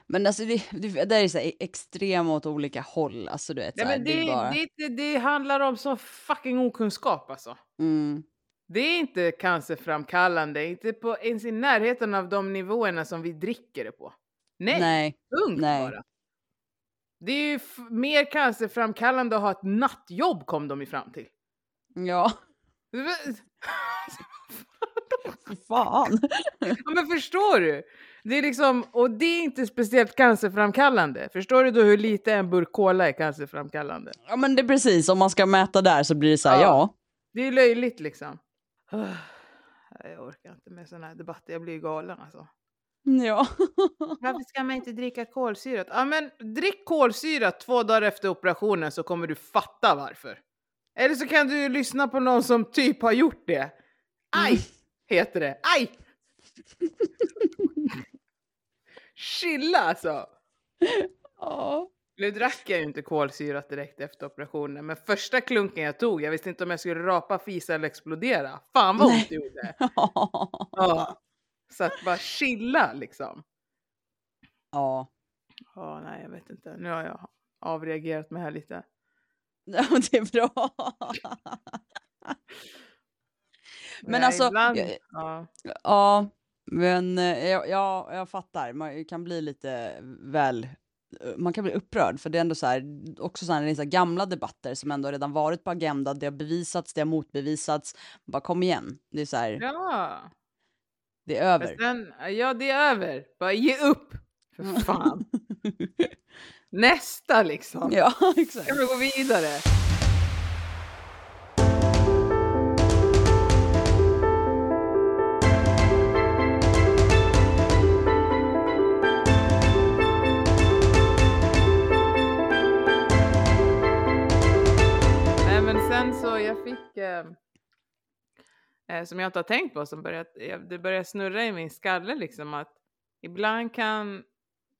Men 0.08 0.26
alltså 0.26 0.44
det, 0.44 0.70
det, 0.70 1.04
det 1.04 1.16
är 1.16 1.28
så 1.28 1.38
här 1.38 1.52
extrema 1.60 2.32
åt 2.32 2.46
olika 2.46 2.80
håll. 2.80 3.28
Alltså 3.28 3.54
du 3.54 3.60
vet, 3.60 3.76
Nej, 3.76 3.86
här, 3.86 3.96
men 3.96 4.04
det, 4.04 4.20
det, 4.20 4.26
bara... 4.26 4.50
det, 4.76 4.88
det, 4.88 5.18
handlar 5.18 5.60
om 5.60 5.76
så 5.76 5.96
fucking 5.96 6.58
okunskap 6.58 7.30
alltså. 7.30 7.56
Mm, 7.78 8.22
Det 8.68 8.80
är 8.80 8.98
inte 8.98 9.32
cancerframkallande, 9.32 10.66
inte 10.66 10.92
på, 10.92 11.16
ens 11.22 11.44
i 11.44 11.52
närheten 11.52 12.14
av 12.14 12.28
de 12.28 12.52
nivåerna 12.52 13.04
som 13.04 13.22
vi 13.22 13.32
dricker 13.32 13.84
det 13.84 13.92
på. 13.92 14.14
Nej, 14.58 14.80
nej. 14.80 15.16
punkt 15.38 15.60
nej. 15.60 15.90
bara. 15.90 16.02
Det 17.20 17.32
är 17.32 17.50
ju 17.50 17.60
mer 17.90 18.30
cancerframkallande 18.30 19.36
att 19.36 19.42
ha 19.42 19.50
ett 19.50 19.62
nattjobb 19.62 20.46
kom 20.46 20.68
de 20.68 20.80
ju 20.80 20.86
fram 20.86 21.12
till. 21.12 21.26
Ja. 21.94 22.32
Fan. 25.68 26.18
Ja, 26.58 26.90
men 26.94 27.06
förstår 27.06 27.60
du? 27.60 27.82
Det 28.24 28.38
är 28.38 28.42
liksom, 28.42 28.84
och 28.92 29.10
det 29.10 29.24
är 29.24 29.42
inte 29.42 29.66
speciellt 29.66 30.16
cancerframkallande. 30.16 31.28
Förstår 31.32 31.64
du 31.64 31.70
då 31.70 31.82
hur 31.82 31.98
lite 31.98 32.32
en 32.32 32.50
burk 32.50 32.72
cola 32.72 33.08
är 33.08 33.12
cancerframkallande? 33.12 34.12
Ja 34.28 34.36
men 34.36 34.56
det 34.56 34.62
är 34.62 34.68
precis, 34.68 35.08
om 35.08 35.18
man 35.18 35.30
ska 35.30 35.46
mäta 35.46 35.82
där 35.82 36.02
så 36.02 36.14
blir 36.14 36.30
det 36.30 36.38
så 36.38 36.48
här, 36.48 36.56
Ja. 36.56 36.62
ja. 36.62 36.94
Det 37.32 37.46
är 37.46 37.52
löjligt 37.52 38.00
liksom. 38.00 38.38
Jag 40.04 40.26
orkar 40.26 40.50
inte 40.50 40.70
med 40.70 40.88
sådana 40.88 41.06
här 41.06 41.14
debatter, 41.14 41.52
jag 41.52 41.62
blir 41.62 41.78
galen 41.78 42.18
alltså. 42.20 42.46
Ja. 43.02 43.46
Varför 44.20 44.48
ska 44.48 44.64
man 44.64 44.76
inte 44.76 44.92
dricka 44.92 45.24
kolsyrat? 45.24 45.86
Ja 45.90 46.04
men 46.04 46.30
drick 46.54 46.84
kolsyrat 46.84 47.60
två 47.60 47.82
dagar 47.82 48.02
efter 48.02 48.28
operationen 48.28 48.92
så 48.92 49.02
kommer 49.02 49.26
du 49.26 49.34
fatta 49.34 49.94
varför. 49.94 50.38
Eller 50.98 51.14
så 51.14 51.26
kan 51.26 51.48
du 51.48 51.60
ju 51.60 51.68
lyssna 51.68 52.08
på 52.08 52.20
någon 52.20 52.42
som 52.42 52.64
typ 52.64 53.02
har 53.02 53.12
gjort 53.12 53.46
det. 53.46 53.70
Aj! 54.36 54.50
Mm. 54.50 54.62
Heter 55.06 55.40
det. 55.40 55.58
Aj! 55.76 55.90
Chilla 59.14 59.78
alltså! 59.78 60.26
Ja. 61.40 61.90
Nu 62.16 62.30
drack 62.30 62.62
jag 62.66 62.78
ju 62.78 62.84
inte 62.84 63.02
kolsyrat 63.02 63.68
direkt 63.68 64.00
efter 64.00 64.26
operationen, 64.26 64.86
men 64.86 64.96
första 64.96 65.40
klunken 65.40 65.84
jag 65.84 65.98
tog, 65.98 66.22
jag 66.22 66.30
visste 66.30 66.48
inte 66.48 66.64
om 66.64 66.70
jag 66.70 66.80
skulle 66.80 67.02
rapa, 67.06 67.38
fisa 67.38 67.74
eller 67.74 67.86
explodera. 67.88 68.60
Fan 68.72 68.96
vad 68.98 69.06
ont 69.06 69.28
det 69.28 69.34
gjorde. 69.34 69.74
Ja. 70.72 71.22
Så 71.72 71.84
att 71.84 71.92
bara 72.04 72.16
chilla 72.16 72.92
liksom. 72.92 73.42
Ja. 74.72 75.08
Ja, 75.74 76.00
nej 76.00 76.22
jag 76.22 76.30
vet 76.30 76.50
inte. 76.50 76.76
Nu 76.76 76.90
har 76.90 77.02
jag 77.04 77.28
avreagerat 77.60 78.30
mig 78.30 78.42
här 78.42 78.50
lite. 78.50 78.82
Ja, 79.64 79.84
det 80.10 80.16
är 80.18 80.32
bra. 80.32 80.50
Men 84.02 84.20
Ja, 84.20 84.26
alltså, 84.26 84.46
ibland- 84.48 84.78
ja. 85.10 85.46
Ja, 85.84 86.30
men 86.72 87.18
eh, 87.18 87.48
jag, 87.48 87.68
jag, 87.68 88.08
jag 88.14 88.28
fattar. 88.28 88.72
Man 88.72 89.04
kan 89.04 89.24
bli 89.24 89.40
lite 89.40 89.94
väl... 90.20 90.68
eh, 91.20 91.36
Man 91.36 91.52
kan 91.52 91.64
bli 91.64 91.72
upprörd, 91.72 92.20
för 92.20 92.30
det 92.30 92.38
är 92.38 92.40
ändå 92.40 92.54
så 92.54 92.66
här, 92.66 92.82
också 93.18 93.44
så 93.46 93.52
här, 93.52 93.62
det 93.62 93.70
är 93.70 93.74
så 93.74 93.84
gamla 93.84 94.26
debatter 94.26 94.74
som 94.74 94.90
ändå 94.90 95.10
redan 95.10 95.32
varit 95.32 95.64
på 95.64 95.70
agendan. 95.70 96.18
Det 96.18 96.26
har 96.26 96.30
bevisats, 96.30 96.94
det 96.94 97.00
har 97.00 97.06
motbevisats. 97.06 97.94
Bara 98.26 98.40
kom 98.42 98.62
igen. 98.62 98.98
Det 99.12 99.20
är 99.20 99.26
så 99.26 99.36
här, 99.36 99.58
ja. 99.60 100.20
det 101.26 101.36
är 101.38 101.44
över. 101.54 101.76
Sen, 101.80 102.12
ja, 102.36 102.54
det 102.54 102.70
är 102.70 102.90
över. 102.90 103.24
Bara 103.40 103.52
ge 103.52 103.78
upp. 103.78 104.12
För 104.56 104.80
fan. 104.80 105.24
Nästa 106.70 107.42
liksom. 107.42 107.92
ja, 107.92 108.12
exakt. 108.36 108.66
Kan 108.68 108.76
vi 108.78 108.84
gå 108.84 108.94
vidare? 109.16 109.48
Jag 126.58 126.64
fick 126.64 126.96
eh, 126.96 127.26
eh, 128.88 129.04
som 129.04 129.18
jag 129.18 129.28
inte 129.28 129.38
har 129.38 129.44
tänkt 129.44 129.74
på 129.74 129.86
som 129.86 130.02
börjat, 130.02 130.36
eh, 130.40 130.60
det 130.60 130.78
börjar 130.78 131.02
snurra 131.02 131.44
i 131.44 131.52
min 131.52 131.70
skalle 131.70 132.14
liksom 132.14 132.54
att 132.54 132.72
ibland 133.20 133.74
kan 133.74 134.24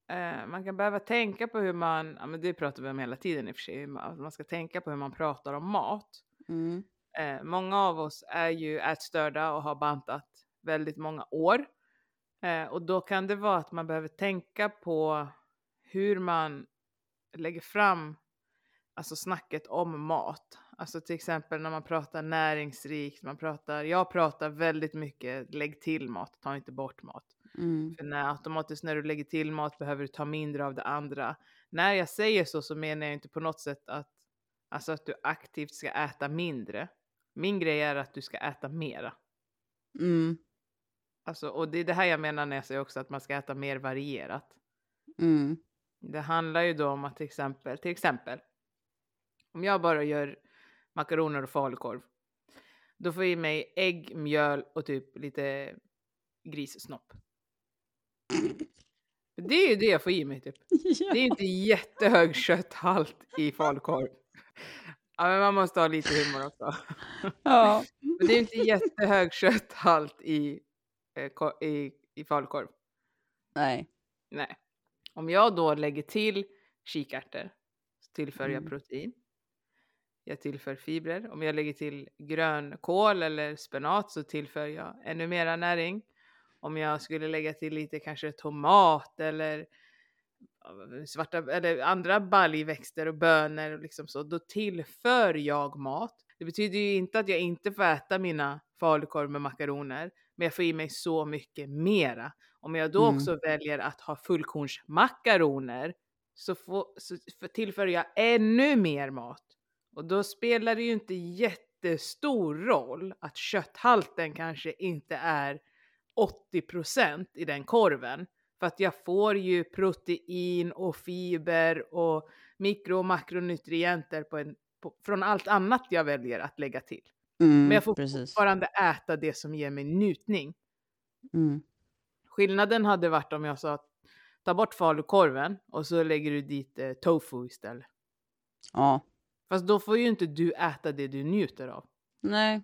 eh, 0.08 0.46
man 0.46 0.64
kan 0.64 0.76
behöva 0.76 1.00
tänka 1.00 1.48
på 1.48 1.58
hur 1.58 1.72
man, 1.72 2.16
ja 2.20 2.26
men 2.26 2.40
det 2.40 2.54
pratar 2.54 2.82
vi 2.82 2.88
om 2.88 2.98
hela 2.98 3.16
tiden 3.16 3.48
i 3.48 3.52
och 3.52 3.56
för 3.56 3.62
sig, 3.62 3.84
att 3.98 4.18
man 4.18 4.32
ska 4.32 4.44
tänka 4.44 4.80
på 4.80 4.90
hur 4.90 4.96
man 4.96 5.12
pratar 5.12 5.52
om 5.52 5.70
mat. 5.70 6.10
Mm. 6.48 6.84
Eh, 7.18 7.42
många 7.42 7.78
av 7.78 8.00
oss 8.00 8.24
är 8.28 8.50
ju 8.50 8.78
ätstörda 8.78 9.52
och 9.52 9.62
har 9.62 9.74
bantat 9.74 10.28
väldigt 10.62 10.96
många 10.96 11.26
år. 11.30 11.66
Eh, 12.42 12.64
och 12.64 12.82
då 12.82 13.00
kan 13.00 13.26
det 13.26 13.36
vara 13.36 13.56
att 13.56 13.72
man 13.72 13.86
behöver 13.86 14.08
tänka 14.08 14.68
på 14.68 15.28
hur 15.82 16.18
man 16.18 16.66
lägger 17.36 17.60
fram 17.60 18.16
alltså 18.94 19.16
snacket 19.16 19.66
om 19.66 20.00
mat. 20.00 20.58
Alltså 20.80 21.00
till 21.00 21.14
exempel 21.14 21.60
när 21.60 21.70
man 21.70 21.82
pratar 21.82 22.22
näringsrikt, 22.22 23.22
man 23.22 23.36
pratar, 23.36 23.84
jag 23.84 24.10
pratar 24.10 24.50
väldigt 24.50 24.94
mycket 24.94 25.54
lägg 25.54 25.80
till 25.80 26.08
mat, 26.08 26.38
ta 26.40 26.56
inte 26.56 26.72
bort 26.72 27.02
mat. 27.02 27.24
Mm. 27.58 27.94
För 27.98 28.04
när, 28.04 28.30
automatiskt 28.30 28.84
när 28.84 28.96
du 28.96 29.02
lägger 29.02 29.24
till 29.24 29.52
mat 29.52 29.78
behöver 29.78 30.02
du 30.02 30.08
ta 30.08 30.24
mindre 30.24 30.66
av 30.66 30.74
det 30.74 30.82
andra. 30.82 31.36
När 31.70 31.92
jag 31.92 32.08
säger 32.08 32.44
så 32.44 32.62
så 32.62 32.74
menar 32.74 33.06
jag 33.06 33.14
inte 33.14 33.28
på 33.28 33.40
något 33.40 33.60
sätt 33.60 33.88
att, 33.88 34.10
alltså 34.68 34.92
att 34.92 35.06
du 35.06 35.14
aktivt 35.22 35.74
ska 35.74 35.90
äta 35.90 36.28
mindre. 36.28 36.88
Min 37.34 37.58
grej 37.58 37.82
är 37.82 37.96
att 37.96 38.14
du 38.14 38.22
ska 38.22 38.38
äta 38.38 38.68
mera. 38.68 39.14
Mm. 39.98 40.38
Alltså, 41.24 41.48
och 41.48 41.68
det 41.68 41.78
är 41.78 41.84
det 41.84 41.92
här 41.92 42.06
jag 42.06 42.20
menar 42.20 42.46
när 42.46 42.56
jag 42.56 42.64
säger 42.64 42.80
också 42.80 43.00
att 43.00 43.10
man 43.10 43.20
ska 43.20 43.34
äta 43.34 43.54
mer 43.54 43.76
varierat. 43.76 44.56
Mm. 45.18 45.56
Det 46.00 46.20
handlar 46.20 46.62
ju 46.62 46.74
då 46.74 46.88
om 46.88 47.04
att 47.04 47.16
till 47.16 47.26
exempel, 47.26 47.78
till 47.78 47.90
exempel, 47.90 48.40
om 49.52 49.64
jag 49.64 49.82
bara 49.82 50.04
gör 50.04 50.38
makaroner 50.98 51.42
och 51.42 51.50
falukorv, 51.50 52.00
då 52.96 53.12
får 53.12 53.24
jag 53.24 53.32
i 53.32 53.36
mig 53.36 53.72
ägg, 53.76 54.16
mjöl 54.16 54.64
och 54.74 54.86
typ 54.86 55.18
lite 55.18 55.74
grissnopp. 56.44 57.12
Det 59.36 59.54
är 59.54 59.68
ju 59.68 59.76
det 59.76 59.86
jag 59.86 60.02
får 60.02 60.12
i 60.12 60.24
mig 60.24 60.40
typ. 60.40 60.54
Ja. 61.00 61.12
Det 61.12 61.18
är 61.18 61.24
inte 61.24 61.44
jättehög 61.44 62.34
kötthalt 62.36 63.16
i 63.38 63.52
falukorv. 63.52 64.08
Ja, 65.16 65.24
men 65.28 65.40
man 65.40 65.54
måste 65.54 65.80
ha 65.80 65.88
lite 65.88 66.08
humor 66.14 66.46
också. 66.46 66.74
ja. 67.42 67.84
Men 68.00 68.26
det 68.26 68.34
är 68.34 68.38
inte 68.38 68.56
jättehög 68.56 69.32
kötthalt 69.32 70.22
i, 70.22 70.60
eh, 71.14 71.68
i, 71.68 71.92
i 72.14 72.24
falukorv. 72.24 72.68
Nej. 73.54 73.86
Nej. 74.30 74.56
Om 75.14 75.30
jag 75.30 75.56
då 75.56 75.74
lägger 75.74 76.02
till 76.02 76.46
kikärtor 76.84 77.50
så 78.00 78.12
tillför 78.12 78.44
jag 78.48 78.58
Mm. 78.58 78.68
protein. 78.70 79.12
Jag 80.28 80.40
tillför 80.40 80.74
fibrer. 80.76 81.30
Om 81.32 81.42
jag 81.42 81.54
lägger 81.54 81.72
till 81.72 82.08
grönkål 82.18 83.22
eller 83.22 83.56
spenat 83.56 84.10
så 84.10 84.22
tillför 84.22 84.66
jag 84.66 84.96
ännu 85.04 85.26
mera 85.26 85.56
näring. 85.56 86.02
Om 86.60 86.76
jag 86.76 87.02
skulle 87.02 87.28
lägga 87.28 87.52
till 87.54 87.74
lite 87.74 87.98
kanske 88.00 88.32
tomat 88.32 89.20
eller 89.20 89.66
svarta 91.06 91.38
eller 91.38 91.78
andra 91.82 92.20
baljväxter 92.20 93.06
och 93.06 93.14
bönor 93.14 93.70
och 93.70 93.80
liksom 93.80 94.08
så, 94.08 94.22
då 94.22 94.38
tillför 94.38 95.34
jag 95.34 95.78
mat. 95.78 96.14
Det 96.38 96.44
betyder 96.44 96.78
ju 96.78 96.94
inte 96.94 97.18
att 97.18 97.28
jag 97.28 97.40
inte 97.40 97.72
får 97.72 97.82
äta 97.82 98.18
mina 98.18 98.60
falukorv 98.80 99.30
med 99.30 99.40
makaroner, 99.40 100.10
men 100.36 100.44
jag 100.44 100.54
får 100.54 100.64
i 100.64 100.72
mig 100.72 100.88
så 100.90 101.24
mycket 101.24 101.70
mera. 101.70 102.32
Om 102.60 102.74
jag 102.74 102.92
då 102.92 103.02
Mm. 103.04 103.16
också 103.16 103.38
väljer 103.42 103.78
att 103.78 104.00
ha 104.00 104.16
fullkornsmakaroner 104.16 105.94
så, 106.34 106.54
får, 106.54 106.86
så 106.96 107.16
för- 107.40 107.48
tillför 107.48 107.86
jag 107.86 108.04
ännu 108.16 108.76
mer 108.76 109.10
mat. 109.10 109.42
Och 109.98 110.04
då 110.04 110.22
spelar 110.22 110.74
det 110.74 110.82
ju 110.82 110.92
inte 110.92 111.14
jättestor 111.14 112.54
roll 112.54 113.14
att 113.20 113.36
kötthalten 113.36 114.34
kanske 114.34 114.72
inte 114.78 115.16
är 115.16 115.60
80% 116.52 117.26
i 117.34 117.44
den 117.44 117.64
korven. 117.64 118.26
För 118.60 118.66
att 118.66 118.80
jag 118.80 119.04
får 119.04 119.36
ju 119.36 119.64
protein 119.64 120.72
och 120.72 120.96
fiber 120.96 121.94
och 121.94 122.28
mikro 122.56 122.98
och 122.98 123.04
makronutrienter 123.04 124.22
på 124.22 124.38
en, 124.38 124.56
på, 124.80 124.94
från 125.02 125.22
allt 125.22 125.48
annat 125.48 125.86
jag 125.90 126.04
väljer 126.04 126.40
att 126.40 126.58
lägga 126.58 126.80
till. 126.80 127.04
Mm. 127.40 127.62
Men 127.62 127.74
jag 127.74 127.84
får 127.84 127.94
Precis. 127.94 128.34
fortfarande 128.34 128.66
äta 128.66 129.16
det 129.16 129.36
som 129.36 129.54
ger 129.54 129.70
mig 129.70 129.84
njutning. 129.84 130.54
Mm. 131.32 131.62
Skillnaden 132.26 132.84
hade 132.84 133.08
varit 133.08 133.32
om 133.32 133.44
jag 133.44 133.58
sa 133.58 133.72
att 133.72 133.86
ta 134.42 134.54
bort 134.54 134.74
falukorven 134.74 135.56
och 135.70 135.86
så 135.86 136.02
lägger 136.02 136.30
du 136.30 136.42
dit 136.42 136.78
eh, 136.78 136.92
tofu 136.92 137.46
istället. 137.46 137.86
Ja. 138.72 139.00
Fast 139.48 139.66
då 139.66 139.80
får 139.80 139.98
ju 139.98 140.08
inte 140.08 140.26
du 140.26 140.52
äta 140.52 140.92
det 140.92 141.08
du 141.08 141.24
njuter 141.24 141.68
av. 141.68 141.86
Nej. 142.20 142.62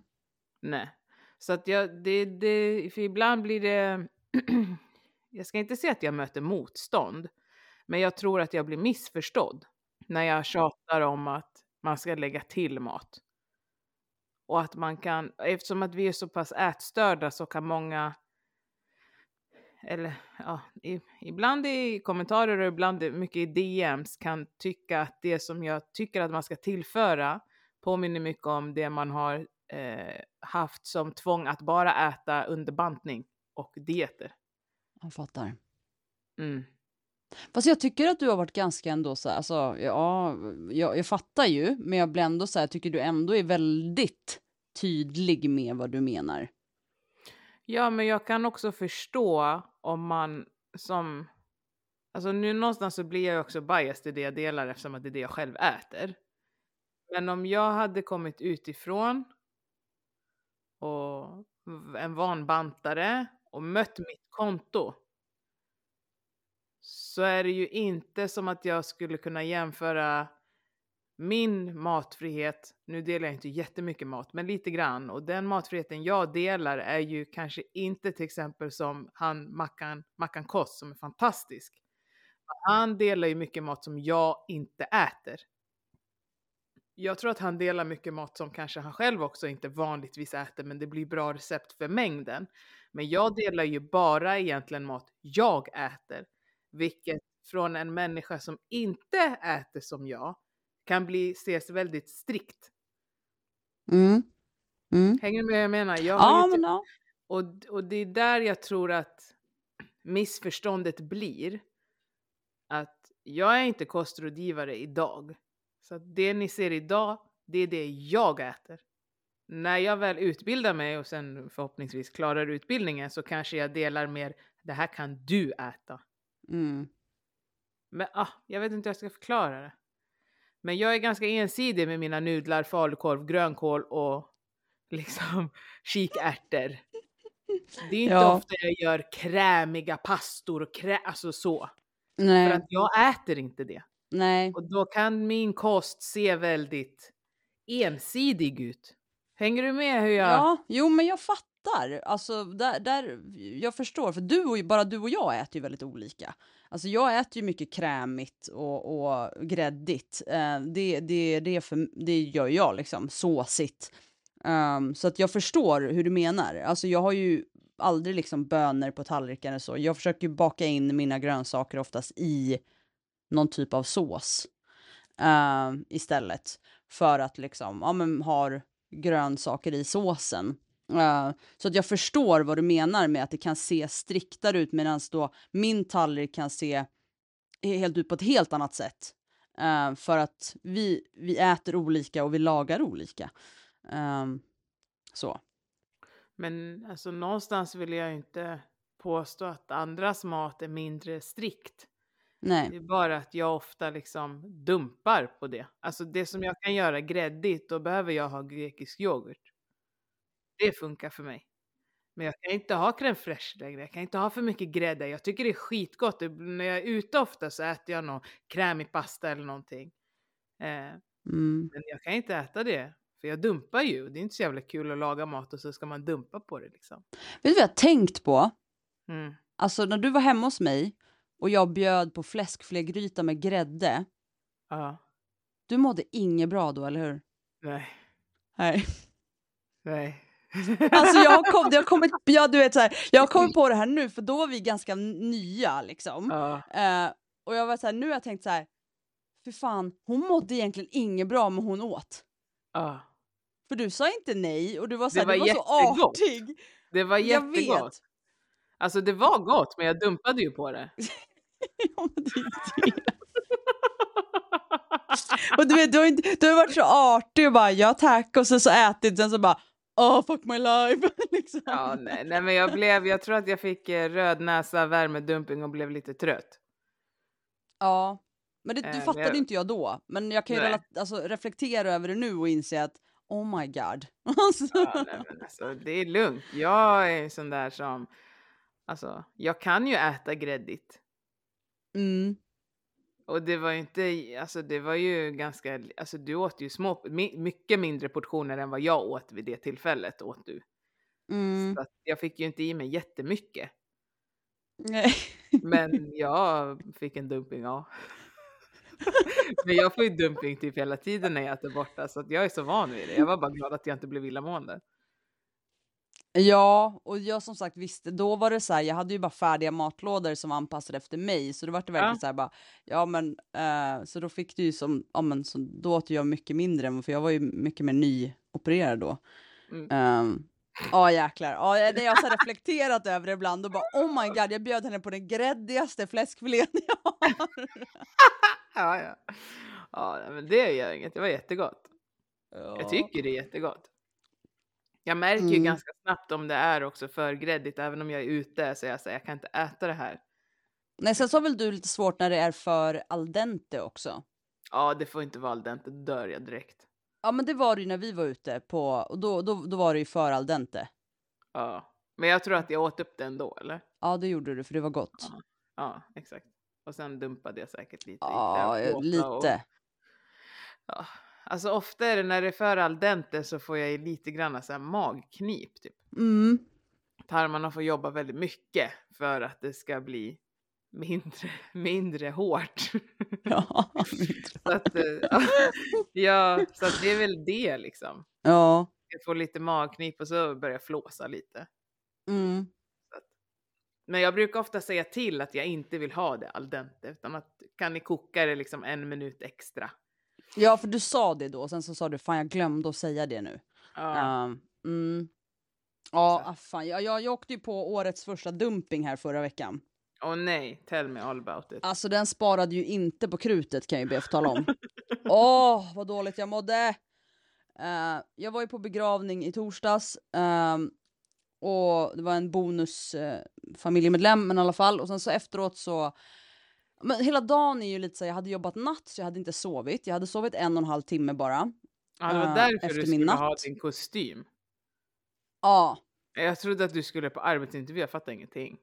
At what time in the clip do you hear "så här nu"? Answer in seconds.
247.77-248.05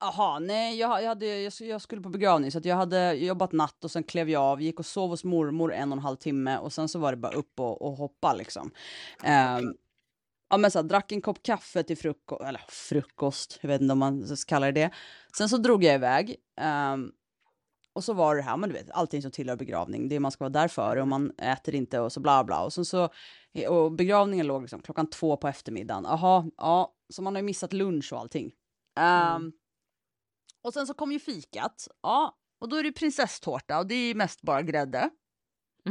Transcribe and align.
Aha, 0.00 0.38
nej, 0.38 0.78
jag, 0.78 1.02
jag, 1.02 1.08
hade, 1.08 1.26
jag, 1.26 1.52
jag 1.60 1.80
skulle 1.82 2.02
på 2.02 2.08
begravning 2.08 2.52
så 2.52 2.60
jag 2.64 2.76
hade 2.76 3.12
jobbat 3.12 3.52
natt 3.52 3.84
och 3.84 3.90
sen 3.90 4.02
klev 4.02 4.30
jag 4.30 4.42
av, 4.42 4.62
gick 4.62 4.78
och 4.78 4.86
sov 4.86 5.10
hos 5.10 5.24
mormor 5.24 5.72
en 5.72 5.92
och 5.92 5.96
en 5.98 6.02
halv 6.02 6.16
timme 6.16 6.58
och 6.58 6.72
sen 6.72 6.88
så 6.88 6.98
var 6.98 7.10
det 7.10 7.16
bara 7.16 7.32
upp 7.32 7.60
och, 7.60 7.82
och 7.82 7.92
hoppa 7.92 8.34
liksom. 8.34 8.70
Ehm, 9.24 9.74
ja 10.50 10.56
men 10.56 10.70
så 10.70 10.78
här, 10.78 10.84
drack 10.84 11.12
en 11.12 11.20
kopp 11.22 11.42
kaffe 11.42 11.82
till 11.82 11.96
frukost, 11.96 12.42
eller 12.42 12.64
frukost, 12.68 13.58
jag 13.60 13.68
vet 13.68 13.80
inte 13.80 13.92
om 13.92 13.98
man 13.98 14.36
ska 14.36 14.48
kalla 14.48 14.66
det 14.66 14.72
det. 14.72 14.90
Sen 15.36 15.48
så 15.48 15.56
drog 15.56 15.84
jag 15.84 15.94
iväg. 15.94 16.36
ehm, 16.60 17.12
och 17.96 18.04
så 18.04 18.12
var 18.12 18.36
det 18.36 18.42
här, 18.42 18.56
men 18.56 18.68
du 18.68 18.74
vet, 18.74 18.90
allting 18.90 19.22
som 19.22 19.30
tillhör 19.30 19.56
begravning, 19.56 20.08
det 20.08 20.20
man 20.20 20.30
ska 20.30 20.44
vara 20.44 20.50
där 20.50 20.68
för 20.68 20.96
och 20.96 21.08
man 21.08 21.30
äter 21.38 21.74
inte 21.74 22.00
och 22.00 22.12
så 22.12 22.20
bla 22.20 22.44
bla. 22.44 22.64
Och 22.64 22.72
sen 22.72 22.84
så, 22.84 23.08
och 23.68 23.92
begravningen 23.92 24.46
låg 24.46 24.62
liksom 24.62 24.82
klockan 24.82 25.06
två 25.10 25.36
på 25.36 25.48
eftermiddagen. 25.48 26.04
Jaha, 26.04 26.50
ja, 26.56 26.94
så 27.08 27.22
man 27.22 27.34
har 27.34 27.40
ju 27.40 27.46
missat 27.46 27.72
lunch 27.72 28.12
och 28.12 28.18
allting. 28.20 28.52
Ehm, 28.96 29.36
Mm. 29.36 29.52
och 30.62 30.72
sen 30.72 30.86
så 30.86 30.94
kom 30.94 31.12
ju 31.12 31.18
fikat. 31.20 31.88
Ja, 32.02 32.36
och 32.58 32.68
då 32.68 32.76
är 32.76 32.82
det 32.82 32.92
prinsesstårta 32.92 33.78
och 33.78 33.86
det 33.86 33.94
är 33.94 34.08
ju 34.08 34.14
mest 34.14 34.42
bara 34.42 34.62
grädde. 34.62 35.10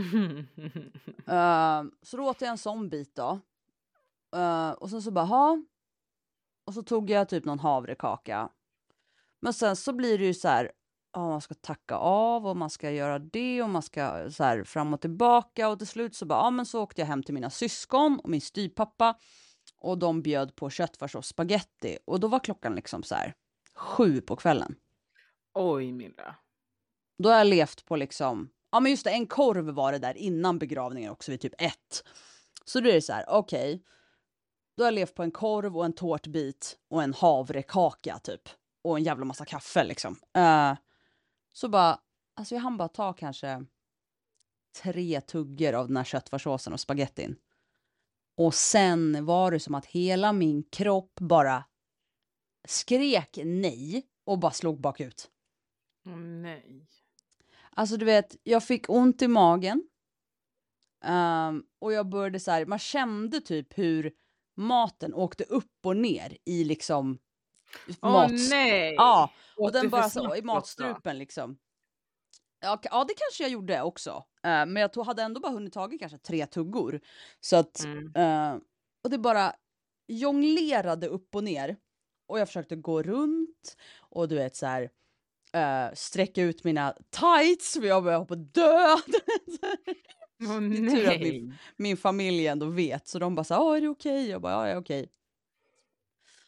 Ehm, 1.27 1.91
så 2.01 2.17
då 2.17 2.23
åt 2.29 2.41
jag 2.41 2.49
en 2.49 2.57
sån 2.57 2.89
bit 2.89 3.15
då. 3.15 3.39
Ehm, 4.35 4.73
och 4.73 4.89
sen 4.89 5.01
så 5.01 5.11
bara, 5.11 5.25
ha. 5.25 5.63
Och 6.65 6.73
så 6.73 6.83
tog 6.83 7.09
jag 7.09 7.29
typ 7.29 7.45
någon 7.45 7.59
havrekaka. 7.59 8.49
Men 9.41 9.53
sen 9.53 9.75
så 9.75 9.93
blir 9.93 10.17
det 10.17 10.25
ju 10.25 10.33
så 10.33 10.47
här, 10.47 10.71
ja, 11.15 11.29
man 11.29 11.41
ska 11.41 11.53
tacka 11.53 11.95
av 11.95 12.47
och 12.47 12.57
man 12.57 12.69
ska 12.69 12.91
göra 12.91 13.19
det 13.19 13.61
och 13.61 13.69
man 13.69 13.81
ska 13.81 14.31
så 14.31 14.43
här 14.43 14.63
fram 14.63 14.93
och 14.93 15.01
tillbaka 15.01 15.69
och 15.69 15.77
till 15.77 15.87
slut 15.87 16.15
så 16.15 16.25
bara, 16.25 16.39
ja 16.39 16.49
men 16.49 16.65
så 16.65 16.81
åkte 16.81 17.01
jag 17.01 17.07
hem 17.07 17.23
till 17.23 17.33
mina 17.33 17.49
syskon 17.49 18.19
och 18.23 18.29
min 18.29 18.41
styvpappa 18.41 19.17
och 19.77 19.97
de 19.97 20.21
bjöd 20.21 20.55
på 20.55 20.69
köttfärs 20.69 21.15
och 21.15 21.25
spaghetti 21.25 21.97
och 22.05 22.19
då 22.19 22.27
var 22.27 22.39
klockan 22.39 22.75
liksom 22.75 23.03
så 23.03 23.15
här 23.15 23.33
sju 23.75 24.21
på 24.21 24.35
kvällen. 24.35 24.75
Oj 25.53 25.91
Milla. 25.91 26.35
Då 27.23 27.29
har 27.29 27.37
jag 27.37 27.47
levt 27.47 27.85
på 27.85 27.95
liksom, 27.95 28.49
ja 28.71 28.79
men 28.79 28.91
just 28.91 29.03
det, 29.03 29.11
en 29.11 29.27
korv 29.27 29.65
var 29.65 29.91
det 29.91 29.99
där 29.99 30.17
innan 30.17 30.59
begravningen 30.59 31.11
också 31.11 31.31
vid 31.31 31.41
typ 31.41 31.53
ett. 31.57 32.03
Så 32.65 32.79
då 32.79 32.89
är 32.89 32.93
det 32.93 33.01
så 33.01 33.13
här, 33.13 33.25
okej. 33.27 33.83
Då 34.77 34.83
har 34.83 34.87
jag 34.87 34.93
levt 34.93 35.15
på 35.15 35.23
en 35.23 35.31
korv 35.31 35.77
och 35.77 35.85
en 35.85 35.93
tårtbit 35.93 36.77
och 36.89 37.03
en 37.03 37.13
havrekaka 37.13 38.19
typ. 38.19 38.41
Och 38.83 38.97
en 38.97 39.03
jävla 39.03 39.25
massa 39.25 39.45
kaffe 39.45 39.83
liksom. 39.83 40.19
Eh, 40.33 40.73
så 41.55 41.69
bara, 41.69 41.99
alltså 42.35 42.55
jag 42.55 42.61
hann 42.61 42.77
bara 42.77 42.87
ta 42.87 43.13
kanske 43.13 43.65
tre 44.83 45.21
tuggor 45.21 45.73
av 45.73 45.87
den 45.87 45.97
här 45.97 46.03
köttfärssåsen 46.03 46.73
och 46.73 46.79
spagettin. 46.79 47.35
Och 48.37 48.53
sen 48.53 49.25
var 49.25 49.51
det 49.51 49.59
som 49.59 49.75
att 49.75 49.85
hela 49.85 50.33
min 50.33 50.63
kropp 50.63 51.19
bara 51.19 51.63
skrek 52.67 53.39
nej 53.43 54.05
och 54.25 54.39
bara 54.39 54.51
slog 54.51 54.81
bakut. 54.81 55.31
Nej. 56.41 56.87
Alltså 57.69 57.97
du 57.97 58.05
vet, 58.05 58.35
jag 58.43 58.63
fick 58.63 58.89
ont 58.89 59.21
i 59.21 59.27
magen. 59.27 59.89
Ehm, 61.03 61.63
och 61.79 61.93
jag 61.93 62.09
började 62.09 62.39
så 62.39 62.51
här, 62.51 62.65
man 62.65 62.79
kände 62.79 63.41
typ 63.41 63.77
hur 63.77 64.13
maten 64.55 65.13
åkte 65.13 65.43
upp 65.43 65.85
och 65.85 65.97
ner 65.97 66.37
i 66.45 66.63
liksom 66.63 67.17
Åh 68.01 68.11
mat. 68.11 68.31
nej. 68.49 68.93
Ja, 68.97 69.31
och 69.57 69.71
den 69.71 69.89
bara 69.89 70.09
så 70.09 70.35
i 70.35 70.41
matstrupen 70.41 71.17
liksom. 71.17 71.57
Ja, 72.61 72.77
det 73.07 73.13
kanske 73.17 73.43
jag 73.43 73.49
gjorde 73.51 73.81
också. 73.81 74.09
Eh, 74.43 74.65
men 74.65 74.75
jag 74.75 74.93
tog, 74.93 75.05
hade 75.05 75.21
ändå 75.23 75.39
bara 75.41 75.51
hunnit 75.51 75.73
tagit 75.73 75.99
kanske 75.99 76.17
tre 76.17 76.45
tuggor. 76.45 76.99
Så 77.39 77.55
att, 77.55 77.83
Mm. 77.83 78.11
eh, 78.15 78.61
och 79.03 79.09
det 79.09 79.17
bara 79.17 79.53
jonglerade 80.07 81.07
upp 81.07 81.35
och 81.35 81.43
ner. 81.43 81.77
Och 82.27 82.39
jag 82.39 82.47
försökte 82.47 82.75
gå 82.75 83.03
runt 83.03 83.77
och 83.99 84.27
du 84.27 84.35
vet 84.35 84.55
så 84.55 84.65
här 84.65 84.89
eh, 85.53 85.93
sträcka 85.93 86.41
ut 86.41 86.63
mina 86.63 86.95
tights 87.09 87.73
för 87.73 87.83
jag 87.87 88.03
började 88.03 88.21
hoppa 88.21 88.35
död. 88.35 88.99
Åh 90.43 90.61
Det 90.61 90.77
är 90.77 90.95
tur 90.95 91.07
att 91.09 91.21
vi- 91.21 91.53
Min 91.77 91.97
familj 91.97 92.47
ändå 92.47 92.65
vet 92.65 93.07
så 93.07 93.19
de 93.19 93.35
bara 93.35 93.43
så 93.43 93.53
här, 93.53 93.61
"Ja, 93.61 93.77
är 93.77 93.81
det 93.81 93.87
okej? 93.87 94.29
Jag 94.29 94.41
bara, 94.41 94.53
ja, 94.53 94.67
är 94.67 94.77
okej. 94.77 95.09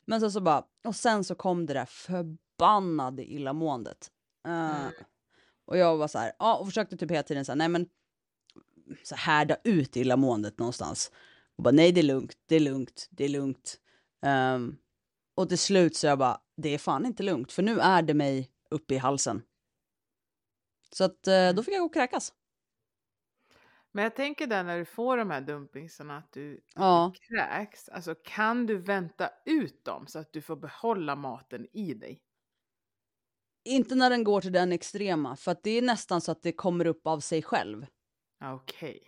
Men 0.07 0.19
sen 0.19 0.31
så 0.31 0.41
bara, 0.41 0.65
och 0.87 0.95
sen 0.95 1.23
så 1.23 1.35
kom 1.35 1.65
det 1.65 1.73
där 1.73 1.85
förbannade 1.85 3.31
illamåendet. 3.31 4.11
Eh, 4.47 4.79
Mm. 4.81 4.91
och 5.65 5.77
jag 5.77 5.97
var 5.97 6.07
så 6.07 6.19
här, 6.19 6.31
ja, 6.39 6.57
och 6.57 6.65
försökte 6.67 6.97
typ 6.97 7.11
hela 7.11 7.23
tiden 7.23 7.45
så 7.45 7.51
här, 7.51 7.57
nej 7.57 7.69
men 7.69 7.89
så 9.03 9.15
här, 9.15 9.33
härda 9.35 9.57
ut 9.63 9.97
illamåendet 9.97 10.59
någonstans. 10.59 11.11
Och 11.55 11.63
bara, 11.63 11.71
nej 11.71 11.91
det 11.91 12.01
är 12.01 12.03
lugnt, 12.03 12.33
det 12.45 12.55
är 12.55 12.59
lugnt, 12.59 13.07
det 13.11 13.25
är 13.25 13.29
lugnt. 13.29 13.79
Ehm, 14.21 14.77
och 15.35 15.49
till 15.49 15.57
slut 15.59 15.95
så 15.95 16.07
jag 16.07 16.19
bara, 16.19 16.41
det 16.57 16.69
är 16.69 16.77
fan 16.77 17.05
inte 17.05 17.23
lugnt, 17.23 17.51
för 17.51 17.63
nu 17.63 17.79
är 17.79 18.01
det 18.01 18.13
mig 18.13 18.51
uppe 18.69 18.93
i 18.95 18.97
halsen. 18.97 19.41
Så 20.91 21.03
att 21.03 21.27
eh, 21.27 21.49
då 21.53 21.63
fick 21.63 21.73
jag 21.73 21.79
gå 21.81 21.85
och 21.85 21.93
kräkas. 21.93 22.33
Men 23.97 24.03
jag 24.03 24.15
tänker 24.15 24.47
där 24.47 24.63
när 24.63 24.77
du 24.77 24.85
får 24.85 25.17
de 25.17 25.29
här 25.29 25.41
dumpingsarna 25.41 26.17
att 26.17 26.31
du, 26.33 26.61
Ja. 26.75 27.11
du 27.13 27.35
kräks. 27.35 27.89
Alltså 27.89 28.15
kan 28.15 28.65
du 28.65 28.77
vänta 28.77 29.29
ut 29.45 29.85
dem 29.85 30.07
så 30.07 30.19
att 30.19 30.33
du 30.33 30.41
får 30.41 30.55
behålla 30.55 31.15
maten 31.15 31.67
i 31.73 31.93
dig? 31.93 32.21
Inte 33.65 33.95
när 33.95 34.09
den 34.09 34.23
går 34.23 34.41
till 34.41 34.51
den 34.51 34.71
extrema, 34.71 35.35
för 35.35 35.51
att 35.51 35.63
det 35.63 35.69
är 35.71 35.81
nästan 35.81 36.21
så 36.21 36.31
att 36.31 36.43
det 36.43 36.51
kommer 36.51 36.87
upp 36.87 37.07
av 37.07 37.19
sig 37.19 37.41
själv. 37.43 37.85
Ja, 38.39 38.53
Okej. 38.53 38.99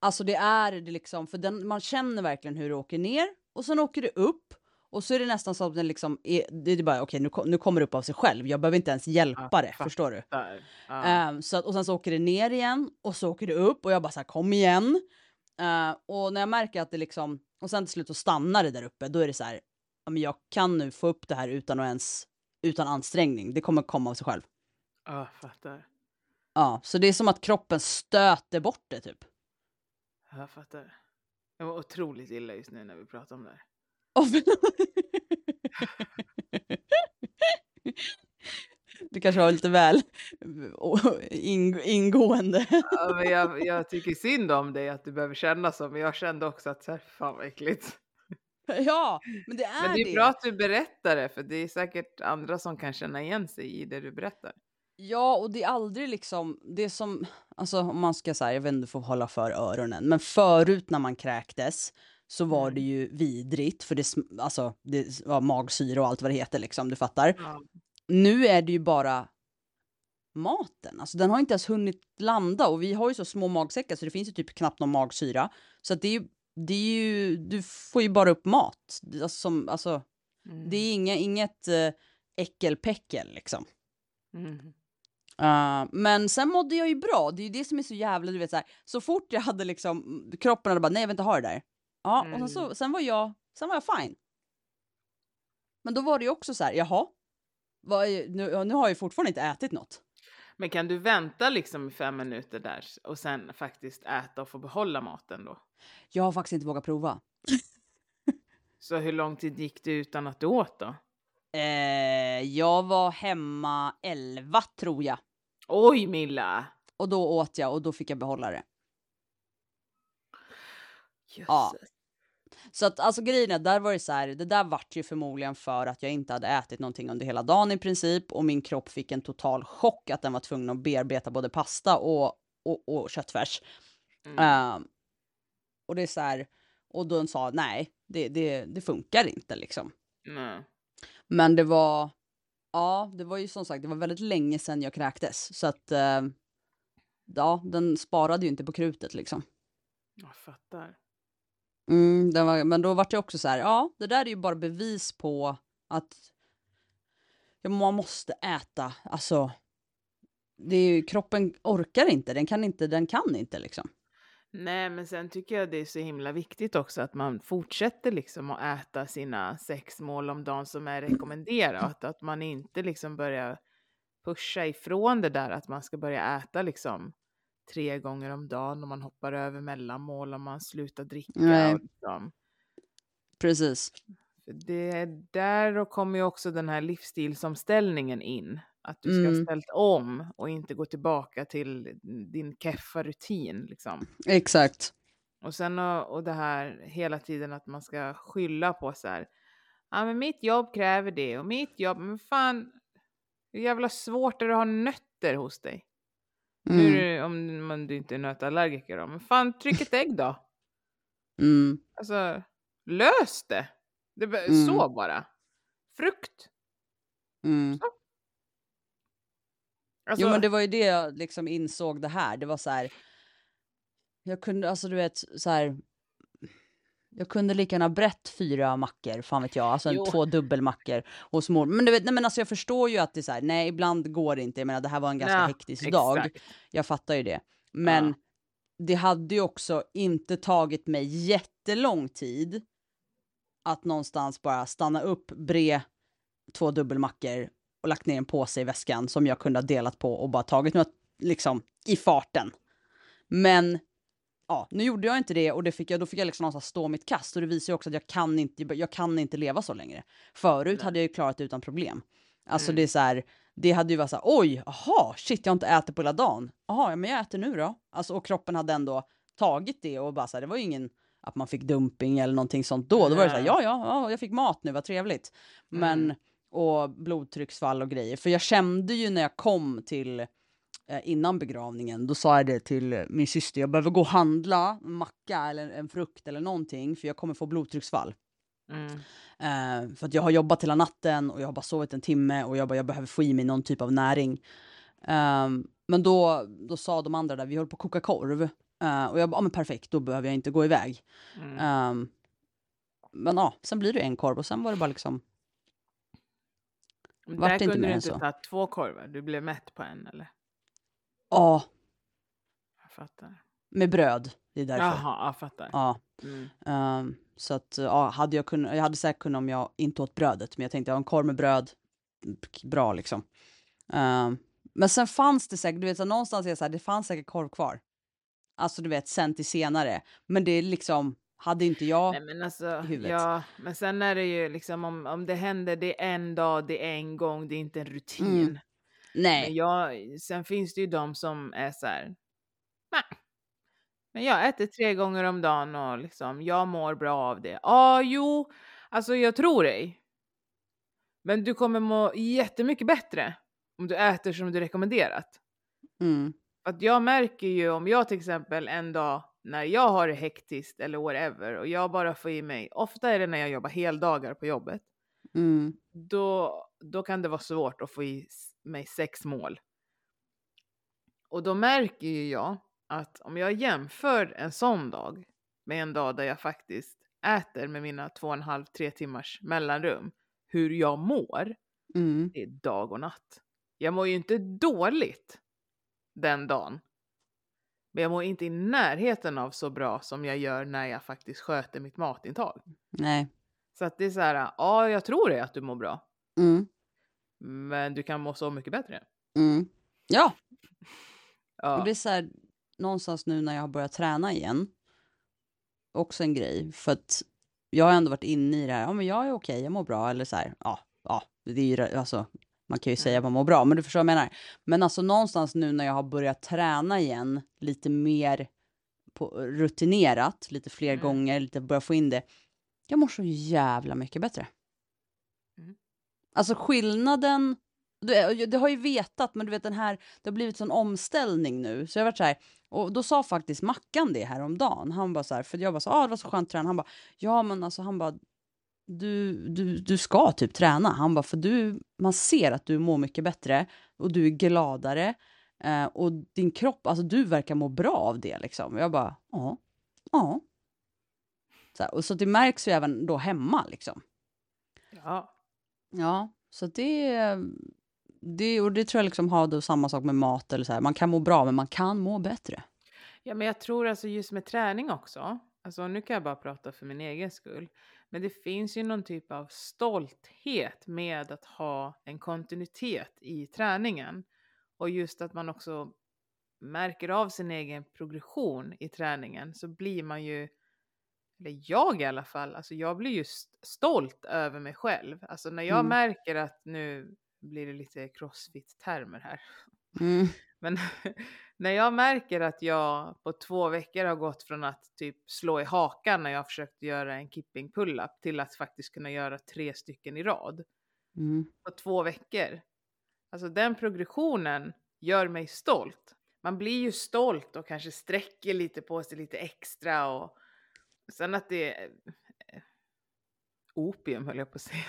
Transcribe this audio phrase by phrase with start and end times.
[0.00, 3.64] Alltså det är det liksom, för den, man känner verkligen hur det åker ner och
[3.64, 4.54] sen åker det upp
[4.90, 7.28] och så är det nästan som att den liksom är, det är bara okej nu,
[7.28, 8.46] ko- nu kommer det upp av sig själv.
[8.46, 10.22] Jag behöver inte ens hjälpa Ja, det, förstår du?
[10.30, 11.04] Ja.
[11.04, 13.84] Ehm, så att, och sen så åker det ner igen och så åker det upp
[13.84, 15.02] och jag bara så här kom igen.
[15.60, 18.70] Eh, och när jag märker att det liksom, och sen till slut så stannar det
[18.70, 19.60] där uppe, då är det så här,
[20.04, 22.24] ja, men jag kan nu få upp det här utan att ens,
[22.62, 23.54] utan ansträngning.
[23.54, 24.42] Det kommer komma av sig själv.
[25.06, 25.86] Ja, fattar.
[26.54, 29.24] Ja, så det är som att kroppen stöter bort det typ.
[30.36, 30.96] Jag fattar.
[31.58, 33.62] Jag var otroligt illa just nu när vi pratade om det här.
[34.20, 34.26] Åh,
[39.10, 40.02] Du kanske var lite väl
[41.30, 42.66] ing ingående.
[42.70, 46.14] Ja, men jag, jag tycker synd om dig att du behöver känna så, men jag
[46.14, 47.96] kände också att så här, fan vad äckligt.
[48.78, 50.12] Ja, men det är Men det är det.
[50.14, 53.80] bra att du berättar det, för det är säkert andra som kan känna igen sig
[53.80, 54.52] i det du berättar.
[54.96, 58.72] Ja, och det är aldrig liksom det som, alltså om man ska säga, jag vet
[58.72, 61.92] inte, du får hålla för öronen, men förut när man kräktes
[62.30, 62.74] så var Mm.
[62.74, 66.90] det ju vidrigt för det, alltså, det var magsyra och allt vad det heter liksom,
[66.90, 67.34] du fattar.
[67.38, 67.62] Ja.
[68.08, 69.28] Nu är det ju bara
[70.34, 73.96] maten, alltså den har inte ens hunnit landa och vi har ju så små magsäckar
[73.96, 75.50] så det finns ju typ knappt någon magsyra.
[75.82, 76.28] Så det är ju,
[76.66, 79.00] det är ju, du får ju bara upp mat.
[79.12, 80.02] Alltså, som, alltså,
[80.50, 80.70] Mm.
[80.70, 81.92] det är inga, inget uh,
[82.36, 83.64] äckelpäckel liksom.
[84.36, 84.56] Mm.
[85.42, 87.30] Uh, men sen mådde jag ju bra.
[87.30, 88.64] Det är ju det som är så jävla, du vet så här.
[88.84, 91.62] Så fort jag hade liksom, kroppen hade bara, nej jag vill inte ha det där.
[92.02, 92.74] Ja, och sen, så, Mm.
[92.74, 94.14] sen var jag, sen var jag fine.
[95.84, 97.06] Men då var det ju också så här, jaha.
[97.80, 100.02] Vad nu, nu har jag ju fortfarande inte ätit något.
[100.56, 104.58] Men kan du vänta liksom i fem minuter där och sen faktiskt äta och få
[104.58, 105.58] behålla maten då?
[106.10, 107.20] Jag har faktiskt inte vågat prova.
[108.78, 110.94] Så hur lång tid gick det utan att du åt då?
[111.52, 115.18] Eh, jag var hemma 11 tror jag.
[115.68, 116.66] Oj Milla!
[116.96, 118.62] Och då åt jag och då fick jag behålla det.
[121.30, 121.48] Jösses.
[121.48, 121.72] Ja.
[122.72, 125.54] Så att alltså grejen är, där var det så här, det där vart ju förmodligen
[125.54, 128.88] för att jag inte hade ätit någonting under hela dagen i princip och min kropp
[128.88, 133.10] fick en total chock att den var tvungen att bearbeta både pasta och, och, och
[133.10, 133.62] köttfärs.
[134.26, 134.38] Mm.
[134.38, 134.88] Ehm,
[135.86, 136.46] och det är så här,
[136.88, 139.92] och då sa nej, det, det, det funkar inte liksom.
[140.26, 140.64] Nej.
[141.28, 142.10] Men det var,
[142.72, 145.92] ja, det var ju som sagt, det var väldigt länge sedan jag kräktes så att
[145.92, 146.22] eh,
[147.24, 149.42] ja, den sparade ju inte på krutet liksom.
[150.14, 150.96] Jag fattar.
[151.90, 154.36] Mm, den var, men då var det också så här, ja, det där är ju
[154.36, 155.56] bara bevis på
[155.88, 156.14] att
[157.62, 159.50] ja, man måste äta, alltså.
[160.56, 163.88] Det är ju, kroppen orkar inte, den kan inte, den kan inte liksom.
[164.52, 168.50] Nej, men sen tycker jag det är så himla viktigt också att man fortsätter liksom
[168.50, 172.04] att äta sina sex mål om dagen som är rekommenderat.
[172.04, 173.58] Att man inte liksom börjar
[174.24, 177.12] pusha ifrån det där att man ska börja äta liksom
[177.74, 181.40] tre gånger om dagen och man hoppar över mellanmål och man slutar dricka.
[181.40, 181.74] Nej.
[181.74, 182.32] Och liksom.
[183.38, 183.92] Precis.
[184.66, 188.60] Det är där och kommer ju också den här livsstilsomställningen in.
[188.82, 189.44] Att du ska ha Mm.
[189.44, 191.98] ställt om och inte gå tillbaka till
[192.32, 194.06] din keffa rutin liksom.
[194.26, 194.94] Exakt.
[195.44, 199.28] Och sen och, och det här hela tiden att man ska skylla på så här.
[199.90, 202.72] Ja men mitt jobb kräver det och mitt jobb, men fan.
[203.52, 205.84] Hur jävla svårt är det att ha nötter hos dig?
[206.70, 206.92] Mm.
[206.92, 210.46] det, om man, du inte är nötallergiker då, men fan tryck ett ägg då.
[211.40, 211.78] Mm.
[211.94, 212.42] Alltså
[212.86, 213.68] lös det.
[214.16, 214.66] det Mm.
[214.66, 215.26] Så bara.
[215.96, 216.48] Frukt.
[217.44, 217.78] Mm.
[220.10, 222.36] Alltså, Jo men det var ju det jag liksom insåg det här.
[222.36, 222.92] Det var så här.
[224.22, 225.78] Jag kunde, alltså du vet så här.
[227.16, 230.06] Jag kunde lika gärna brett fyra mackor, fan vet jag, alltså Jo.
[230.06, 231.64] två dubbelmackor och små.
[231.64, 233.68] Men du vet, nej men alltså jag förstår ju att det är så här, nej
[233.68, 234.60] ibland går det inte.
[234.60, 236.16] Jag menar det här var en ganska Ja, hektisk dag.
[236.18, 236.38] exakt.
[236.70, 237.40] Jag fattar ju det.
[237.72, 238.14] Men Ja.
[238.86, 242.62] det hade ju också inte tagit mig jättelång tid
[243.64, 245.82] att någonstans bara stanna upp, bre
[246.54, 247.48] två dubbelmackor
[247.82, 250.42] och lagt ner en påse i väskan som jag kunde ha delat på och bara
[250.42, 250.92] tagit något
[251.22, 252.50] liksom i farten.
[253.28, 253.78] Men
[254.50, 256.64] ja, nu gjorde jag inte det och det fick jag, då fick jag liksom någonstans
[256.66, 259.36] stå mitt kast och det visar ju också att jag kan inte, jag kan inte
[259.36, 260.02] leva så längre.
[260.34, 260.84] Förut Nej.
[260.84, 262.02] hade jag ju klarat det utan problem.
[262.50, 262.76] Alltså Mm.
[262.76, 263.22] det är så här,
[263.56, 266.12] det hade ju varit så här, oj, aha, shit, jag har inte ätit på hela
[266.12, 266.50] dagen.
[266.68, 267.74] Jaha, ja, men jag äter nu då.
[267.92, 269.02] Alltså och kroppen hade ändå
[269.38, 270.90] tagit det och bara så här, det var ju ingen
[271.22, 273.08] att man fick dumping eller någonting sånt då.
[273.08, 275.32] Då var det så här, ja, ja, ja, jag fick mat nu, vad trevligt.
[275.68, 276.16] Men, Mm.
[276.52, 278.16] och blodtrycksfall och grejer.
[278.16, 280.26] För jag kände ju när jag kom till
[280.98, 284.78] innan begravningen, då sa jag det till eh, min syster, jag behöver gå och handla
[284.84, 288.14] en macka eller en frukt eller någonting för jag kommer få blodtrycksfall.
[288.72, 288.92] Mm.
[289.38, 292.44] Eh, för att jag har jobbat hela natten och jag har bara sovit en timme
[292.44, 294.42] och jag bara, jag behöver få i mig någon typ av näring.
[295.02, 298.42] Ehm, men då, då sa de andra där, vi håller på att koka korv.
[298.82, 301.02] Eh, och jag bara, ja men perfekt, då behöver jag inte gå iväg.
[301.36, 301.58] Mm.
[301.58, 302.08] Ehm,
[303.12, 305.20] men ja, sen blir det en korv och sen var det bara liksom,
[307.26, 308.18] Men vart Där det inte kunde du inte så.
[308.18, 310.30] ta två korvar, du blev mätt på en eller?
[311.30, 311.62] Ja,
[312.82, 313.42] Jag fattar.
[313.70, 314.30] med bröd.
[314.54, 314.84] Det är därför.
[314.84, 315.70] Jaha, jag fattar.
[315.72, 316.00] Ja.
[316.22, 316.48] Mm.
[316.66, 320.14] Ehm, så att ja, hade jag kunnat, jag hade säkert kunnat om jag inte åt
[320.14, 321.70] brödet, men jag tänkte jag har en korv med bröd,
[322.64, 323.22] bra liksom.
[323.92, 324.38] Ehm,
[324.74, 327.06] men sen fanns det säkert, du vet så någonstans är det så här, det fanns
[327.06, 327.80] säkert korv kvar.
[328.56, 332.12] Alltså du vet sen till senare, men det är liksom hade inte jag.
[332.12, 333.10] Nej men alltså, i huvudet.
[333.10, 336.66] ja, men sen är det ju liksom om, om det händer, det är en dag,
[336.66, 338.26] det är en gång, det är inte en rutin.
[338.26, 338.58] Mm.
[339.14, 339.42] Nej.
[339.46, 342.16] Men jag, sen finns det ju de som är så här,
[342.92, 343.02] nej.
[344.14, 347.50] Men jag äter tre gånger om dagen och liksom, jag mår bra av det.
[347.50, 348.50] Ja, ah, jo,
[348.90, 350.00] alltså jag tror dig.
[351.24, 353.34] Men du kommer må jättemycket bättre
[353.78, 355.40] om du äter som du rekommenderat.
[356.00, 356.32] Mm.
[356.64, 360.80] Att jag märker ju om jag till exempel en dag när jag har det hektiskt
[360.80, 364.34] eller whatever och jag bara får i mig, ofta är det när jag jobbar heldagar
[364.34, 364.82] på jobbet,
[365.34, 365.72] Mm.
[365.92, 368.26] då, då kan det vara svårt att få i
[368.62, 369.60] mig sex mål.
[371.28, 372.56] Och då märker ju jag
[372.86, 375.24] att om jag jämför en sån dag
[375.64, 379.38] med en dag där jag faktiskt äter med mina två och en halv, tre timmars
[379.42, 380.10] mellanrum,
[380.46, 381.54] hur jag mår,
[381.94, 382.30] Mm.
[382.34, 383.42] det är dag och natt.
[383.78, 385.40] Jag mår ju inte dåligt
[386.14, 386.80] den dagen.
[387.92, 391.40] Men jag mår inte i närheten av så bra som jag gör när jag faktiskt
[391.40, 392.62] sköter mitt matintag.
[392.90, 393.28] Nej.
[393.78, 396.08] Så att det är så här, ja jag tror det att du mår bra.
[396.38, 396.66] Mm.
[397.40, 399.02] Men du kan må så mycket bättre.
[399.36, 399.68] Mm.
[400.06, 400.32] Ja,
[400.80, 400.86] det
[401.62, 401.82] Ja.
[401.82, 402.28] blir så här
[402.78, 404.68] någonstans nu när jag har börjat träna igen.
[405.92, 407.22] Också en grej, för att
[407.70, 409.84] jag har ändå varit inne i det här, ja men jag är okej, jag mår
[409.84, 412.26] bra, eller så här, ja, ja, det är ju, det- alltså,
[412.68, 414.28] man kan ju säga att man mår bra, men du förstår vad jag menar.
[414.64, 418.48] Men alltså någonstans nu när jag har börjat träna igen, lite mer
[419.14, 421.02] på, rutinerat, lite fler Mm.
[421.02, 422.22] gånger, lite börja få in det,
[422.86, 424.46] jag mår så jävla mycket bättre.
[426.34, 427.56] Alltså skillnaden,
[428.00, 430.70] det, eh, det har ju vetat, men du vet den här, det har blivit sån
[430.70, 431.86] omställning nu.
[431.86, 432.36] Så jag har varit så här,
[432.68, 434.92] och då sa faktiskt Mackan det här om dagen.
[434.92, 436.68] Han bara så här, för jag bara så, ah, det var så skönt att träna.
[436.68, 436.86] Han bara,
[437.18, 438.14] ja men alltså han bara,
[438.86, 440.88] du, du, du ska typ träna.
[440.88, 443.66] Han bara, för du, man ser att du mår mycket bättre
[443.96, 445.14] och du är gladare.
[445.64, 448.74] Eh, och din kropp, alltså du verkar må bra av det liksom.
[448.74, 449.56] Och jag bara, ja,
[450.12, 450.40] ja.
[451.76, 454.02] Så, här, och så det märks ju även då hemma liksom.
[454.90, 455.39] ja.
[455.90, 457.36] Ja, så det,
[458.20, 460.80] det, och det tror jag liksom har då samma sak med mat eller så här.
[460.80, 462.62] Man kan må bra, men man kan må bättre.
[463.22, 465.38] Ja, men jag tror alltså just med träning också.
[465.62, 467.68] Alltså nu kan jag bara prata för min egen skull.
[468.10, 474.24] Men det finns ju någon typ av stolthet med att ha en kontinuitet i träningen.
[474.76, 475.92] Och just att man också
[476.60, 480.48] märker av sin egen progression i träningen så blir man ju,
[481.40, 485.18] eller jag i alla fall, alltså jag blir ju st- stolt över mig själv.
[485.28, 485.88] Alltså när jag Mm.
[485.88, 489.40] märker att nu blir det lite crossfit-termer här.
[490.00, 490.26] Mm.
[490.58, 490.76] Men
[491.56, 495.64] när jag märker att jag på två veckor har gått från att typ slå i
[495.64, 500.16] hakan när jag försökt göra en kipping pull-up till att faktiskt kunna göra tre stycken
[500.16, 500.64] i rad
[501.16, 501.44] Mm.
[501.64, 502.60] på två veckor.
[503.30, 506.16] Alltså den progressionen gör mig stolt.
[506.42, 510.36] Man blir ju stolt och kanske sträcker lite på sig lite extra och
[511.12, 512.60] sen att det är eh,
[513.74, 514.84] opium höll jag på att säga.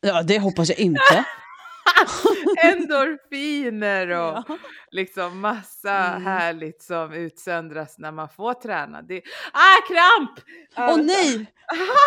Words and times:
Ja, 0.00 0.22
det 0.22 0.38
hoppas 0.38 0.68
jag 0.68 0.78
inte. 0.78 1.24
Endorfiner 2.64 4.06
och 4.08 4.44
Ja. 4.48 4.58
liksom 4.90 5.40
massa 5.40 5.92
Mm. 5.92 6.22
härligt 6.24 6.82
som 6.82 7.12
utsöndras 7.12 7.98
när 7.98 8.12
man 8.12 8.28
får 8.28 8.54
träna. 8.54 9.02
Det, 9.02 9.22
ah, 9.52 9.76
kramp! 9.88 10.40
Åh 10.76 11.04
nej! 11.04 11.46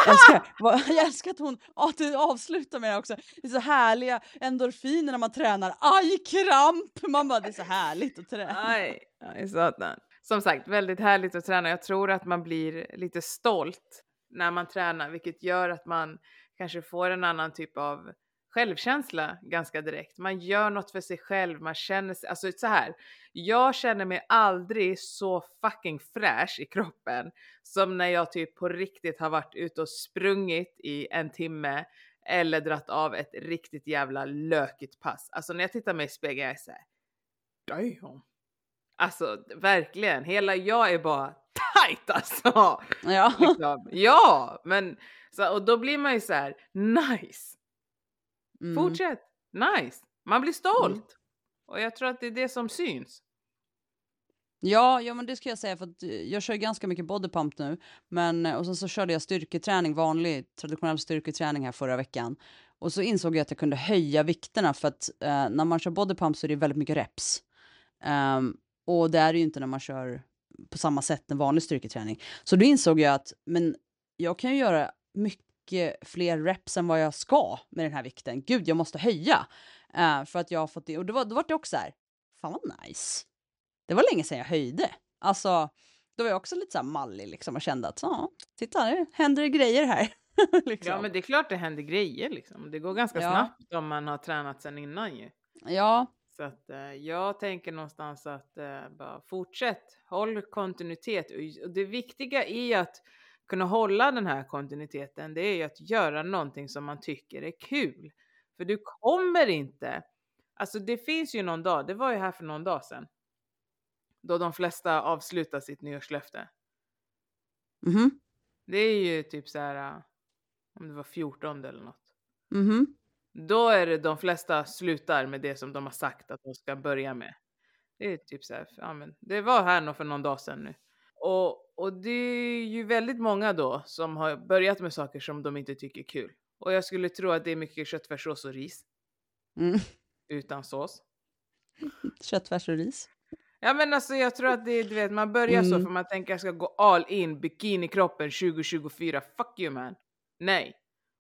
Jag 0.06 0.14
älskar, 0.14 0.52
jag 0.94 1.06
älskar 1.06 1.32
att 1.32 1.40
hon 1.40 1.58
att 1.76 1.98
du 1.98 2.16
avslutar 2.16 2.80
med 2.80 2.92
det 2.94 2.98
också. 2.98 3.16
Det 3.42 3.48
är 3.48 3.52
så 3.52 3.60
härliga 3.60 4.20
endorfiner 4.42 5.12
när 5.12 5.20
man 5.20 5.32
tränar. 5.32 5.76
Aj, 5.80 6.18
kramp! 6.18 7.12
Man 7.12 7.28
bara, 7.28 7.40
det 7.40 7.48
är 7.48 7.54
så 7.54 7.64
härligt 7.64 8.20
att 8.20 8.30
träna. 8.30 8.68
Aj, 8.68 9.00
aj 9.36 9.48
satan. 9.48 10.00
Som 10.28 10.42
sagt, 10.42 10.68
väldigt 10.68 11.00
härligt 11.00 11.36
att 11.36 11.46
träna. 11.46 11.70
Jag 11.70 11.82
tror 11.82 12.12
att 12.12 12.26
man 12.26 12.44
blir 12.44 12.88
lite 12.94 13.22
stolt 13.22 14.04
när 14.30 14.52
man 14.52 14.68
tränar, 14.68 15.10
vilket 15.10 15.44
gör 15.44 15.70
att 15.70 15.86
man 15.86 16.20
kanske 16.58 16.82
får 16.82 17.10
en 17.10 17.24
annan 17.24 17.54
typ 17.54 17.78
av 17.78 18.12
självkänsla 18.50 19.38
ganska 19.42 19.82
direkt. 19.82 20.18
Man 20.18 20.40
gör 20.40 20.70
något 20.70 20.92
för 20.92 21.02
sig 21.02 21.18
själv, 21.18 21.62
man 21.62 21.76
känner 21.76 22.14
sig, 22.14 22.30
alltså 22.30 22.52
så 22.56 22.68
här. 22.68 22.96
Jag 23.32 23.76
känner 23.76 24.06
mig 24.06 24.26
aldrig 24.30 25.00
så 25.00 25.44
fucking 25.62 26.00
fräsch 26.00 26.60
i 26.60 26.66
kroppen 26.66 27.32
som 27.64 27.98
när 27.98 28.08
jag 28.08 28.32
typ 28.32 28.56
på 28.56 28.70
riktigt 28.70 29.20
har 29.20 29.30
varit 29.30 29.56
ute 29.56 29.82
och 29.82 29.90
sprungit 29.90 30.76
i 30.80 31.08
en 31.12 31.30
timme 31.32 31.86
eller 32.26 32.62
dratt 32.62 32.90
av 32.90 33.16
ett 33.16 33.34
riktigt 33.34 33.88
jävla 33.88 34.26
lökigt 34.26 35.00
pass. 35.00 35.30
Alltså 35.32 35.54
när 35.54 35.64
jag 35.64 35.72
tittar 35.72 35.94
mig 35.94 36.06
i 36.06 36.10
spegeln, 36.10 36.48
jag 36.48 36.52
är 36.52 36.56
såhär, 36.56 36.82
damn. 37.68 38.22
Alltså 38.96 39.38
verkligen, 39.56 40.24
hela 40.24 40.56
jag 40.56 40.94
är 40.94 41.00
bara 41.00 41.34
tight 41.88 42.10
alltså. 42.10 42.82
Ja. 43.04 43.34
Liksom. 43.40 43.88
Ja, 43.92 44.62
men 44.66 44.98
så, 45.32 45.54
och 45.54 45.66
då 45.66 45.78
blir 45.78 45.98
man 45.98 46.14
ju 46.14 46.22
så 46.22 46.34
här, 46.34 46.56
nice, 46.74 47.58
Mm. 48.62 48.76
fortsätt, 48.76 49.20
nice. 49.54 50.00
Man 50.26 50.42
blir 50.42 50.54
stolt. 50.54 51.18
Och 51.68 51.80
jag 51.82 51.96
tror 51.96 52.10
att 52.10 52.20
det 52.20 52.28
är 52.28 52.32
det 52.32 52.50
som 52.50 52.70
syns. 52.70 53.22
Ja, 54.60 55.02
ja, 55.02 55.14
men 55.14 55.26
det 55.26 55.36
ska 55.36 55.50
jag 55.50 55.58
säga 55.58 55.78
för 55.78 55.86
att 55.86 56.04
eh, 56.04 56.10
jag 56.10 56.44
kör 56.44 56.56
ganska 56.56 56.88
mycket 56.88 57.06
bodypump 57.06 57.58
nu. 57.58 57.78
Men, 58.10 58.46
eh, 58.46 58.56
och 58.56 58.66
sen 58.66 58.76
så 58.76 58.88
körde 58.88 59.14
jag 59.14 59.22
styrketräning, 59.22 59.94
vanlig 59.94 60.56
traditionell 60.56 61.00
styrketräning 61.00 61.66
här 61.66 61.72
förra 61.72 61.98
veckan. 61.98 62.36
Och 62.80 62.94
så 62.94 63.02
insåg 63.02 63.36
jag 63.36 63.42
att 63.42 63.52
jag 63.52 63.58
kunde 63.58 63.76
höja 63.76 64.24
vikterna 64.24 64.74
för 64.74 64.88
att 64.88 65.10
eh, 65.20 65.50
när 65.50 65.66
man 65.66 65.80
kör 65.80 65.92
bodypump 65.92 66.38
så 66.38 66.46
är 66.46 66.48
det 66.48 66.56
väldigt 66.56 66.78
mycket 66.78 66.98
reps. 66.98 67.44
Ehm, 68.04 68.58
och 68.86 69.12
det 69.12 69.20
är 69.20 69.34
det 69.34 69.40
ju 69.40 69.46
inte 69.46 69.60
när 69.60 69.68
man 69.68 69.80
kör 69.80 70.22
på 70.70 70.78
samma 70.78 71.02
sätt 71.02 71.32
en 71.32 71.38
vanlig 71.38 71.64
styrketräning. 71.64 72.22
Så 72.44 72.56
då 72.56 72.66
insåg 72.66 73.00
jag 73.00 73.14
att 73.14 73.34
men 73.46 73.76
jag 74.18 74.40
kan 74.40 74.52
ju 74.52 74.58
göra 74.58 74.92
mycket 75.14 75.96
fler 76.08 76.44
reps 76.44 76.78
än 76.78 76.88
vad 76.88 77.02
jag 77.02 77.14
ska 77.14 77.60
med 77.70 77.86
den 77.86 77.94
här 77.94 78.04
vikten. 78.04 78.42
Gud, 78.42 78.68
jag 78.68 78.78
måste 78.78 78.98
höja. 78.98 79.48
Eh, 79.94 80.26
för 80.26 80.40
att 80.40 80.52
jag 80.52 80.60
har 80.60 80.68
fått 80.68 80.86
det. 80.86 80.98
Och 80.98 81.06
då 81.06 81.14
var, 81.14 81.26
då 81.26 81.36
var 81.36 81.46
det 81.48 81.54
också 81.54 81.70
så 81.70 81.78
här, 81.78 81.94
fan 82.42 82.52
vad 82.52 82.88
nice. 82.88 83.24
Det 83.88 83.94
var 83.94 84.04
länge 84.14 84.24
sedan 84.24 84.38
jag 84.38 84.46
höjde. 84.46 84.90
Alltså, 85.20 85.70
då 86.18 86.24
var 86.24 86.30
jag 86.30 86.38
också 86.38 86.56
lite 86.56 86.72
så 86.72 86.78
här 86.78 86.84
mallig 86.86 87.28
liksom 87.28 87.56
och 87.56 87.62
kände 87.62 87.88
att 87.88 88.00
ja, 88.02 88.30
titta 88.60 88.86
nu 88.86 89.06
händer 89.14 89.44
det 89.44 89.50
grejer 89.50 89.86
här. 89.86 90.14
liksom. 90.66 90.92
Ja, 90.92 91.02
men 91.02 91.12
det 91.12 91.20
är 91.20 91.22
klart 91.22 91.50
det 91.50 91.56
händer 91.56 91.84
grejer 91.84 92.30
liksom. 92.30 92.72
Det 92.72 92.80
går 92.80 92.94
ganska 92.94 93.22
Ja. 93.22 93.32
snabbt 93.32 93.74
om 93.74 93.88
man 93.88 94.08
har 94.08 94.18
tränat 94.18 94.62
sen 94.62 94.78
innan 94.78 95.16
ju. 95.18 95.30
ja, 95.66 96.06
Så 96.38 96.44
att 96.44 96.70
eh, 96.70 96.94
jag 96.94 97.40
tänker 97.40 97.72
någonstans 97.72 98.28
att 98.28 98.58
eh, 98.58 98.90
bara 98.90 99.22
fortsätt, 99.22 99.84
håll 100.06 100.42
kontinuitet. 100.42 101.26
Och 101.64 101.70
det 101.70 101.86
viktiga 101.86 102.46
är 102.46 102.78
att 102.78 102.96
kunna 103.48 103.66
hålla 103.66 104.12
den 104.12 104.26
här 104.28 104.44
kontinuiteten, 104.44 105.34
det 105.34 105.42
är 105.42 105.56
ju 105.56 105.64
att 105.64 105.90
göra 105.90 106.24
någonting 106.24 106.70
som 106.70 106.84
man 106.86 107.00
tycker 107.02 107.42
är 107.42 107.54
kul. 107.60 108.12
För 108.58 108.66
du 108.66 108.78
kommer 108.84 109.48
inte, 109.48 110.04
alltså 110.54 110.80
det 110.80 110.98
finns 110.98 111.36
ju 111.36 111.44
någon 111.44 111.64
dag, 111.64 111.88
det 111.88 111.94
var 111.94 112.12
ju 112.12 112.18
här 112.18 112.32
för 112.32 112.44
någon 112.44 112.64
dag 112.64 112.86
sedan, 112.86 113.08
då 114.22 114.38
de 114.38 114.54
flesta 114.54 115.02
avslutar 115.02 115.60
sitt 115.60 115.82
nyårslöfte. 115.82 116.50
Mhm. 117.82 118.20
Det 118.66 118.78
är 118.78 119.04
ju 119.06 119.24
typ 119.24 119.50
så 119.50 119.60
här, 119.60 120.04
om 120.74 120.88
det 120.88 120.94
var 120.94 121.04
14 121.04 121.66
eller 121.66 121.84
något. 121.84 122.14
Mhm. 122.50 122.96
Då 123.38 123.70
är 123.70 123.86
det 123.86 123.98
de 123.98 124.18
flesta 124.18 124.66
slutar 124.66 125.26
med 125.28 125.42
det 125.42 125.56
som 125.56 125.74
de 125.74 125.84
har 125.84 125.92
sagt 125.92 126.32
att 126.32 126.44
de 126.44 126.54
ska 126.54 126.76
börja 126.76 127.14
med. 127.14 127.34
Det 128.00 128.14
är 128.14 128.18
typ 128.18 128.44
så 128.44 128.54
här, 128.54 128.68
ja, 128.78 128.94
men 128.94 129.16
det 129.20 129.42
var 129.42 129.64
här 129.64 129.94
för 129.94 130.04
någon 130.04 130.22
dag 130.24 130.42
sedan 130.42 130.60
nu. 130.64 130.74
Och, 131.16 131.74
och 131.80 131.94
det 131.94 132.10
är 132.10 132.66
ju 132.66 132.84
väldigt 132.84 133.20
många 133.20 133.54
då 133.54 133.84
som 133.86 134.18
har 134.18 134.36
börjat 134.38 134.80
med 134.80 134.94
saker 134.94 135.20
som 135.20 135.44
de 135.44 135.58
inte 135.58 135.76
tycker 135.76 136.02
är 136.02 136.06
kul. 136.06 136.32
Och 136.60 136.74
jag 136.74 136.86
skulle 136.86 137.10
tro 137.10 137.32
att 137.32 137.44
det 137.44 137.52
är 137.52 137.56
mycket 137.56 137.88
köttfärssås 137.88 138.46
och 138.46 138.54
ris 138.54 138.86
Mm. 139.60 139.80
utan 140.28 140.64
sås. 140.64 141.02
Köttfärs 142.22 142.70
och 142.70 142.76
ris. 142.76 143.10
Ja 143.60 143.74
men 143.74 143.94
alltså 143.94 144.16
jag 144.16 144.36
tror 144.36 144.50
att 144.50 144.66
det 144.66 144.72
är, 144.72 144.84
du 144.84 144.96
vet, 144.96 145.12
man 145.12 145.34
börjar 145.34 145.64
så 145.64 145.76
Mm. 145.76 145.84
för 145.84 145.92
man 145.92 146.08
tänker 146.08 146.34
jag 146.34 146.40
ska 146.40 146.52
gå 146.52 146.68
all 146.78 147.06
in, 147.08 147.40
bikinikroppen 147.40 148.32
2024, 148.32 149.22
fuck 149.22 149.60
you 149.60 149.72
man. 149.74 149.96
Nej. 150.40 150.74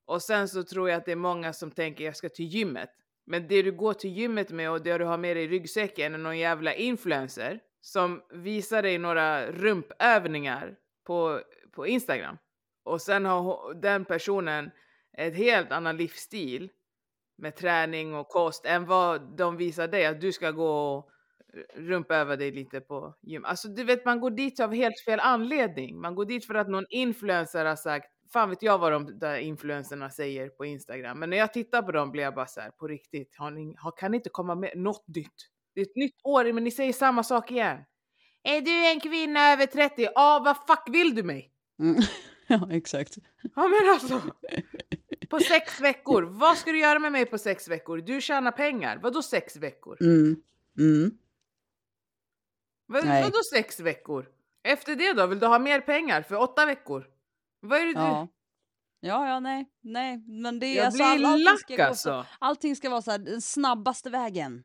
Och 0.06 0.22
sen 0.22 0.48
så 0.48 0.64
tror 0.64 0.90
jag 0.90 0.98
att 0.98 1.06
det 1.06 1.12
är 1.12 1.16
många 1.16 1.54
som 1.54 1.72
tänker 1.72 2.04
jag 2.04 2.16
ska 2.16 2.30
till 2.30 2.46
gymmet. 2.46 2.90
Men 3.26 3.48
det 3.48 3.62
du 3.62 3.72
går 3.72 3.94
till 3.94 4.10
gymmet 4.18 4.50
med 4.50 4.72
och 4.72 4.84
det 4.84 4.98
du 4.98 5.06
har 5.06 5.18
med 5.18 5.38
dig 5.38 5.44
i 5.44 5.48
ryggsäcken 5.48 6.14
är 6.14 6.18
någon 6.18 6.38
jävla 6.38 6.74
influencer 6.74 7.60
som 7.82 8.22
visar 8.30 8.82
dig 8.82 8.98
några 8.98 9.52
rumpövningar 9.52 10.76
på, 11.08 11.42
på 11.72 11.88
Instagram. 11.88 12.38
Och 12.84 13.02
sen 13.02 13.26
har 13.26 13.74
den 13.74 14.06
personen 14.06 14.72
ett 15.18 15.36
helt 15.36 15.72
annan 15.72 15.98
livsstil 15.98 16.70
med 17.38 17.56
träning 17.56 18.16
och 18.16 18.28
kost 18.28 18.66
än 18.66 18.86
vad 18.86 19.38
de 19.38 19.58
visar 19.58 19.88
dig 19.88 20.06
att 20.06 20.22
du 20.22 20.32
ska 20.32 20.52
gå 20.52 20.96
och 20.96 21.10
rumpöva 21.74 22.36
dig 22.36 22.52
lite 22.52 22.82
på 22.82 23.16
gym. 23.22 23.46
Alltså 23.46 23.68
du 23.68 23.84
vet 23.84 24.06
man 24.06 24.20
går 24.20 24.32
dit 24.32 24.60
av 24.60 24.74
helt 24.74 25.00
fel 25.06 25.20
anledning. 25.20 26.02
Man 26.02 26.16
går 26.16 26.26
dit 26.26 26.46
för 26.46 26.56
att 26.56 26.70
någon 26.70 26.86
influencer 26.90 27.66
har 27.66 27.76
sagt 27.76 28.15
Fan 28.34 28.50
vet 28.50 28.62
jag 28.62 28.78
vad 28.78 28.92
de 28.92 29.20
där 29.20 29.38
influencerna 29.38 30.10
säger 30.10 30.50
på 30.50 30.66
Instagram. 30.66 31.20
Men 31.20 31.30
när 31.30 31.38
jag 31.38 31.54
tittar 31.54 31.82
på 31.82 31.92
dem 31.92 32.12
blir 32.12 32.24
jag 32.24 32.36
bara 32.36 32.48
så 32.48 32.62
här 32.62 32.70
på 32.70 32.88
riktigt. 32.88 33.36
Har 33.38 33.52
ni, 33.52 33.76
har, 33.78 33.92
kan 33.92 34.12
ni 34.12 34.18
inte 34.18 34.30
komma 34.30 34.56
med 34.56 34.72
något 34.76 35.08
nytt? 35.08 35.50
Det 35.76 35.82
är 35.82 35.86
ett 35.86 35.96
nytt 35.96 36.20
år 36.24 36.54
men 36.54 36.64
ni 36.64 36.72
säger 36.72 36.94
samma 36.94 37.24
sak 37.24 37.52
igen. 37.52 37.78
Är 38.44 38.62
du 38.62 38.88
en 38.88 39.00
kvinna 39.00 39.52
över 39.52 39.66
30? 39.66 40.02
Ja, 40.04 40.12
ah, 40.16 40.40
vad 40.40 40.58
fuck 40.68 40.96
vill 40.96 41.16
du 41.16 41.24
mig? 41.24 41.52
Mm. 41.80 41.96
ja, 42.48 42.68
exakt. 42.72 43.18
Ja 43.56 43.68
men 43.68 43.90
alltså. 43.94 44.22
På 45.30 45.40
sex 45.40 45.82
veckor. 45.82 46.22
Vad 46.24 46.58
ska 46.58 46.72
du 46.72 46.80
göra 46.80 47.00
med 47.00 47.12
mig 47.12 47.26
på 47.26 47.38
sex 47.38 47.68
veckor? 47.68 47.98
Du 47.98 48.22
tjänar 48.22 48.52
pengar. 48.52 49.00
Vadå 49.04 49.22
sex 49.22 49.56
veckor? 49.58 49.98
Mm. 50.02 50.36
Mm. 50.78 51.18
Vad, 52.86 53.06
vadå 53.06 53.42
sex 53.54 53.80
veckor? 53.80 54.30
Efter 54.64 54.96
det 54.96 55.14
då? 55.14 55.28
Vill 55.28 55.40
du 55.40 55.46
ha 55.46 55.60
mer 55.60 55.82
pengar 55.82 56.22
för 56.22 56.36
åtta 56.36 56.66
veckor? 56.66 57.08
Vad 57.66 57.80
är 57.80 57.86
det 57.86 57.94
du... 57.94 58.00
Ja. 58.00 58.28
Ja, 59.00 59.28
ja, 59.28 59.40
nej, 59.40 59.66
nej, 59.82 60.18
men 60.28 60.60
det 60.60 60.66
är 60.66 60.76
Jag 60.76 60.86
alltså, 60.86 60.98
blir 60.98 61.26
all, 61.26 61.26
allting, 61.26 61.58
ska 61.58 61.74
lack 61.74 61.80
gå 61.80 61.84
så, 61.96 62.12
alltså. 62.12 62.26
allting 62.40 62.76
ska 62.76 62.90
vara 62.90 63.02
så 63.02 63.12
här, 63.12 63.18
den 63.18 63.42
snabbaste 63.42 64.10
vägen 64.10 64.64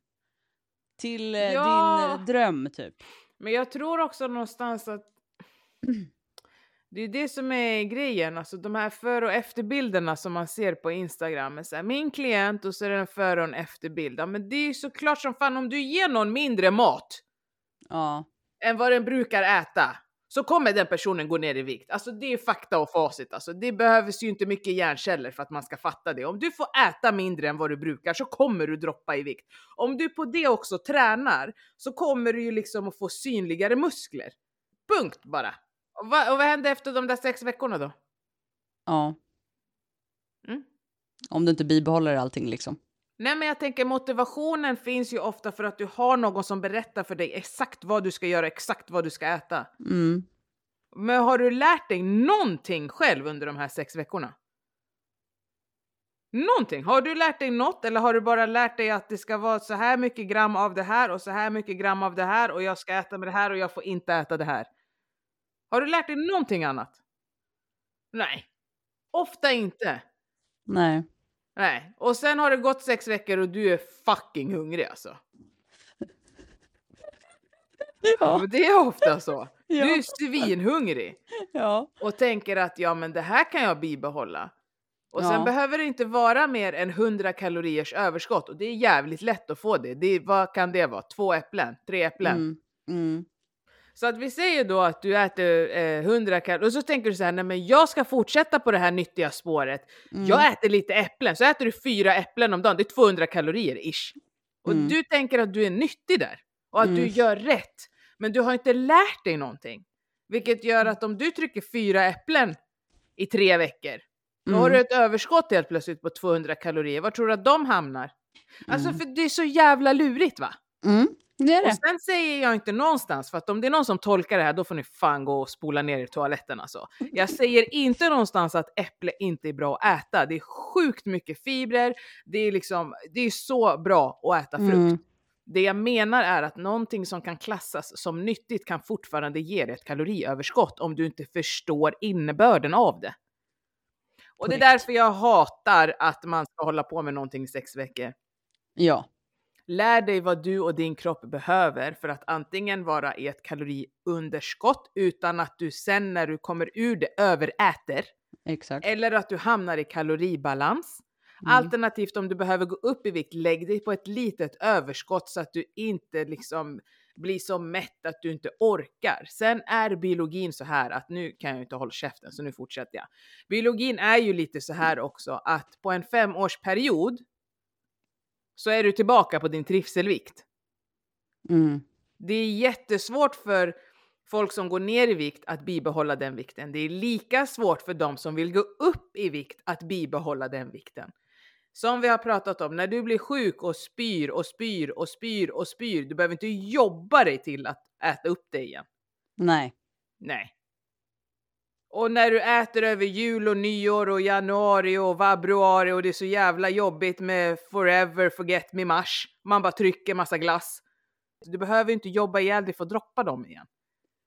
till 0.98 1.34
eh, 1.34 1.40
Ja. 1.40 2.08
din 2.12 2.20
eh, 2.20 2.24
dröm, 2.24 2.68
typ. 2.72 2.94
Men 3.38 3.52
jag 3.52 3.70
tror 3.70 4.00
också 4.00 4.26
någonstans 4.26 4.88
att 4.88 5.04
det 6.90 7.00
är 7.00 7.08
det 7.08 7.28
som 7.28 7.52
är 7.52 7.84
grejen, 7.84 8.38
alltså 8.38 8.56
de 8.56 8.74
här 8.74 8.90
för 8.90 9.22
och 9.22 9.32
efterbilderna 9.32 10.16
som 10.16 10.32
man 10.32 10.48
ser 10.48 10.74
på 10.74 10.90
Instagram. 10.90 11.64
Så 11.64 11.76
här, 11.76 11.82
min 11.82 12.10
klient 12.10 12.64
och 12.64 12.74
så 12.74 12.84
är 12.84 12.90
det 12.90 12.98
en 12.98 13.06
före 13.06 13.40
och 13.40 13.48
en 13.48 13.54
efterbild. 13.54 14.20
Ja, 14.20 14.26
men 14.26 14.48
det 14.48 14.56
är 14.56 14.66
ju 14.66 14.74
såklart 14.74 15.18
som 15.18 15.34
fan 15.34 15.56
om 15.56 15.68
du 15.68 15.80
ger 15.80 16.08
någon 16.08 16.32
mindre 16.32 16.70
mat 16.70 17.20
Ja, 17.88 18.24
än 18.64 18.76
vad 18.76 18.92
den 18.92 19.04
brukar 19.04 19.42
äta 19.42 19.96
så 20.32 20.44
kommer 20.44 20.72
den 20.72 20.86
personen 20.86 21.28
gå 21.28 21.38
ner 21.38 21.54
i 21.54 21.62
vikt. 21.62 21.90
Alltså 21.90 22.12
det 22.12 22.26
är 22.32 22.36
fakta 22.38 22.78
och 22.78 22.90
facit. 22.90 23.32
Alltså, 23.32 23.52
det 23.52 23.72
behövs 23.72 24.22
ju 24.22 24.28
inte 24.28 24.46
mycket 24.46 24.72
hjärnceller 24.74 25.30
för 25.30 25.42
att 25.42 25.50
man 25.50 25.62
ska 25.62 25.76
fatta 25.76 26.12
det. 26.12 26.24
Om 26.24 26.38
du 26.38 26.50
får 26.52 26.66
äta 26.88 27.12
mindre 27.12 27.48
än 27.48 27.56
vad 27.56 27.70
du 27.70 27.76
brukar 27.76 28.14
så 28.14 28.24
kommer 28.24 28.66
du 28.66 28.76
droppa 28.76 29.16
i 29.16 29.22
vikt. 29.22 29.46
Om 29.76 29.96
du 29.96 30.08
på 30.08 30.24
det 30.24 30.48
också 30.48 30.78
tränar 30.78 31.52
så 31.76 31.92
kommer 31.92 32.32
du 32.32 32.42
ju 32.42 32.50
liksom 32.50 32.88
att 32.88 32.98
få 32.98 33.08
synligare 33.08 33.76
muskler. 33.76 34.32
Punkt 34.98 35.20
bara. 35.24 35.54
Och, 36.00 36.06
vad- 36.10 36.32
och 36.32 36.38
vad 36.38 36.46
hände 36.46 36.70
efter 36.70 36.92
de 36.92 37.06
där 37.06 37.16
sex 37.16 37.42
veckorna 37.42 37.78
då? 37.78 37.92
ja. 38.86 39.14
Mm. 40.48 40.64
Om 41.30 41.44
du 41.44 41.50
inte 41.50 41.64
bibehåller 41.64 42.16
allting 42.16 42.46
liksom. 42.46 42.76
Nej 43.20 43.36
men 43.36 43.48
jag 43.48 43.60
tänker 43.60 43.84
motivationen 43.84 44.76
finns 44.76 45.12
ju 45.12 45.18
ofta 45.18 45.52
för 45.52 45.64
att 45.64 45.78
du 45.78 45.88
har 45.94 46.16
någon 46.16 46.44
som 46.44 46.60
berättar 46.60 47.02
för 47.02 47.14
dig 47.14 47.32
exakt 47.34 47.84
vad 47.84 48.04
du 48.04 48.10
ska 48.10 48.26
göra, 48.26 48.46
exakt 48.46 48.90
vad 48.90 49.04
du 49.04 49.10
ska 49.10 49.26
äta. 49.26 49.66
Mm. 49.86 50.22
Men 50.96 51.22
har 51.22 51.38
du 51.38 51.50
lärt 51.50 51.88
dig 51.88 52.02
någonting 52.02 52.88
själv 52.88 53.26
under 53.26 53.46
de 53.46 53.56
här 53.56 53.68
sex 53.68 53.96
veckorna? 53.96 54.34
Någonting? 56.32 56.84
Har 56.84 57.00
du 57.00 57.14
lärt 57.14 57.38
dig 57.38 57.50
något 57.50 57.84
eller 57.84 58.00
har 58.00 58.14
du 58.14 58.20
bara 58.20 58.46
lärt 58.46 58.76
dig 58.76 58.90
att 58.90 59.08
det 59.08 59.18
ska 59.18 59.38
vara 59.38 59.60
så 59.60 59.74
här 59.74 59.96
mycket 59.96 60.28
gram 60.28 60.56
av 60.56 60.74
det 60.74 60.82
här 60.82 61.10
och 61.10 61.20
så 61.20 61.30
här 61.30 61.50
mycket 61.50 61.78
gram 61.78 62.02
av 62.02 62.14
det 62.14 62.24
här 62.24 62.50
och 62.50 62.62
jag 62.62 62.78
ska 62.78 62.94
äta 62.94 63.18
med 63.18 63.28
det 63.28 63.32
här 63.32 63.50
och 63.50 63.58
jag 63.58 63.74
får 63.74 63.84
inte 63.84 64.14
äta 64.14 64.36
det 64.36 64.44
här? 64.44 64.66
Har 65.70 65.80
du 65.80 65.86
lärt 65.86 66.06
dig 66.06 66.16
någonting 66.16 66.64
annat? 66.64 67.00
Nej. 68.12 68.46
Ofta 69.10 69.52
inte. 69.52 70.02
Nej. 70.66 71.04
Nej. 71.60 71.92
Och 71.98 72.16
sen 72.16 72.38
har 72.38 72.50
det 72.50 72.56
gått 72.56 72.82
sex 72.82 73.08
veckor 73.08 73.38
och 73.38 73.48
du 73.48 73.72
är 73.72 73.80
fucking 74.04 74.54
hungrig 74.54 74.84
alltså. 74.84 75.16
Ja. 78.20 78.38
Men 78.38 78.50
det 78.50 78.66
är 78.66 78.86
ofta 78.86 79.20
så. 79.20 79.48
Ja. 79.66 79.84
Du 79.84 79.94
är 79.94 80.02
svinhungrig. 80.02 81.16
ja. 81.52 81.90
och 82.00 82.16
tänker 82.16 82.56
att 82.56 82.78
ja 82.78 82.94
men 82.94 83.12
det 83.12 83.20
här 83.20 83.52
kan 83.52 83.62
jag 83.62 83.80
bibehålla. 83.80 84.50
Och 85.10 85.22
sen 85.22 85.32
Ja. 85.32 85.44
behöver 85.44 85.78
det 85.78 85.84
inte 85.84 86.04
vara 86.04 86.46
mer 86.46 86.72
än 86.72 86.90
100 86.90 87.32
kaloriers 87.32 87.92
överskott 87.92 88.48
och 88.48 88.56
det 88.56 88.64
är 88.64 88.74
jävligt 88.74 89.22
lätt 89.22 89.50
att 89.50 89.58
få 89.58 89.76
det. 89.76 89.94
det 89.94 90.06
är, 90.06 90.20
vad 90.20 90.54
kan 90.54 90.72
det 90.72 90.86
vara? 90.86 91.02
Två 91.02 91.32
äpplen? 91.34 91.76
Tre 91.86 92.02
äpplen? 92.02 92.36
Mm. 92.36 92.56
Mm. 92.88 93.24
Så 94.00 94.06
att 94.06 94.18
vi 94.18 94.30
säger 94.30 94.64
då 94.64 94.80
att 94.80 95.02
du 95.02 95.16
äter 95.16 95.70
eh, 95.70 95.98
100 96.04 96.40
kalorier 96.40 96.66
och 96.66 96.72
så 96.72 96.82
tänker 96.82 97.10
du 97.10 97.16
så 97.16 97.24
här, 97.24 97.32
nej 97.32 97.44
men 97.44 97.66
jag 97.66 97.88
ska 97.88 98.04
fortsätta 98.04 98.58
på 98.60 98.70
det 98.70 98.78
här 98.78 98.90
nyttiga 98.90 99.30
spåret. 99.30 99.80
Mm. 100.12 100.26
Jag 100.26 100.52
äter 100.52 100.68
lite 100.68 100.94
äpplen, 100.94 101.36
så 101.36 101.44
äter 101.44 101.64
du 101.64 101.72
fyra 101.72 102.14
äpplen 102.14 102.54
om 102.54 102.62
dagen, 102.62 102.76
det 102.76 102.82
är 102.82 102.94
200 102.94 103.26
kalorier 103.26 103.88
ish. 103.88 104.12
Och 104.64 104.72
Mm. 104.72 104.88
du 104.88 105.02
tänker 105.02 105.38
att 105.38 105.52
du 105.52 105.64
är 105.64 105.70
nyttig 105.70 106.18
där 106.20 106.40
och 106.72 106.80
att 106.82 106.88
du 106.88 107.02
Mm. 107.02 107.08
gör 107.08 107.36
rätt. 107.36 107.74
Men 108.18 108.32
du 108.32 108.40
har 108.40 108.52
inte 108.52 108.72
lärt 108.72 109.24
dig 109.24 109.36
någonting. 109.36 109.84
Vilket 110.28 110.64
gör 110.64 110.80
Mm. 110.80 110.92
att 110.92 111.02
om 111.02 111.18
du 111.18 111.30
trycker 111.30 111.60
fyra 111.72 112.04
äpplen 112.04 112.54
i 113.16 113.26
tre 113.26 113.56
veckor, 113.56 113.98
då 114.46 114.52
har 114.56 114.66
Mm. 114.66 114.72
du 114.72 114.80
ett 114.80 114.92
överskott 114.92 115.50
helt 115.50 115.68
plötsligt 115.68 116.00
på 116.02 116.10
200 116.10 116.54
kalorier. 116.54 117.00
Var 117.00 117.10
tror 117.10 117.26
du 117.26 117.32
att 117.32 117.44
de 117.44 117.66
hamnar? 117.66 118.10
Alltså 118.66 118.88
Mm. 118.88 118.98
för 118.98 119.06
det 119.06 119.22
är 119.22 119.28
så 119.28 119.44
jävla 119.44 119.92
lurigt 119.92 120.40
va? 120.40 120.54
Det 121.46 121.54
är 121.54 121.62
Och 121.62 121.68
det. 121.68 121.88
sen 121.88 121.98
säger 121.98 122.42
jag 122.42 122.54
inte 122.54 122.72
någonstans, 122.72 123.30
för 123.30 123.38
att 123.38 123.50
om 123.50 123.60
det 123.60 123.66
är 123.66 123.70
någon 123.70 123.84
som 123.84 123.98
tolkar 123.98 124.38
det 124.38 124.44
här 124.44 124.52
då 124.52 124.64
får 124.64 124.74
ni 124.74 124.84
fan 124.84 125.24
gå 125.24 125.40
och 125.40 125.50
spola 125.50 125.82
ner 125.82 125.98
i 125.98 126.06
toaletten 126.06 126.60
alltså. 126.60 126.86
Jag 127.12 127.30
säger 127.30 127.74
inte 127.74 128.08
någonstans 128.08 128.54
att 128.54 128.78
äpple 128.80 129.12
inte 129.18 129.48
är 129.48 129.52
bra 129.52 129.76
att 129.76 130.00
äta. 130.00 130.26
Det 130.26 130.34
är 130.34 130.40
sjukt 130.40 131.06
mycket 131.06 131.42
fibrer, 131.42 131.94
det 132.24 132.38
är 132.38 132.52
liksom, 132.52 132.94
det 133.10 133.20
är 133.20 133.30
så 133.30 133.78
bra 133.78 134.20
att 134.22 134.44
äta 134.44 134.58
frukt. 134.58 134.74
Mm. 134.74 134.98
Det 135.44 135.60
jag 135.60 135.76
menar 135.76 136.22
är 136.22 136.42
att 136.42 136.56
någonting 136.56 137.06
som 137.06 137.22
kan 137.22 137.36
klassas 137.36 137.98
som 137.98 138.24
nyttigt 138.24 138.64
kan 138.64 138.80
fortfarande 138.80 139.40
ge 139.40 139.64
dig 139.64 139.74
ett 139.74 139.84
kaloriöverskott 139.84 140.80
om 140.80 140.94
du 140.94 141.06
inte 141.06 141.24
förstår 141.24 141.94
innebörden 142.00 142.74
av 142.74 143.00
det. 143.00 143.14
Och 144.36 144.48
det 144.48 144.54
är 144.54 144.60
därför 144.60 144.92
jag 144.92 145.10
hatar 145.10 145.94
att 145.98 146.24
man 146.24 146.46
ska 146.46 146.64
hålla 146.64 146.82
på 146.82 147.02
med 147.02 147.14
någonting 147.14 147.44
i 147.44 147.48
sex 147.48 147.76
veckor. 147.76 148.12
Ja. 148.74 149.04
Lär 149.70 150.02
dig 150.02 150.20
vad 150.20 150.42
du 150.42 150.60
och 150.60 150.74
din 150.74 150.96
kropp 150.96 151.30
behöver 151.30 151.92
för 151.92 152.08
att 152.08 152.24
antingen 152.26 152.84
vara 152.84 153.16
i 153.16 153.26
ett 153.26 153.42
kaloriunderskott 153.42 154.92
utan 154.94 155.40
att 155.40 155.54
du 155.58 155.70
sen 155.70 156.14
när 156.14 156.26
du 156.26 156.38
kommer 156.38 156.70
ur 156.74 156.96
det 156.96 157.20
överäter 157.20 158.04
Exakt. 158.48 158.86
eller 158.86 159.12
att 159.12 159.28
du 159.28 159.36
hamnar 159.36 159.78
i 159.78 159.84
kaloribalans. 159.84 161.00
Mm. 161.42 161.56
Alternativt 161.56 162.16
om 162.16 162.28
du 162.28 162.34
behöver 162.34 162.66
gå 162.66 162.76
upp 162.76 163.06
i 163.06 163.10
vikt, 163.10 163.34
lägg 163.34 163.66
dig 163.66 163.80
på 163.80 163.92
ett 163.92 164.06
litet 164.06 164.56
överskott 164.60 165.28
så 165.28 165.40
att 165.40 165.52
du 165.52 165.64
inte 165.76 166.24
liksom 166.24 166.80
blir 167.16 167.38
så 167.38 167.58
mätt 167.58 168.06
att 168.06 168.22
du 168.22 168.32
inte 168.32 168.50
orkar. 168.60 169.24
Sen 169.28 169.62
är 169.66 169.96
biologin 169.96 170.52
så 170.52 170.64
här 170.64 170.90
att 170.90 171.08
nu 171.08 171.32
kan 171.38 171.50
jag 171.50 171.60
inte 171.60 171.76
hålla 171.76 171.90
käften 171.90 172.32
så 172.32 172.42
nu 172.42 172.52
fortsätter 172.52 172.98
jag. 172.98 173.06
Biologin 173.48 173.98
är 173.98 174.18
ju 174.18 174.32
lite 174.32 174.60
så 174.60 174.72
här 174.72 175.00
också 175.00 175.32
att 175.44 175.78
på 175.82 175.92
en 175.92 176.02
femårsperiod 176.02 177.18
så 178.60 178.70
är 178.70 178.82
du 178.82 178.92
tillbaka 178.92 179.40
på 179.40 179.48
din 179.48 179.64
trivselvikt. 179.64 180.44
Mm. 181.50 181.80
Det 182.18 182.34
är 182.34 182.50
jättesvårt 182.50 183.34
för, 183.34 183.74
folk 184.30 184.52
som 184.52 184.68
går 184.68 184.80
ner 184.80 185.08
i 185.08 185.14
vikt 185.14 185.44
att 185.46 185.64
bibehålla 185.64 186.16
den 186.16 186.36
vikten. 186.36 186.72
Det 186.72 186.78
är 186.78 186.88
lika 186.88 187.46
svårt 187.46 187.82
för 187.82 187.94
de 187.94 188.16
som 188.16 188.34
vill 188.34 188.52
gå 188.52 188.60
upp 188.60 189.16
i 189.16 189.28
vikt 189.28 189.60
att 189.64 189.82
bibehålla 189.82 190.48
den 190.48 190.70
vikten. 190.70 191.10
Som 191.72 192.00
vi 192.00 192.08
har 192.08 192.18
pratat 192.18 192.60
om, 192.60 192.76
när 192.76 192.86
du 192.86 193.02
blir 193.02 193.18
sjuk 193.18 193.62
och 193.62 193.76
spyr 193.76 194.30
och 194.30 194.46
spyr 194.46 194.90
och 194.90 195.08
spyr 195.08 195.50
och 195.50 195.68
spyr, 195.68 196.02
du 196.04 196.14
behöver 196.14 196.34
inte 196.34 196.48
jobba 196.48 197.24
dig 197.24 197.42
till 197.42 197.66
att 197.66 197.82
äta 198.04 198.28
upp 198.28 198.48
det 198.50 198.62
igen. 198.62 198.84
Nej. 199.36 199.72
Nej. 200.18 200.54
Och 201.92 202.10
när 202.10 202.30
du 202.30 202.40
äter 202.40 202.82
över 202.82 203.06
jul 203.06 203.48
och 203.48 203.56
nyår 203.56 204.08
och 204.08 204.20
januari 204.20 204.98
och 204.98 205.18
februari 205.18 205.92
och 205.92 206.02
det 206.02 206.08
är 206.08 206.12
så 206.12 206.24
jävla 206.24 206.68
jobbigt 206.68 207.20
med 207.20 207.58
forever 207.70 208.30
forget 208.30 208.72
me 208.72 208.84
mars. 208.84 209.28
Man 209.44 209.62
bara 209.62 209.72
trycker 209.72 210.14
massa 210.14 210.38
glass. 210.38 210.82
Du 211.46 211.58
behöver 211.58 211.92
inte 211.92 212.08
jobba 212.08 212.40
ihjäl 212.40 212.64
dig 212.64 212.74
för 212.74 212.84
att 212.84 212.90
droppa 212.90 213.22
dem 213.22 213.46
igen. 213.46 213.66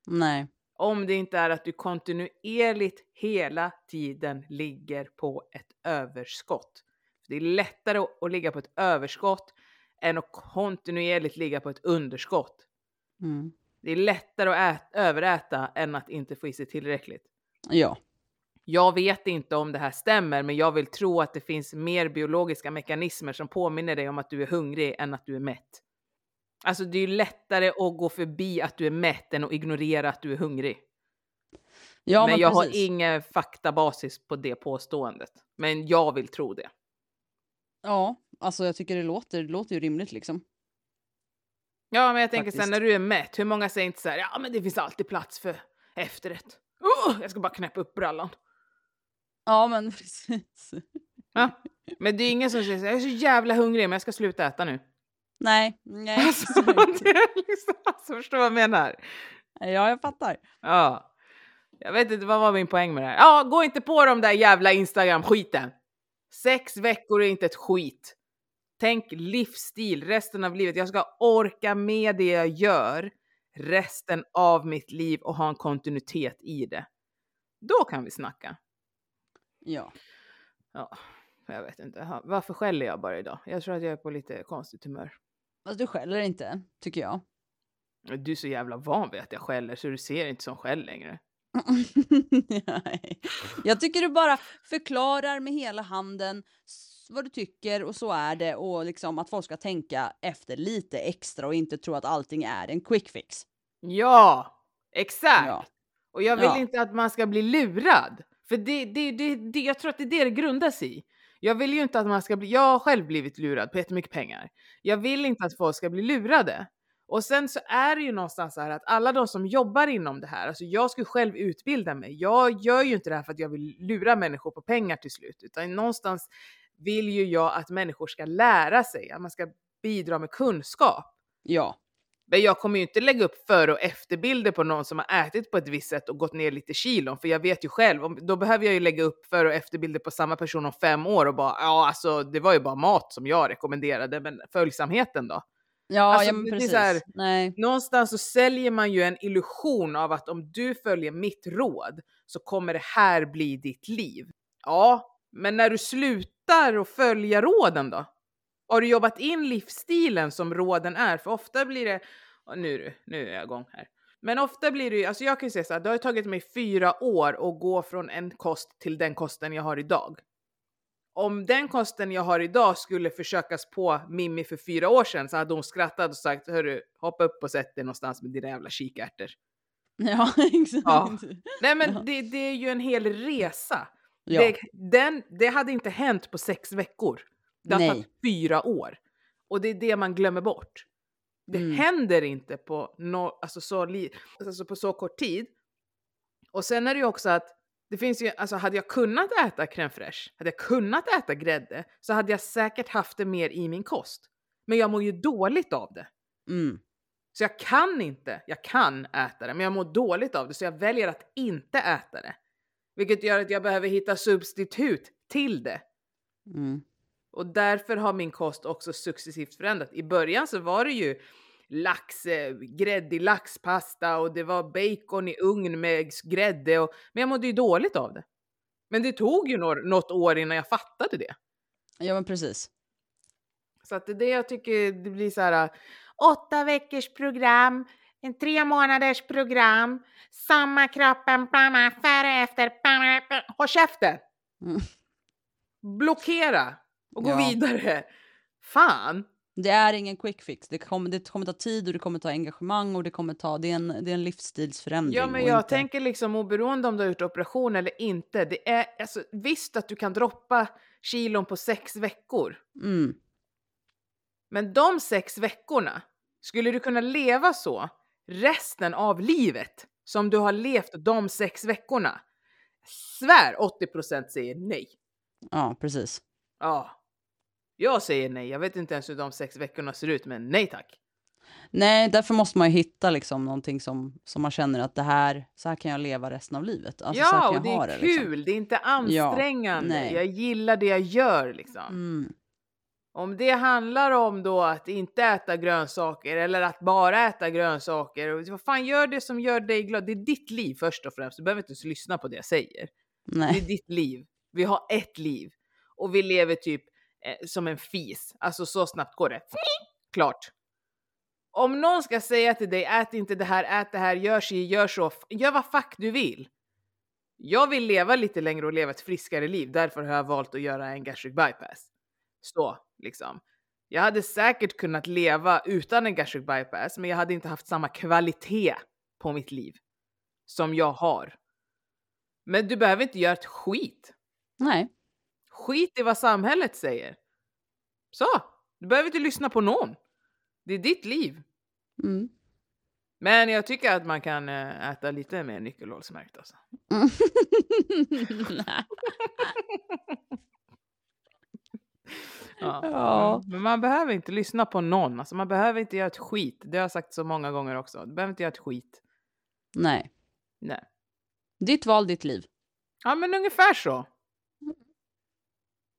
Nej. 0.07 0.47
Om 0.75 1.05
det 1.05 1.13
inte 1.13 1.37
är 1.37 1.49
att 1.49 1.65
du 1.65 1.71
kontinuerligt 1.71 2.99
hela 3.13 3.71
tiden 3.87 4.45
ligger 4.49 5.05
på 5.05 5.43
ett 5.51 5.67
överskott. 5.83 6.83
Det 7.27 7.35
är 7.35 7.41
lättare 7.41 7.97
att 8.21 8.31
ligga 8.31 8.51
på 8.51 8.59
ett 8.59 8.71
överskott 8.75 9.53
än 10.01 10.17
att 10.17 10.29
kontinuerligt 10.31 11.37
ligga 11.37 11.59
på 11.59 11.69
ett 11.69 11.85
underskott. 11.85 12.67
Mm. 13.21 13.51
Det 13.81 13.91
är 13.91 13.95
lättare 13.95 14.49
att 14.49 14.75
äta, 14.75 14.99
överäta 14.99 15.71
än 15.75 15.95
att 15.95 16.09
inte 16.09 16.35
få 16.35 16.47
i 16.47 16.53
sig 16.53 16.65
tillräckligt. 16.65 17.32
Ja. 17.69 17.97
Jag 18.65 18.93
vet 18.93 19.27
inte 19.27 19.55
om 19.55 19.71
det 19.71 19.79
här 19.79 19.91
stämmer, 19.91 20.43
men 20.43 20.55
jag 20.55 20.71
vill 20.71 20.85
tro 20.85 21.21
att 21.21 21.33
det 21.33 21.39
finns 21.39 21.73
mer 21.73 22.09
biologiska 22.09 22.71
mekanismer 22.71 23.33
som 23.33 23.47
påminner 23.47 23.95
dig 23.95 24.09
om 24.09 24.17
att 24.17 24.29
du 24.29 24.43
är 24.43 24.47
hungrig 24.47 24.95
än 24.99 25.13
att 25.13 25.25
du 25.25 25.35
är 25.35 25.39
mätt. 25.39 25.81
Alltså 26.63 26.85
det 26.85 26.97
är 26.97 27.07
ju 27.07 27.07
lättare 27.07 27.69
att 27.69 27.97
gå 27.97 28.09
förbi 28.09 28.61
att 28.61 28.77
du 28.77 28.87
är 28.87 28.91
mätt 28.91 29.33
än 29.33 29.43
att 29.43 29.51
ignorera 29.51 30.09
att 30.09 30.21
du 30.21 30.33
är 30.33 30.37
hungrig. 30.37 30.79
Ja, 32.03 32.21
men, 32.21 32.31
men, 32.31 32.39
jag 32.39 32.53
precis. 32.53 32.75
har 32.75 32.85
ingen 32.85 33.21
faktabasis 33.21 34.27
på 34.27 34.35
det 34.35 34.55
påståendet. 34.55 35.31
Men 35.55 35.87
jag 35.87 36.15
vill 36.15 36.27
tro 36.27 36.53
det. 36.53 36.69
Ja, 37.81 38.15
alltså 38.39 38.65
jag 38.65 38.75
tycker 38.75 38.95
det 38.95 39.03
låter, 39.03 39.43
det 39.43 39.51
låter 39.51 39.75
ju 39.75 39.79
rimligt 39.79 40.11
liksom. 40.11 40.41
Ja, 41.89 42.13
men 42.13 42.21
jag 42.21 42.31
tänker 42.31 42.45
Faktiskt. 42.51 42.63
sen 42.63 42.71
när 42.71 42.79
du 42.79 42.93
är 42.93 42.99
mätt, 42.99 43.39
hur 43.39 43.45
många 43.45 43.69
säger 43.69 43.87
inte 43.87 44.01
så 44.01 44.09
här, 44.09 44.17
ja 44.17 44.39
men 44.39 44.51
det 44.51 44.61
finns 44.61 44.77
alltid 44.77 45.07
plats 45.07 45.39
för 45.39 45.61
efterrätt. 45.95 46.59
Oh, 47.07 47.15
jag 47.21 47.31
ska 47.31 47.39
bara 47.39 47.53
knäppa 47.53 47.81
upp 47.81 47.93
brallan. 47.93 48.29
Ja, 49.45 49.67
men 49.67 49.91
precis. 49.97 50.73
Ja. 51.33 51.49
Men 51.99 52.17
det 52.17 52.23
är 52.23 52.31
ingen 52.31 52.51
som 52.51 52.63
säger 52.63 52.79
så 52.79 52.85
jag 52.85 52.93
är 52.93 52.99
så 52.99 53.07
jävla 53.07 53.53
hungrig 53.53 53.83
men 53.89 53.91
jag 53.91 54.01
ska 54.01 54.11
sluta 54.11 54.45
äta 54.45 54.65
nu. 54.65 54.79
Nej, 55.39 55.81
nej. 55.83 56.27
Alltså, 56.27 56.61
det 56.61 57.09
är 57.09 57.35
liksom, 57.35 57.73
alltså, 57.85 58.13
förstår 58.13 58.37
vad 58.37 58.45
jag 58.45 58.53
menar? 58.53 58.95
ja, 59.59 59.89
jag 59.89 60.01
fattar. 60.01 60.37
Ja. 60.61 61.09
Jag 61.79 61.93
vet 61.93 62.11
inte, 62.11 62.25
vad 62.25 62.39
var 62.39 62.51
min 62.51 62.67
poäng 62.67 62.93
med 62.93 63.03
det 63.03 63.07
här? 63.07 63.17
Ja, 63.17 63.43
gå 63.43 63.63
inte 63.63 63.81
på 63.81 64.05
de 64.05 64.21
där 64.21 64.31
jävla 64.31 64.71
Instagram-skiten. 64.71 65.71
Sex 66.33 66.77
veckor 66.77 67.23
är 67.23 67.27
inte 67.27 67.45
ett 67.45 67.55
skit. 67.55 68.15
Tänk 68.79 69.05
livsstil 69.11 70.03
resten 70.03 70.43
av 70.43 70.55
livet. 70.55 70.75
Jag 70.75 70.87
ska 70.87 71.05
orka 71.19 71.75
med 71.75 72.15
det 72.17 72.27
jag 72.27 72.47
gör 72.47 73.11
resten 73.55 74.23
av 74.33 74.67
mitt 74.67 74.91
liv 74.91 75.19
och 75.21 75.35
ha 75.35 75.49
en 75.49 75.55
kontinuitet 75.55 76.37
i 76.41 76.65
det. 76.65 76.85
Då 77.67 77.85
kan 77.89 78.03
vi 78.03 78.11
snacka. 78.11 78.57
Ja. 79.59 79.91
Ja, 80.71 80.97
jag 81.47 81.63
vet 81.63 81.79
inte. 81.79 82.21
Varför 82.23 82.53
skäller 82.53 82.85
jag 82.85 83.01
bara 83.01 83.19
idag? 83.19 83.39
Jag 83.45 83.63
tror 83.63 83.75
att 83.75 83.83
jag 83.83 83.91
är 83.91 83.97
på 83.97 84.09
lite 84.09 84.43
konstigt 84.43 84.83
humör. 84.83 85.13
Fast 85.63 85.79
du 85.79 85.87
skäller 85.87 86.19
inte, 86.19 86.61
tycker 86.81 87.01
jag. 87.01 87.19
Du 88.01 88.31
är 88.31 88.35
så 88.35 88.47
jävla 88.47 88.77
van 88.77 89.09
vid 89.11 89.21
att 89.21 89.31
jag 89.31 89.41
skäller 89.41 89.75
så 89.75 89.87
du 89.87 89.97
ser 89.97 90.27
inte 90.27 90.43
som 90.43 90.57
skäll 90.57 90.85
längre. 90.85 91.19
Nej. 92.67 93.19
Jag 93.63 93.79
tycker 93.79 94.01
du 94.01 94.09
bara 94.09 94.37
förklarar 94.63 95.39
med 95.39 95.53
hela 95.53 95.81
handen 95.81 96.43
vad 97.09 97.25
du 97.25 97.29
tycker 97.29 97.83
och 97.83 97.95
så 97.95 98.11
är 98.11 98.35
det 98.35 98.55
och 98.55 98.85
liksom 98.85 99.19
att 99.19 99.29
folk 99.29 99.45
ska 99.45 99.57
tänka 99.57 100.13
efter 100.21 100.57
lite 100.57 100.99
extra 100.99 101.47
och 101.47 101.55
inte 101.55 101.77
tro 101.77 101.93
att 101.93 102.05
allting 102.05 102.43
är 102.43 102.67
en 102.67 102.81
quick 102.81 103.09
fix. 103.09 103.43
Ja, 103.79 104.57
exakt. 104.91 105.47
Ja. 105.47 105.65
Och 106.13 106.23
jag 106.23 106.35
vill 106.35 106.45
Ja. 106.45 106.57
inte 106.57 106.81
att 106.81 106.95
man 106.95 107.09
ska 107.09 107.25
bli 107.27 107.41
lurad. 107.41 108.21
För 108.49 108.57
det, 108.57 108.85
det, 108.85 109.11
det, 109.11 109.35
det, 109.35 109.59
jag 109.59 109.79
tror 109.79 109.89
att 109.89 109.97
det 109.97 110.03
är 110.03 110.09
det 110.09 110.23
det 110.23 110.29
grundas 110.31 110.83
i. 110.83 111.03
Jag 111.39 111.55
vill 111.55 111.73
ju 111.73 111.81
inte 111.81 111.99
att 111.99 112.07
man 112.07 112.21
ska 112.21 112.35
bli, 112.37 112.47
jag 112.49 112.61
har 112.61 112.79
själv 112.79 113.05
blivit 113.07 113.37
lurad 113.37 113.71
på 113.71 113.77
jättemycket 113.77 114.11
pengar. 114.11 114.49
Jag 114.81 114.97
vill 114.97 115.25
inte 115.25 115.45
att 115.45 115.57
folk 115.57 115.75
ska 115.75 115.89
bli 115.89 116.01
lurade. 116.01 116.67
Och 117.07 117.23
sen 117.23 117.49
så 117.49 117.59
är 117.69 117.95
det 117.95 118.01
ju 118.01 118.11
någonstans 118.11 118.53
så 118.53 118.61
här 118.61 118.69
att 118.69 118.81
alla 118.85 119.11
de 119.11 119.27
som 119.27 119.45
jobbar 119.47 119.87
inom 119.87 120.21
det 120.21 120.27
här, 120.27 120.47
alltså 120.47 120.63
jag 120.63 120.91
skulle 120.91 121.05
själv 121.05 121.35
utbilda 121.35 121.95
mig. 121.95 122.15
Jag 122.21 122.61
gör 122.61 122.83
ju 122.83 122.93
inte 122.93 123.09
det 123.09 123.15
här 123.15 123.23
för 123.23 123.31
att 123.31 123.39
jag 123.39 123.49
vill 123.49 123.75
lura 123.79 124.15
människor 124.15 124.51
på 124.51 124.61
pengar 124.61 124.95
till 124.95 125.11
slut, 125.11 125.37
utan 125.43 125.75
någonstans 125.75 126.27
vill 126.77 127.09
ju 127.09 127.23
jag 127.25 127.53
att 127.55 127.69
människor 127.69 128.07
ska 128.07 128.25
lära 128.25 128.83
sig, 128.83 129.11
att 129.11 129.21
man 129.21 129.31
ska 129.31 129.47
bidra 129.83 130.19
med 130.19 130.31
kunskap. 130.31 131.05
Ja. 131.43 131.79
Men 132.33 132.41
jag 132.41 132.59
kommer 132.59 132.79
ju 132.79 132.81
inte 132.81 133.01
lägga 133.01 133.25
upp 133.25 133.47
före 133.47 133.71
och 133.73 133.81
efterbilder 133.81 134.51
på 134.51 134.63
någon 134.63 134.85
som 134.85 134.99
har 134.99 135.25
ätit 135.27 135.51
på 135.51 135.57
ett 135.57 135.67
visst 135.67 135.89
sätt 135.89 136.09
och 136.09 136.17
gått 136.17 136.33
ner 136.33 136.51
lite 136.51 136.73
kilon, 136.73 137.17
för 137.17 137.27
jag 137.27 137.39
vet 137.39 137.65
ju 137.65 137.69
själv, 137.69 138.05
om, 138.05 138.17
då 138.21 138.35
behöver 138.35 138.65
jag 138.65 138.73
ju 138.73 138.79
lägga 138.79 139.03
upp 139.03 139.25
före 139.25 139.47
och 139.47 139.53
efterbilder 139.53 139.99
på 139.99 140.11
samma 140.11 140.35
person 140.35 140.65
om 140.65 140.71
fem 140.73 141.07
år 141.07 141.25
och 141.25 141.35
bara, 141.35 141.55
ja 141.59 141.87
alltså 141.87 142.23
det 142.23 142.39
var 142.39 142.53
ju 142.53 142.59
bara 142.59 142.75
mat 142.75 143.13
som 143.13 143.27
jag 143.27 143.49
rekommenderade, 143.49 144.19
men 144.19 144.41
följsamheten 144.53 145.27
då? 145.27 145.41
Ja, 145.87 146.13
Alltså, 146.13 146.27
ja 146.35 146.43
precis. 146.51 146.73
här- 146.73 147.01
Nej. 147.05 147.53
Någonstans 147.57 148.09
så 148.09 148.17
säljer 148.17 148.71
man 148.71 148.91
ju 148.91 149.01
en 149.03 149.17
illusion 149.25 149.95
av 149.95 150.11
att 150.11 150.29
om 150.29 150.51
du 150.51 150.75
följer 150.75 151.11
mitt 151.11 151.47
råd 151.47 151.99
så 152.25 152.39
kommer 152.39 152.73
det 152.73 152.81
här 152.95 153.25
bli 153.25 153.57
ditt 153.57 153.87
liv. 153.87 154.25
Ja, 154.65 155.17
men 155.31 155.57
när 155.57 155.69
du 155.69 155.77
slutar 155.77 156.73
att 156.81 156.89
följa 156.89 157.41
råden 157.41 157.89
då? 157.89 158.05
Har 158.73 158.81
du 158.81 158.87
jobbat 158.87 159.19
in 159.19 159.47
livsstilen 159.49 160.31
som 160.31 160.53
råden 160.53 160.95
är? 160.95 161.17
För 161.17 161.31
ofta 161.31 161.65
blir 161.65 161.85
det, 161.85 161.99
nu, 162.55 162.77
det- 162.77 162.93
nu 163.05 163.29
är 163.29 163.33
jag 163.33 163.43
igång 163.43 163.65
här. 163.71 163.87
Men 164.21 164.39
ofta 164.39 164.71
blir 164.71 164.91
det 164.91 164.97
ju, 164.97 165.05
alltså 165.05 165.23
jag 165.23 165.39
kan 165.39 165.47
ju 165.47 165.51
säga 165.51 165.63
så 165.63 165.73
här, 165.73 165.79
det 165.79 165.89
har 165.89 165.95
ju 165.95 165.99
tagit 165.99 166.25
mig 166.25 166.41
fyra 166.53 167.03
år 167.03 167.29
att 167.33 167.59
gå 167.59 167.81
från 167.83 168.09
en 168.09 168.31
kost 168.31 168.79
till 168.79 168.97
den 168.97 169.15
kosten 169.15 169.53
jag 169.53 169.63
har 169.63 169.79
idag. 169.79 170.19
Om 171.13 171.45
den 171.45 171.67
kosten 171.67 172.11
jag 172.11 172.21
har 172.21 172.39
idag 172.39 172.77
skulle 172.77 173.09
försökas 173.09 173.69
på 173.69 173.99
Mimmi 174.09 174.43
för 174.43 174.57
fyra 174.57 174.89
år 174.89 175.03
sedan 175.03 175.29
så 175.29 175.37
hade 175.37 175.53
hon 175.53 175.63
skrattat 175.63 176.09
och 176.09 176.17
sagt, 176.17 176.47
hörru, 176.47 176.81
hoppa 176.99 177.23
upp 177.23 177.43
och 177.43 177.51
sätt 177.51 177.75
dig 177.75 177.83
någonstans 177.83 178.21
med 178.21 178.31
dina 178.31 178.47
jävla 178.47 178.69
kikärtor. 178.69 179.27
Ja, 179.97 180.33
exakt. 180.53 180.83
Ja. 180.85 181.17
Nej 181.61 181.75
men 181.75 181.93
Ja. 181.93 181.99
det, 182.05 182.21
det 182.21 182.37
är 182.37 182.53
ju 182.53 182.69
en 182.69 182.79
hel 182.79 183.03
resa. 183.13 183.87
Ja. 184.23 184.41
Det, 184.41 184.57
den, 184.73 185.23
det 185.39 185.47
hade 185.47 185.71
inte 185.71 185.89
hänt 185.89 186.31
på 186.31 186.37
sex 186.37 186.71
veckor. 186.73 187.21
Det 187.63 187.73
har 187.73 187.79
Nej. 187.79 187.89
tagit 187.89 188.07
fyra 188.25 188.65
år. 188.67 188.97
Och 189.47 189.61
det 189.61 189.67
är 189.69 189.73
det 189.73 189.95
man 189.95 190.15
glömmer 190.15 190.41
bort. 190.41 190.85
Det 191.47 191.57
Mm. 191.57 191.71
händer 191.71 192.21
inte 192.21 192.57
på, 192.57 192.95
no, 192.97 193.39
alltså 193.41 193.61
så, 193.61 193.85
li, 193.85 194.09
alltså 194.39 194.65
på 194.65 194.75
så 194.75 194.93
kort 194.93 195.17
tid. 195.17 195.45
Och 196.51 196.65
sen 196.65 196.87
är 196.87 196.93
det 196.93 196.99
ju 196.99 197.05
också 197.05 197.29
att 197.29 197.57
det 197.89 197.97
finns 197.97 198.21
ju, 198.21 198.29
alltså 198.37 198.55
hade 198.55 198.75
jag 198.75 198.87
kunnat 198.87 199.29
äta 199.45 199.65
crème 199.65 199.89
fraîche, 199.89 200.29
hade 200.37 200.49
jag 200.49 200.57
kunnat 200.57 201.07
äta 201.07 201.35
grädde, 201.35 201.83
så 202.01 202.13
hade 202.13 202.31
jag 202.31 202.41
säkert 202.41 202.89
haft 202.89 203.17
det 203.17 203.25
mer 203.25 203.49
i 203.49 203.67
min 203.69 203.83
kost. 203.83 204.29
Men 204.67 204.77
jag 204.77 204.89
mår 204.89 205.03
ju 205.03 205.11
dåligt 205.11 205.73
av 205.73 205.93
det. 205.93 206.07
Mm. 206.49 206.79
Så 207.31 207.43
jag 207.43 207.59
kan 207.59 208.01
inte, 208.01 208.41
jag 208.47 208.63
kan 208.63 209.05
äta 209.05 209.47
det, 209.47 209.53
men 209.53 209.63
jag 209.63 209.73
mår 209.73 209.93
dåligt 209.93 210.35
av 210.35 210.47
det 210.47 210.53
så 210.53 210.63
jag 210.63 210.79
väljer 210.79 211.07
att 211.07 211.31
inte 211.35 211.79
äta 211.79 212.21
det. 212.21 212.35
Vilket 212.95 213.23
gör 213.23 213.39
att 213.39 213.49
jag 213.49 213.63
behöver 213.63 213.87
hitta 213.87 214.15
substitut 214.15 215.11
till 215.27 215.63
det. 215.63 215.81
Mm. 216.55 216.81
Och 217.33 217.45
därför 217.45 217.97
har 217.97 218.13
min 218.13 218.31
kost 218.31 218.65
också 218.65 218.93
successivt 218.93 219.55
förändrat. 219.55 219.93
I 219.93 220.03
början 220.03 220.47
så 220.47 220.59
var 220.59 220.85
det 220.85 220.91
ju 220.91 221.19
lax, 221.67 222.25
eh, 222.25 222.53
gräddig 222.53 223.21
laxpasta 223.21 224.17
och 224.17 224.33
det 224.33 224.43
var 224.43 224.63
bacon 224.63 225.27
i 225.27 225.35
ugn 225.39 225.79
med 225.79 226.11
grädde. 226.23 226.79
Och, 226.79 226.93
men 227.13 227.21
jag 227.21 227.29
mådde 227.29 227.47
ju 227.47 227.53
dåligt 227.53 227.95
av 227.95 228.13
det. 228.13 228.23
Men 228.89 229.03
det 229.03 229.11
tog 229.11 229.49
ju 229.49 229.57
något, 229.57 230.11
år 230.11 230.37
innan 230.37 230.57
jag 230.57 230.69
fattade 230.69 231.17
det. 231.17 231.35
Ja, 231.99 232.13
men 232.13 232.23
precis. 232.23 232.69
Så 233.83 233.95
att 233.95 234.05
det 234.05 234.11
är 234.11 234.15
det 234.15 234.29
jag 234.29 234.49
tycker 234.49 234.91
det 234.91 235.09
blir 235.09 235.29
så 235.29 235.41
här. 235.41 235.69
Åtta 236.31 236.63
veckors 236.63 237.13
program, 237.13 237.85
en 238.21 238.33
tre 238.33 238.65
månaders 238.65 239.21
program, 239.21 240.03
samma 240.31 240.87
kroppen, 240.87 241.47
före 242.01 242.43
efter. 242.43 242.71
Håll 243.57 243.67
käften! 243.67 244.17
Mm. 244.61 244.79
Blockera 245.81 246.75
och 247.15 247.23
gå 247.23 247.29
Ja. 247.29 247.37
vidare. 247.49 248.03
Fan! 248.61 249.23
Det 249.55 249.69
är 249.69 249.93
ingen 249.93 250.17
quick 250.17 250.41
fix. 250.41 250.67
Det 250.67 250.77
kommer, 250.77 251.09
det 251.09 251.29
kommer 251.29 251.45
ta 251.45 251.53
tid 251.53 251.87
och 251.87 251.93
det 251.93 251.99
kommer 251.99 252.19
ta 252.19 252.29
engagemang 252.29 252.95
och 252.95 253.03
det 253.03 253.09
kommer 253.11 253.33
ta, 253.33 253.57
det 253.57 253.71
är 253.71 253.75
en, 253.75 253.87
det 253.87 254.11
är 254.11 254.13
en 254.13 254.23
livsstilsförändring. 254.23 255.17
Ja, 255.17 255.27
men 255.27 255.45
jag 255.45 255.59
inte- 255.59 255.69
tänker 255.69 255.99
liksom 255.99 256.35
oberoende 256.35 256.87
om 256.87 256.97
du 256.97 257.03
har 257.03 257.07
gjort 257.07 257.21
operation 257.21 257.75
eller 257.75 258.01
inte. 258.01 258.45
Det 258.45 258.69
är 258.69 258.85
alltså, 258.99 259.23
visst 259.31 259.77
att 259.77 259.87
du 259.87 259.95
kan 259.95 260.13
droppa 260.13 260.67
kilon 261.01 261.45
på 261.45 261.55
sex 261.57 261.95
veckor. 261.95 262.55
Mm. 262.81 263.15
Men 264.51 264.73
de 264.73 264.99
sex 264.99 265.37
veckorna, 265.37 266.01
skulle 266.41 266.71
du 266.71 266.79
kunna 266.79 267.01
leva 267.01 267.53
så 267.53 267.89
resten 268.27 268.93
av 268.93 269.19
livet? 269.19 269.87
som 270.05 270.29
du 270.29 270.37
har 270.37 270.51
levt 270.51 270.91
de 271.05 271.29
sex 271.29 271.65
veckorna. 271.65 272.21
Svär 273.19 273.55
80% 273.59 274.27
säger 274.29 274.55
nej. 274.55 274.87
Ja, 275.51 275.75
precis. 275.81 276.21
Ja. 276.59 277.02
Jag 277.75 278.01
säger 278.01 278.29
nej. 278.29 278.47
Jag 278.47 278.59
vet 278.59 278.75
inte 278.75 278.93
ens 278.93 279.09
hur 279.09 279.15
de 279.15 279.31
sex 279.31 279.55
veckorna 279.55 279.93
ser 279.93 280.07
ut, 280.07 280.25
men 280.25 280.49
nej 280.49 280.67
tack. 280.67 280.99
Nej, 281.71 282.09
därför 282.09 282.33
måste 282.33 282.57
man 282.57 282.71
ju 282.71 282.77
hitta 282.77 283.09
liksom 283.09 283.45
någonting 283.45 283.81
som, 283.81 284.13
som 284.23 284.41
man 284.41 284.51
känner 284.51 284.79
att 284.79 284.95
det 284.95 285.01
här, 285.01 285.45
så 285.55 285.69
här 285.69 285.75
kan 285.75 285.91
jag 285.91 286.01
leva 286.01 286.29
resten 286.29 286.57
av 286.57 286.63
livet. 286.63 287.01
Alltså, 287.01 287.23
ja, 287.23 287.49
och 287.49 287.61
det 287.61 287.69
är 287.69 287.87
det, 287.87 287.97
kul. 287.99 288.29
liksom. 288.29 288.45
Det 288.45 288.51
är 288.51 288.55
inte 288.55 288.77
ansträngande. 288.77 289.89
nej. 289.89 290.13
jag 290.13 290.25
gillar 290.25 290.77
det 290.77 290.85
jag 290.85 290.99
gör 290.99 291.53
liksom. 291.53 291.81
Mm. 291.89 292.33
Om 293.15 293.37
det 293.37 293.51
handlar 293.51 294.11
om 294.11 294.43
då 294.43 294.61
att 294.61 294.87
inte 294.87 295.23
äta 295.23 295.57
grönsaker 295.57 296.37
eller 296.37 296.61
att 296.61 296.79
bara 296.79 297.27
äta 297.27 297.49
grönsaker. 297.49 298.51
Vad 298.51 298.61
fan, 298.61 298.85
gör 298.85 299.07
det 299.07 299.21
som 299.21 299.39
gör 299.39 299.59
dig 299.59 299.83
glad. 299.83 300.05
Det 300.05 300.11
är 300.11 300.25
ditt 300.25 300.51
liv 300.51 300.75
först 300.79 301.05
och 301.05 301.13
främst. 301.13 301.37
Du 301.37 301.43
behöver 301.43 301.61
inte 301.61 301.71
ens 301.71 301.83
lyssna 301.83 302.17
på 302.17 302.27
det 302.27 302.35
jag 302.35 302.45
säger. 302.45 302.89
Det 303.25 303.35
är 303.35 303.39
Nej. 303.39 303.61
ditt 303.61 303.89
liv. 303.89 304.25
Vi 304.51 304.63
har 304.63 304.79
ett 304.89 305.17
liv. 305.17 305.51
Och 305.95 306.15
vi 306.15 306.23
lever 306.23 306.55
typ 306.55 306.83
eh, 307.25 307.47
som 307.47 307.67
en 307.67 307.77
fis. 307.77 308.35
Alltså 308.39 308.65
så 308.65 308.87
snabbt 308.87 309.15
går 309.15 309.29
det. 309.29 309.41
Klart. 310.13 310.51
Om 311.51 311.81
någon 311.81 312.03
ska 312.03 312.21
säga 312.21 312.53
till 312.53 312.69
dig, 312.69 312.85
ät 312.85 313.13
inte 313.13 313.35
det 313.35 313.45
här, 313.45 313.81
ät 313.81 313.91
det 313.91 313.97
här, 313.97 314.15
gör 314.15 314.39
si, 314.39 314.65
gör 314.65 314.87
så. 314.87 315.11
Gör 315.29 315.51
vad 315.51 315.65
fuck 315.65 315.95
du 315.97 316.11
vill. 316.11 316.49
Jag 317.37 317.69
vill 317.69 317.85
leva 317.85 318.15
lite 318.15 318.41
längre 318.41 318.65
och 318.65 318.73
leva 318.73 318.91
ett 318.91 319.01
friskare 319.01 319.47
liv. 319.47 319.71
Därför 319.71 320.03
har 320.03 320.15
jag 320.15 320.23
valt 320.23 320.55
att 320.55 320.61
göra 320.61 320.87
en 320.87 321.03
gastric 321.03 321.35
bypass. 321.35 321.87
Så, 322.41 322.77
liksom. 322.97 323.39
Jag 323.87 324.01
hade 324.01 324.21
säkert 324.21 324.77
kunnat 324.77 325.07
leva 325.07 325.61
utan 325.65 326.05
en 326.05 326.15
gastric 326.15 326.45
bypass, 326.45 326.97
men 326.97 327.09
jag 327.09 327.17
hade 327.17 327.33
inte 327.33 327.47
haft 327.47 327.67
samma 327.67 327.89
kvalitet 327.89 328.75
på 329.19 329.33
mitt 329.33 329.51
liv 329.51 329.73
som 330.45 330.73
jag 330.73 330.91
har. 330.91 331.35
Men 332.45 332.67
du 332.67 332.75
behöver 332.75 333.03
inte 333.03 333.19
göra 333.19 333.33
ett 333.33 333.45
skit. 333.45 334.13
Nej. 334.59 334.87
Skit 335.53 335.99
i 335.99 336.03
vad 336.03 336.17
samhället 336.17 336.75
säger. 336.75 337.15
Så, 338.11 338.25
du 338.79 338.87
behöver 338.87 339.07
inte 339.07 339.19
lyssna 339.19 339.49
på 339.49 339.61
någon. 339.61 339.95
Det 340.65 340.73
är 340.73 340.77
ditt 340.77 341.05
liv. 341.05 341.41
Mm. 342.03 342.29
Men 343.19 343.49
jag 343.49 343.67
tycker 343.67 343.95
att 343.95 344.05
man 344.05 344.21
kan 344.21 344.49
eh, 344.49 344.89
äta 344.89 345.11
lite 345.11 345.43
mer 345.43 345.59
nyckelhålsmärkt 345.59 346.37
alltså. 346.37 346.55
Ja. 352.59 352.79
Ja. 352.83 353.35
Mm. 353.35 353.49
Men 353.51 353.61
man 353.61 353.81
behöver 353.81 354.13
inte 354.13 354.31
lyssna 354.31 354.65
på 354.65 354.81
någon. 354.81 355.19
Alltså 355.19 355.35
man 355.35 355.47
behöver 355.47 355.79
inte 355.79 355.97
göra 355.97 356.07
ett 356.07 356.17
skit. 356.17 356.61
Det 356.65 356.77
har 356.77 356.81
jag 356.81 356.91
sagt 356.91 357.13
så 357.13 357.23
många 357.23 357.51
gånger 357.51 357.75
också. 357.75 358.05
Du 358.05 358.13
behöver 358.13 358.31
inte 358.31 358.43
göra 358.43 358.51
ett 358.51 358.57
skit. 358.57 359.01
Nej. 359.75 360.11
Nej. 360.59 360.83
Ditt 361.59 361.85
val, 361.85 362.07
ditt 362.07 362.23
liv. 362.23 362.45
Ja, 363.03 363.15
men 363.15 363.33
ungefär 363.33 363.73
så. 363.73 364.05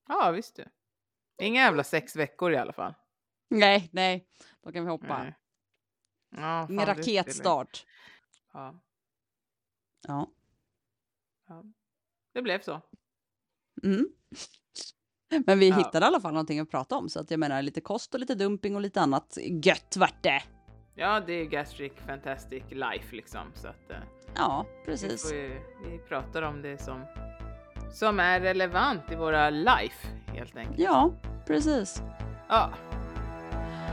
Ja, 0.08 0.30
visst 0.30 0.56
du. 0.56 0.64
Inga 1.38 1.60
jävla 1.60 1.84
sex 1.84 2.16
veckor 2.16 2.52
i 2.52 2.56
alla 2.56 2.72
fall. 2.72 2.94
Nej, 3.50 3.88
nej. 3.92 4.28
Då 4.62 4.72
kan 4.72 4.84
vi 4.84 4.90
hoppa. 4.90 5.22
Nej. 5.22 5.34
Ja, 6.36 6.66
Ingen 6.70 6.86
raketstart. 6.86 7.86
Ja, 8.52 8.74
Ja. 10.06 10.30
ja. 11.48 11.64
Det 12.32 12.42
blev 12.42 12.60
så. 12.60 12.80
Mm. 13.82 14.08
Men 15.46 15.58
vi 15.58 15.68
Ja. 15.68 15.76
hittade 15.76 16.06
i 16.06 16.08
alla 16.08 16.20
fall 16.20 16.32
någonting 16.32 16.58
att 16.60 16.70
prata 16.70 16.96
om. 16.96 17.08
Så 17.08 17.20
att 17.20 17.30
jag 17.30 17.40
menar 17.40 17.62
lite 17.62 17.80
kost 17.80 18.14
och 18.14 18.20
lite 18.20 18.34
dumping 18.34 18.74
och 18.74 18.80
lite 18.80 19.00
annat 19.00 19.38
gött 19.64 19.96
vart 19.96 20.22
det. 20.22 20.42
Ja, 20.94 21.20
det 21.20 21.32
är 21.32 21.44
gastric 21.44 21.92
fantastic 22.06 22.62
life 22.70 23.16
liksom. 23.16 23.52
Så 23.54 23.68
att 23.68 23.90
eh, 23.90 23.96
Ja, 24.34 24.66
vi, 24.80 24.84
precis. 24.84 25.22
får 25.28 25.36
ju, 25.38 25.60
vi 25.84 25.98
pratar 25.98 26.42
om 26.42 26.62
det 26.62 26.78
som, 26.78 27.00
som 27.94 28.20
är 28.20 28.40
relevant 28.40 29.02
i 29.12 29.14
våra 29.14 29.50
life 29.50 30.08
helt 30.34 30.56
enkelt. 30.56 30.78
Ja, 30.78 31.10
precis. 31.46 32.02
Ja. 32.48 32.70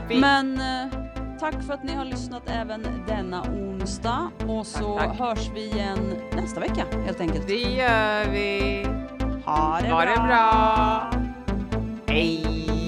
Fint. 0.08 0.20
Men 0.20 0.60
eh, 0.60 0.92
tack 1.40 1.62
för 1.66 1.74
att 1.74 1.84
ni 1.84 1.94
har 1.94 2.04
lyssnat 2.04 2.42
även 2.46 3.04
denna 3.06 3.42
onsdag. 3.42 4.30
Och 4.48 4.66
så 4.66 4.98
Tack, 4.98 5.08
tack. 5.08 5.18
hörs 5.18 5.50
vi 5.54 5.64
igen 5.70 6.14
nästa 6.32 6.60
vecka 6.60 6.84
helt 7.06 7.20
enkelt. 7.20 7.46
Det 7.48 7.54
gör 7.54 8.30
vi. 8.30 8.86
Ha 9.44 9.78
det 9.82 9.88
Ha 9.88 10.00
det 10.04 10.22
bra. 10.26 11.10
Hej. 12.06 12.81